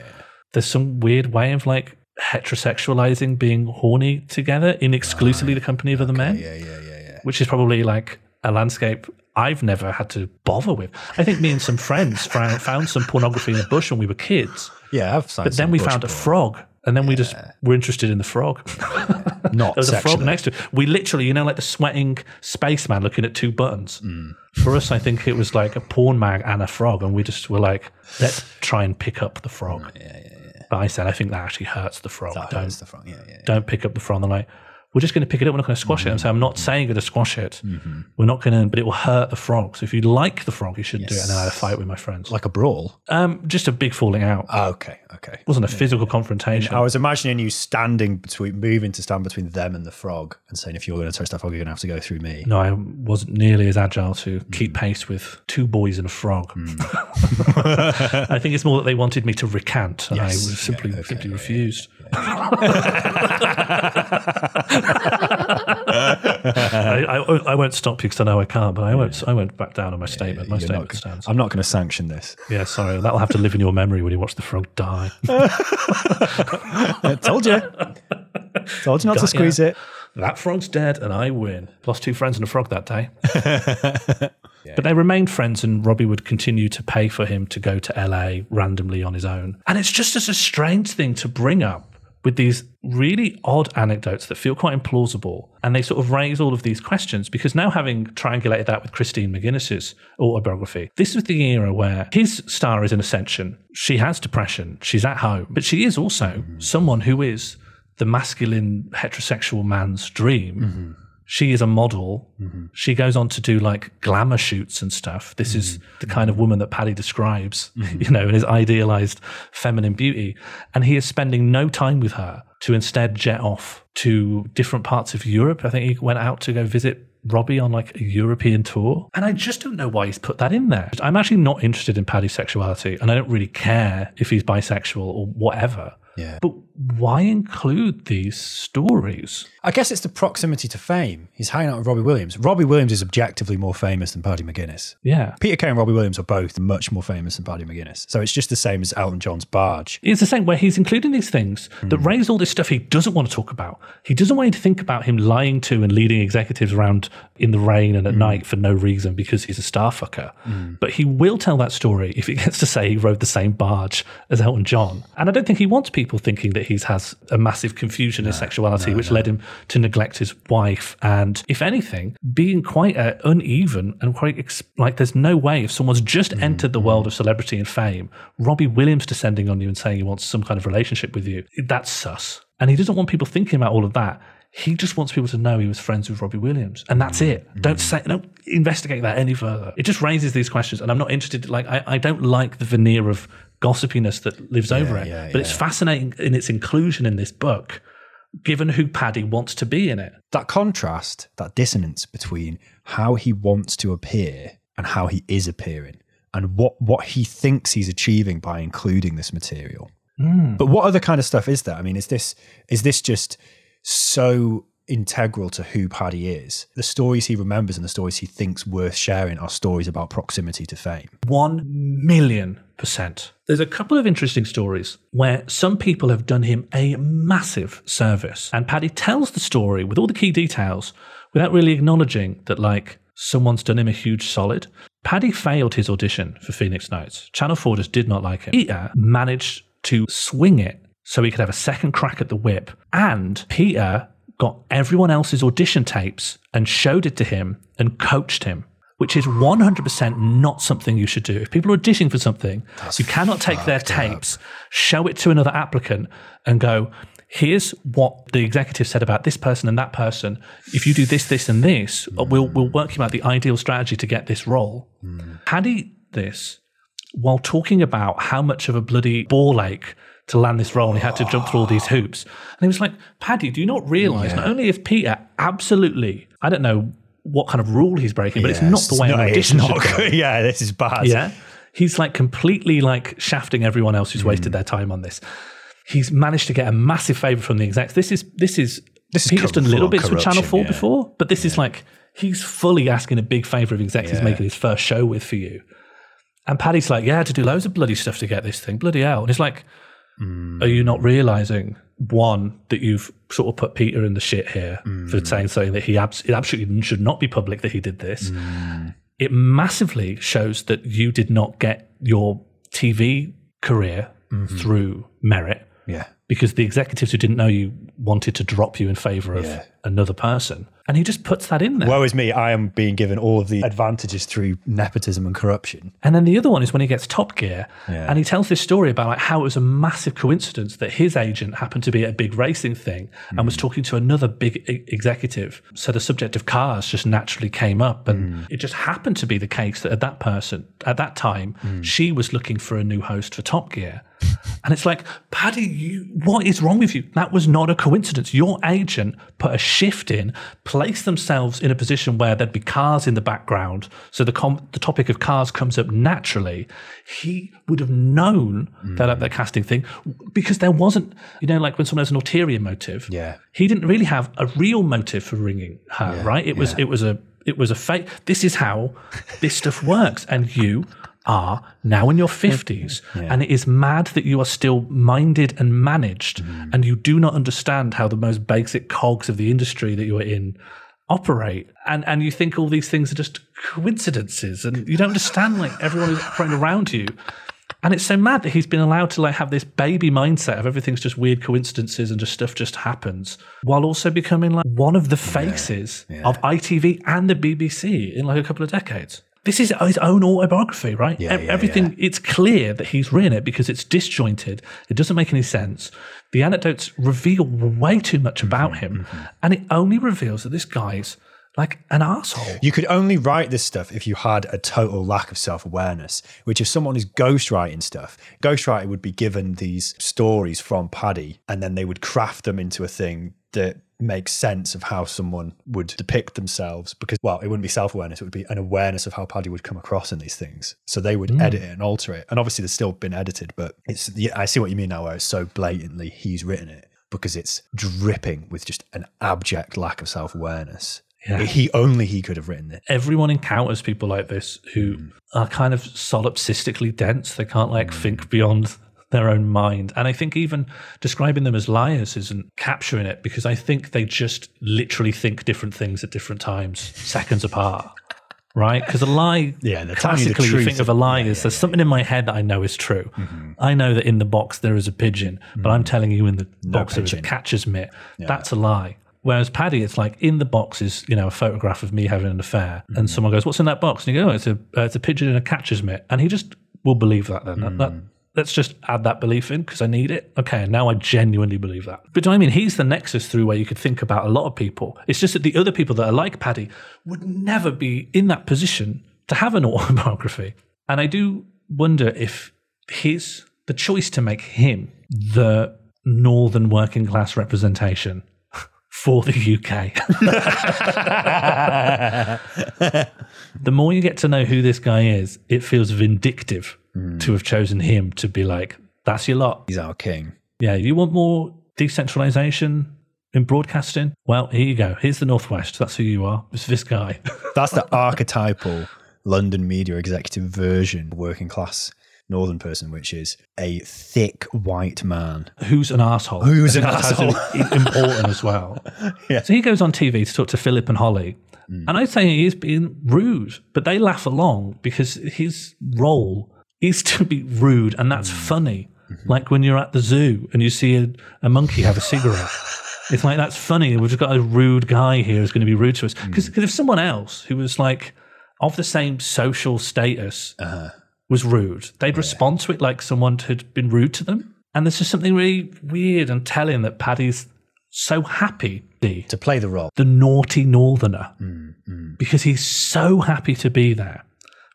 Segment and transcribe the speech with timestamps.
[0.54, 6.02] there's some weird way of like heterosexualizing being horny together in exclusively the company of
[6.02, 6.38] other men.
[6.38, 7.20] Yeah, yeah, yeah, yeah.
[7.24, 10.92] which is probably like a landscape I've never had to bother with.
[11.18, 14.06] I think me and some friends found, found some pornography in the bush when we
[14.06, 14.70] were kids.
[14.92, 18.18] Yeah, I've But then we found a frog, and then we just were interested in
[18.18, 18.68] the frog.
[19.54, 20.74] Not There was a frog next to it.
[20.74, 24.02] We literally, you know, like the sweating spaceman looking at two buttons.
[24.02, 24.36] Mm.
[24.56, 27.24] For us, I think it was like a porn mag and a frog, and we
[27.24, 29.84] just were like, let's try and pick up the frog.
[29.94, 30.02] But
[30.78, 32.36] I said, I think that actually hurts the frog.
[32.36, 34.22] That don't, hurts the frog, yeah, yeah, don't pick up the frog.
[34.22, 34.48] They're like,
[34.94, 35.54] we're just going to pick it up.
[35.54, 36.10] We're not going to squash it.
[36.10, 36.40] And so I'm Mm-hmm.
[36.42, 37.62] not saying going to squash it.
[38.18, 39.78] We're not going to, but it will hurt the frog.
[39.78, 41.22] So if you like the frog, you shouldn't do it.
[41.22, 42.32] And then I had a fight with my friends.
[42.32, 43.00] Like a brawl?
[43.08, 44.48] Um, just a big falling out.
[44.52, 45.34] Oh, okay, okay.
[45.34, 46.74] It wasn't a physical confrontation.
[46.74, 50.58] I was imagining you standing between, moving to stand between them and the frog, and
[50.58, 52.20] saying, "If you're going to touch that frog, you're going to have to go through
[52.20, 56.10] me." No, I wasn't nearly as agile to keep pace with two boys and a
[56.10, 56.52] frog.
[57.36, 60.48] I think it's more that they wanted me to recant, and I Yes.
[60.48, 61.90] was simply simply refused.
[65.92, 69.24] I, I, I won't stop you because I know I can't, but I won't.
[69.28, 70.50] I won't back down on my statement.
[70.50, 71.28] my You're statement not- stands.
[71.28, 72.36] I'm not going to sanction this.
[72.50, 75.12] Yeah, sorry, that'll have to live in your memory when you watch the frog die.
[75.30, 77.62] I told you.
[78.84, 79.66] Told you not to squeeze ya.
[79.68, 79.78] it.
[80.16, 81.70] That frog's dead, and I win.
[81.86, 83.10] Lost two friends and a frog that day.
[84.76, 87.94] But they remained friends, and Robbie would continue to pay for him to go to
[88.08, 89.58] LA randomly on his own.
[89.66, 94.26] And it's just as a strange thing to bring up with these really odd anecdotes
[94.28, 95.50] that feel quite implausible.
[95.64, 98.92] And they sort of raise all of these questions because now, having triangulated that with
[98.92, 103.58] Christine McGuinness's autobiography, this is the era where his star is in ascension.
[103.74, 107.58] She has depression, she's at home, but she is also someone who is
[107.98, 110.56] the masculine heterosexual man's dream.
[110.56, 110.92] Mm-hmm.
[111.32, 112.28] She is a model.
[112.42, 112.66] Mm-hmm.
[112.74, 115.36] She goes on to do like glamour shoots and stuff.
[115.36, 115.86] This is mm-hmm.
[116.00, 118.02] the kind of woman that Paddy describes, mm-hmm.
[118.02, 119.22] you know, in his idealized
[119.52, 120.36] feminine beauty.
[120.74, 125.14] And he is spending no time with her to instead jet off to different parts
[125.14, 125.64] of Europe.
[125.64, 129.10] I think he went out to go visit Robbie on like a European tour.
[129.14, 130.92] And I just don't know why he's put that in there.
[131.02, 135.02] I'm actually not interested in Paddy's sexuality and I don't really care if he's bisexual
[135.02, 135.96] or whatever.
[136.20, 136.40] Yeah.
[136.42, 136.54] But
[136.98, 139.48] why include these stories?
[139.64, 141.30] I guess it's the proximity to fame.
[141.32, 142.38] He's hanging out with Robbie Williams.
[142.38, 144.96] Robbie Williams is objectively more famous than Paddy McGuinness.
[145.04, 145.36] Yeah.
[145.40, 148.10] Peter Kay and Robbie Williams are both much more famous than Paddy McGuinness.
[148.10, 150.00] So it's just the same as Elton John's barge.
[150.04, 152.08] It's the same where he's including these things that hmm.
[152.08, 153.80] raise all this stuff he doesn't want to talk about.
[154.04, 157.52] He doesn't want you to think about him lying to and leading executives around in
[157.52, 158.18] the rain and at mm.
[158.18, 160.32] night for no reason because he's a star fucker.
[160.46, 160.80] Mm.
[160.80, 163.52] But he will tell that story if he gets to say he rode the same
[163.54, 165.04] barge as Elton John.
[165.18, 168.34] And I don't think he wants people thinking that he has a massive confusion in
[168.34, 170.98] sexuality, which led him to neglect his wife.
[171.02, 175.72] And if anything, being quite uh, uneven and quite ex- like there's no way if
[175.72, 179.68] someone's just mm, entered the world of celebrity and fame, Robbie Williams descending on you
[179.68, 182.42] and saying he wants some kind of relationship with you, that's sus.
[182.60, 184.22] And he doesn't want people thinking about all of that.
[184.52, 187.48] He just wants people to know he was friends with Robbie Williams, and that's it.
[187.50, 187.62] Mm-hmm.
[187.62, 189.74] Don't say, don't investigate that any further.
[189.78, 191.50] It just raises these questions, and I'm not interested.
[191.50, 193.28] Like, I, I don't like the veneer of
[193.62, 197.82] gossipiness that lives over it, yeah, but it's fascinating in its inclusion in this book,
[198.44, 200.14] given who Paddy wants to be in it.
[200.32, 205.98] That contrast, that dissonance between how he wants to appear and how he is appearing,
[206.34, 209.92] and what, what he thinks he's achieving by including this material.
[210.18, 210.56] Hmm.
[210.56, 211.76] But what other kind of stuff is there?
[211.76, 212.36] I mean, is this
[212.68, 213.38] is this just
[213.82, 216.68] so integral to who Paddy is?
[216.76, 220.66] The stories he remembers and the stories he thinks worth sharing are stories about proximity
[220.66, 221.10] to fame.
[221.28, 223.34] One million percent.
[223.48, 228.50] There's a couple of interesting stories where some people have done him a massive service.
[228.54, 230.94] And Paddy tells the story with all the key details
[231.34, 234.68] without really acknowledging that, like, someone's done him a huge solid.
[235.04, 237.30] Paddy failed his audition for Phoenix Nights.
[237.34, 238.52] Channel 4 just did not like him.
[238.52, 242.36] Peter uh, managed to swing it so he could have a second crack at the
[242.36, 242.70] whip.
[242.94, 244.08] And Peter
[244.38, 248.64] got everyone else's audition tapes and showed it to him and coached him,
[248.98, 251.36] which is 100% not something you should do.
[251.36, 252.62] If people are auditioning for something,
[252.98, 254.38] you cannot take their tapes,
[254.70, 256.10] show it to another applicant,
[256.46, 256.92] and go,
[257.28, 260.40] here's what the executive said about this person and that person.
[260.76, 263.58] If you do this, this, and this, uh, we'll, we'll work you out the ideal
[263.58, 264.88] strategy to get this role.
[265.48, 266.60] Had he this
[267.14, 269.96] while talking about how much of a bloody ball ache
[270.30, 272.24] to land this role and he had to jump through all these hoops.
[272.24, 276.50] And he was like, Paddy, do you not realize not only if Peter absolutely, I
[276.50, 276.92] don't know
[277.24, 279.32] what kind of rule he's breaking, but it's Yeah, not the way an no, it's
[279.32, 280.04] audition not should go.
[280.16, 281.06] Yeah, this is bad.
[281.08, 281.32] Yeah.
[281.74, 284.30] He's like completely like shafting everyone else who's Hmm.
[284.30, 285.22] wasted their time on this.
[285.86, 287.94] He's managed to get a massive favor from the execs.
[287.94, 290.68] This is this is This is Peter's done little bits with Channel 4 yeah.
[290.68, 294.44] before, but this is like he's fully asking a big favor of execs he's making
[294.44, 295.62] his first show with for you.
[296.48, 298.78] And Paddy's like, Yeah, to do loads of bloody stuff to get this thing.
[298.78, 299.22] Bloody hell.
[299.22, 299.64] And it's like,
[300.22, 301.04] are you not mm.
[301.04, 301.76] realizing
[302.10, 305.28] one that you've sort of put Peter in the shit here for mm.
[305.28, 308.30] saying something that he abs- it absolutely should not be public that he did this.
[308.30, 308.96] Mm.
[309.20, 312.42] It massively shows that you did not get your
[312.72, 314.58] TV career mm-hmm.
[314.58, 316.06] through merit Yeah.
[316.28, 319.64] because the executives who didn't know you wanted to drop you in favor of Yeah.
[319.84, 320.68] another person.
[320.88, 321.90] And he just puts that in there.
[321.90, 325.92] Woe is me, I am being given all of the advantages through nepotism and corruption.
[326.04, 328.06] And then the other one is when he gets Top Gear, Yeah.
[328.08, 331.16] and he tells this story about like how it was a massive coincidence that his
[331.16, 333.46] agent happened to be at a big racing thing and Mm.
[333.46, 335.62] was talking to another big e- executive.
[335.74, 338.48] So the subject of cars just naturally came up, and Mm.
[338.52, 341.84] it just happened to be the case that at that person at that time Mm.
[341.84, 344.02] she was looking for a new host for Top Gear.
[344.64, 347.04] And it's like, Paddy, you, what is wrong with you?
[347.14, 348.34] That was not a coincidence.
[348.34, 353.08] Your agent put a shift in, placed themselves in a position where there'd be cars
[353.08, 353.88] in the background.
[354.12, 356.68] So the com- the topic of cars comes up naturally.
[357.22, 359.20] He would have known that hmm.
[359.20, 359.86] that casting thing
[360.34, 363.08] because there wasn't, you know, like when someone has an ulterior motive.
[363.10, 363.38] Yeah.
[363.54, 366.46] He didn't really have a real motive for ringing her, Yeah, right?
[366.46, 366.82] It was yeah.
[366.82, 368.08] it was a it was a fake.
[368.26, 368.94] This is how
[369.40, 370.86] this stuff works, and you
[371.38, 372.94] are now in your 50s
[373.32, 376.74] and it is mad that you are still minded and managed Mm.
[376.74, 380.30] and you do not understand how the most basic cogs of the industry that you're
[380.38, 380.46] in
[381.18, 381.68] operate.
[381.92, 383.40] And and you think all these things are just
[383.74, 387.08] coincidences and you don't understand like everyone is operating around you.
[387.84, 390.66] And it's so mad that he's been allowed to like have this baby mindset of
[390.66, 395.06] everything's just weird coincidences and just stuff just happens while also becoming like one of
[395.10, 399.22] the faces of ITV and the BBC in like a couple of decades.
[399.46, 401.20] This is his own autobiography, right?
[401.20, 404.62] Yeah, yeah, Everything, it's clear that he's written it because it's disjointed.
[404.90, 405.92] It doesn't make any sense.
[406.34, 409.06] The anecdotes reveal way too much mm-hmm, about him.
[409.06, 409.26] Mm-hmm.
[409.42, 411.18] And it only reveals that this guy's
[411.58, 412.58] like an asshole.
[412.62, 416.22] You could only write this stuff if you had a total lack of self awareness,
[416.44, 421.64] which if someone is ghostwriting stuff, ghostwriter would be given these stories from Paddy and
[421.64, 425.88] then they would craft them into a thing that makes sense of how someone would
[425.88, 429.26] depict themselves because well it wouldn't be self-awareness it would be an awareness of how
[429.26, 431.42] paddy would come across in these things so they would Mm.
[431.42, 434.46] edit it and alter it and obviously there's still been edited but it's yeah, i
[434.46, 438.48] see what you mean now where it's so blatantly he's written it because it's dripping
[438.50, 441.40] with just an abject lack of self-awareness Yeah.
[441.44, 445.74] he only he could have written it Everyone encounters people like this who are kind
[445.74, 447.36] of solipsistically dense.
[447.36, 448.76] They can't like think beyond
[449.12, 449.92] their own mind.
[449.96, 450.66] And I think even
[451.00, 455.74] describing them as liars isn't capturing it because I think they just literally think different
[455.74, 457.90] things at different times, seconds apart.
[458.56, 458.86] Right?
[458.86, 461.56] Because a lie, Yeah, they're you the classically, you think of a lie as there's
[461.56, 463.10] something in my head that I know is true.
[463.16, 463.52] Mm-hmm.
[463.60, 465.88] I know that in the box there is a pigeon, but I'm mm.
[465.88, 467.92] telling you in the box there is a catcher's mitt.
[468.18, 468.98] That's a lie.
[469.22, 472.32] Whereas Paddy, it's like in the box is you know a photograph of me having
[472.32, 473.06] an affair, and mm-hmm.
[473.08, 475.00] someone goes, "What's in that box?" And you go, oh, "It's a uh, it's a
[475.00, 476.56] pigeon in a catcher's mitt," and he just
[476.86, 477.46] will believe that.
[477.46, 478.04] Then That- that- mm.
[478.40, 480.32] Let's just add that belief in because I need it.
[480.38, 482.00] Okay, now I genuinely believe that.
[482.14, 482.50] But I mean?
[482.50, 484.98] He's the nexus through where you could think about a lot of people.
[485.08, 486.70] It's just that the other people that are like Paddy
[487.06, 490.56] would never be in that position to have an autobiography.
[490.88, 492.54] And I do wonder if
[492.90, 498.24] his the choice to make him the northern working class representation
[499.04, 499.94] for the UK.
[503.62, 507.20] the more you get to know who this guy is, it feels vindictive mm.
[507.22, 509.64] to have chosen him to be like, that's your lot.
[509.68, 512.94] he's our king Yeah, you want more decentralization
[513.34, 514.14] in broadcasting?
[514.26, 514.96] Well, here you go.
[515.00, 515.80] Here's the Northwest.
[515.80, 516.46] That's who you are.
[516.52, 517.20] It's this guy.
[517.56, 518.88] That's the archetypal
[519.24, 521.92] London media executive version working class
[522.30, 525.50] northern person, which is a thick white man.
[525.66, 526.42] Who's an asshole?
[526.42, 527.36] Who's an asshole?
[527.54, 528.78] important as well.
[529.30, 529.42] Yeah.
[529.42, 531.38] So he goes on TV to talk to Philip and Holly.
[531.70, 531.86] Mm.
[531.88, 536.52] And I'd say he is being rude, but they laugh along because his role
[536.82, 538.34] is to be rude, and that's mm.
[538.34, 538.90] funny.
[539.10, 539.30] Mm-hmm.
[539.30, 541.10] Like when you're at the zoo and you see a,
[541.44, 542.50] a monkey have a cigarette.
[543.12, 543.98] It's like that's funny.
[543.98, 546.14] We've just got a rude guy here who's going to be rude to us.
[546.14, 546.28] Mm.
[546.28, 548.14] Because if someone else who was like
[548.62, 550.90] of the same social status uh-huh.
[551.30, 554.56] Was rude, they'd oh, respond to it like someone had been rude to them.
[554.74, 557.48] And there's just something really weird and telling that Paddy's
[557.90, 559.90] so happy be To play the role.
[559.96, 561.34] the naughty northerner.
[561.42, 562.16] Mm-hmm.
[562.18, 564.24] Because he's so happy to be there.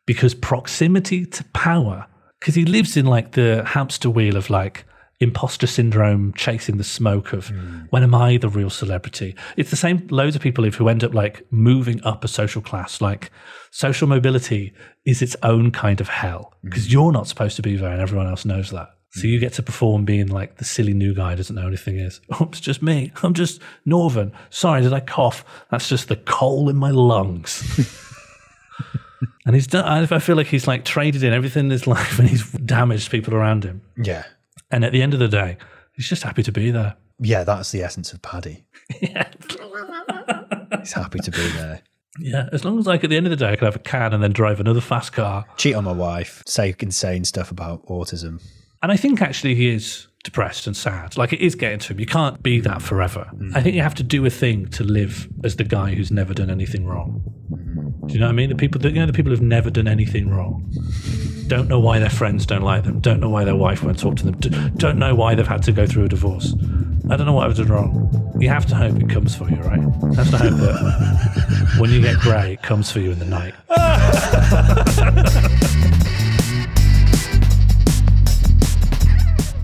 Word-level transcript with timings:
Because 0.06 0.34
proximity 0.34 1.26
to 1.26 1.44
power. 1.52 2.06
Because 2.40 2.54
he 2.54 2.64
lives 2.64 2.96
in 2.96 3.06
like 3.06 3.32
the 3.32 3.64
hamster 3.64 4.10
wheel 4.10 4.36
of 4.36 4.50
like 4.50 4.84
imposter 5.20 5.66
syndrome 5.66 6.32
chasing 6.34 6.76
the 6.76 6.84
smoke 6.84 7.32
of 7.32 7.48
mm. 7.48 7.86
when 7.90 8.02
am 8.02 8.14
i 8.14 8.36
the 8.36 8.48
real 8.48 8.70
celebrity? 8.70 9.34
It's 9.56 9.70
the 9.70 9.76
same 9.76 10.06
loads 10.10 10.36
of 10.36 10.42
people 10.42 10.64
who 10.64 10.88
end 10.88 11.04
up 11.04 11.14
like 11.14 11.46
moving 11.52 12.02
up 12.04 12.24
a 12.24 12.28
social 12.28 12.60
class 12.60 13.00
like 13.00 13.30
social 13.74 14.06
mobility 14.06 14.72
is 15.04 15.20
its 15.20 15.34
own 15.42 15.72
kind 15.72 16.00
of 16.00 16.08
hell 16.08 16.52
mm. 16.56 16.70
because 16.70 16.92
you're 16.92 17.10
not 17.10 17.26
supposed 17.26 17.56
to 17.56 17.62
be 17.62 17.76
there 17.76 17.90
and 17.90 18.00
everyone 18.00 18.28
else 18.28 18.44
knows 18.44 18.70
that 18.70 18.94
so 19.14 19.22
mm. 19.22 19.30
you 19.30 19.38
get 19.38 19.52
to 19.54 19.62
perform 19.62 20.04
being 20.04 20.26
like 20.26 20.56
the 20.56 20.64
silly 20.64 20.92
new 20.92 21.14
guy 21.14 21.30
who 21.30 21.36
doesn't 21.36 21.54
know 21.54 21.66
anything 21.66 21.98
is. 21.98 22.20
Oh, 22.30 22.48
it's 22.50 22.60
just 22.60 22.82
me. 22.82 23.12
I'm 23.22 23.34
just 23.34 23.60
Northern. 23.84 24.32
Sorry, 24.50 24.82
did 24.82 24.92
I 24.92 25.00
cough? 25.00 25.44
That's 25.70 25.88
just 25.88 26.08
the 26.08 26.16
coal 26.16 26.68
in 26.68 26.76
my 26.76 26.90
lungs. 26.90 27.62
and 29.46 29.54
he's 29.54 29.68
done. 29.68 29.84
I 29.84 30.18
feel 30.18 30.34
like 30.34 30.48
he's 30.48 30.66
like 30.66 30.84
traded 30.84 31.22
in 31.22 31.32
everything 31.32 31.66
in 31.66 31.70
his 31.70 31.86
life 31.96 32.18
and 32.18 32.28
he's 32.28 32.50
damaged 32.50 33.10
people 33.10 33.34
around 33.34 33.64
him. 33.64 33.82
Yeah. 33.96 34.24
And 34.70 34.84
at 34.84 34.90
the 34.90 35.02
end 35.02 35.14
of 35.14 35.20
the 35.20 35.28
day, 35.28 35.58
he's 35.94 36.08
just 36.08 36.24
happy 36.24 36.42
to 36.42 36.52
be 36.52 36.72
there. 36.72 36.96
Yeah, 37.20 37.44
that's 37.44 37.70
the 37.70 37.82
essence 37.82 38.12
of 38.12 38.20
Paddy. 38.20 38.64
yeah. 39.00 39.30
He's 40.80 40.92
happy 40.92 41.20
to 41.20 41.30
be 41.30 41.48
there. 41.50 41.82
Yeah, 42.18 42.48
as 42.52 42.64
long 42.64 42.78
as 42.78 42.86
like 42.86 43.02
at 43.04 43.10
the 43.10 43.16
end 43.16 43.26
of 43.26 43.30
the 43.30 43.36
day 43.36 43.52
I 43.52 43.56
can 43.56 43.64
have 43.64 43.76
a 43.76 43.80
can 43.80 44.12
and 44.12 44.22
then 44.22 44.32
drive 44.32 44.60
another 44.60 44.80
fast 44.80 45.12
car. 45.12 45.44
Cheat 45.56 45.74
on 45.74 45.84
my 45.84 45.92
wife, 45.92 46.42
say 46.46 46.74
insane 46.78 47.24
stuff 47.24 47.50
about 47.50 47.84
autism. 47.86 48.42
And 48.82 48.92
I 48.92 48.96
think 48.96 49.22
actually 49.22 49.54
he 49.54 49.68
is 49.68 50.06
depressed 50.22 50.66
and 50.66 50.76
sad. 50.76 51.16
Like 51.16 51.32
it 51.32 51.40
is 51.40 51.54
getting 51.54 51.78
to 51.80 51.92
him. 51.92 52.00
You 52.00 52.06
can't 52.06 52.42
be 52.42 52.60
that 52.60 52.82
forever. 52.82 53.30
I 53.54 53.62
think 53.62 53.74
you 53.74 53.82
have 53.82 53.94
to 53.96 54.02
do 54.02 54.24
a 54.26 54.30
thing 54.30 54.66
to 54.68 54.84
live 54.84 55.28
as 55.42 55.56
the 55.56 55.64
guy 55.64 55.94
who's 55.94 56.10
never 56.10 56.34
done 56.34 56.50
anything 56.50 56.86
wrong. 56.86 57.22
Do 58.06 58.12
you 58.12 58.20
know 58.20 58.26
what 58.26 58.32
I 58.32 58.34
mean? 58.34 58.50
The 58.50 58.56
people 58.56 58.80
that 58.82 58.92
you 58.92 59.00
know 59.00 59.06
the 59.06 59.12
people 59.12 59.30
who've 59.30 59.40
never 59.40 59.70
done 59.70 59.88
anything 59.88 60.28
wrong. 60.28 60.70
Don't 61.46 61.68
know 61.68 61.80
why 61.80 61.98
their 61.98 62.10
friends 62.10 62.46
don't 62.46 62.62
like 62.62 62.84
them. 62.84 63.00
Don't 63.00 63.20
know 63.20 63.28
why 63.28 63.44
their 63.44 63.56
wife 63.56 63.82
won't 63.82 63.98
talk 63.98 64.16
to 64.16 64.30
them. 64.30 64.74
Don't 64.76 64.98
know 64.98 65.14
why 65.14 65.34
they've 65.34 65.46
had 65.46 65.62
to 65.64 65.72
go 65.72 65.86
through 65.86 66.04
a 66.04 66.08
divorce. 66.08 66.54
I 67.10 67.16
don't 67.16 67.26
know 67.26 67.32
what 67.34 67.48
I've 67.48 67.56
done 67.56 67.68
wrong. 67.68 68.36
You 68.40 68.48
have 68.48 68.66
to 68.66 68.74
hope 68.74 68.96
it 68.96 69.10
comes 69.10 69.36
for 69.36 69.48
you, 69.50 69.56
right? 69.56 69.78
You 69.78 70.14
have 70.14 70.30
to 70.30 70.38
hope 70.38 70.54
that 70.54 71.76
when 71.78 71.90
you 71.90 72.00
get 72.00 72.16
grey, 72.18 72.54
it 72.54 72.62
comes 72.62 72.90
for 72.90 73.00
you 73.00 73.10
in 73.12 73.18
the 73.18 73.26
night. 73.26 73.54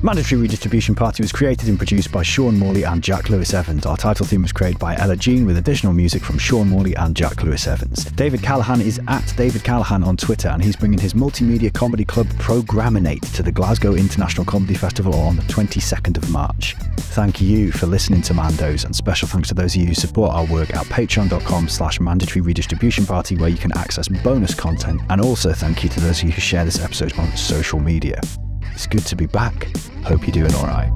Mandatory 0.03 0.41
Redistribution 0.41 0.95
Party 0.95 1.23
was 1.23 1.31
created 1.31 1.69
and 1.69 1.77
produced 1.77 2.11
by 2.11 2.23
Sean 2.23 2.59
Morley 2.59 2.85
and 2.85 3.03
Jack 3.03 3.29
Lewis 3.29 3.53
Evans. 3.53 3.85
Our 3.85 3.99
title 3.99 4.25
theme 4.25 4.41
was 4.41 4.51
created 4.51 4.79
by 4.79 4.97
Ella 4.97 5.15
Jean 5.15 5.45
with 5.45 5.59
additional 5.59 5.93
music 5.93 6.23
from 6.23 6.39
Sean 6.39 6.71
Morley 6.71 6.95
and 6.97 7.15
Jack 7.15 7.43
Lewis 7.43 7.67
Evans. 7.67 8.07
David 8.13 8.43
Callahan 8.43 8.81
is 8.81 8.99
at 9.09 9.35
David 9.37 9.63
Callahan 9.63 10.03
on 10.03 10.17
Twitter 10.17 10.49
and 10.49 10.65
he's 10.65 10.75
bringing 10.75 10.99
his 10.99 11.13
multimedia 11.13 11.71
comedy 11.71 12.07
club 12.07 12.27
Programinate 12.39 13.23
to 13.35 13.43
the 13.43 13.53
Glasgow 13.53 13.95
International 13.95 14.47
Comedy 14.47 14.73
Festival 14.73 15.15
on 15.15 15.37
the 15.37 15.43
22nd 15.43 16.17
of 16.17 16.31
March. 16.31 16.77
Thank 16.97 17.43
you 17.43 17.71
for 17.71 17.85
listening 17.85 18.23
to 18.23 18.33
Mandos 18.33 18.87
and 18.87 18.97
special 18.97 19.29
thanks 19.29 19.49
to 19.49 19.55
those 19.55 19.75
of 19.75 19.83
you 19.83 19.89
who 19.89 19.95
support 19.95 20.33
our 20.33 20.47
work 20.47 20.75
at 20.75 20.87
patreon.com 20.87 21.69
slash 21.69 22.01
mandatory 22.01 22.41
redistribution 22.41 23.05
party 23.05 23.37
where 23.37 23.51
you 23.51 23.59
can 23.59 23.77
access 23.77 24.09
bonus 24.09 24.55
content 24.55 25.03
and 25.11 25.21
also 25.21 25.53
thank 25.53 25.85
you 25.85 25.91
to 25.91 26.01
those 26.01 26.21
of 26.21 26.25
you 26.25 26.33
who 26.33 26.41
share 26.41 26.65
this 26.65 26.81
episode 26.81 27.13
on 27.19 27.37
social 27.37 27.79
media. 27.79 28.19
It's 28.81 28.87
good 28.87 29.05
to 29.09 29.15
be 29.15 29.27
back. 29.27 29.77
Hope 30.05 30.27
you're 30.27 30.33
doing 30.33 30.55
all 30.55 30.65
right. 30.65 30.91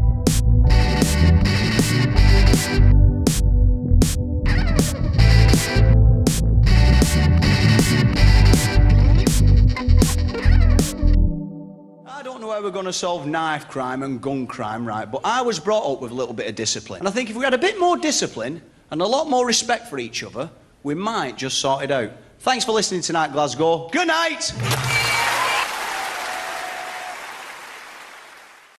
I 12.07 12.22
don't 12.22 12.41
know 12.41 12.51
how 12.51 12.62
we're 12.62 12.70
going 12.70 12.87
to 12.87 12.93
solve 12.95 13.26
knife 13.26 13.68
crime 13.68 14.03
and 14.03 14.18
gun 14.18 14.47
crime, 14.47 14.89
right? 14.89 15.05
But 15.05 15.20
I 15.22 15.43
was 15.43 15.61
brought 15.61 15.85
up 15.85 16.01
with 16.01 16.11
a 16.11 16.14
little 16.14 16.32
bit 16.32 16.49
of 16.49 16.55
discipline. 16.55 17.01
And 17.01 17.09
I 17.09 17.11
think 17.11 17.28
if 17.28 17.37
we 17.37 17.45
had 17.45 17.53
a 17.53 17.59
bit 17.59 17.78
more 17.78 17.99
discipline 17.99 18.62
and 18.91 19.03
a 19.03 19.07
lot 19.07 19.28
more 19.28 19.47
respect 19.47 19.89
for 19.89 19.99
each 19.99 20.24
other, 20.24 20.51
we 20.85 20.95
might 20.95 21.37
just 21.37 21.59
sort 21.59 21.85
it 21.85 21.91
out. 21.91 22.12
Thanks 22.39 22.64
for 22.64 22.72
listening 22.72 23.03
tonight, 23.03 23.32
Glasgow. 23.32 23.91
Good 23.91 24.09
night! 24.09 25.14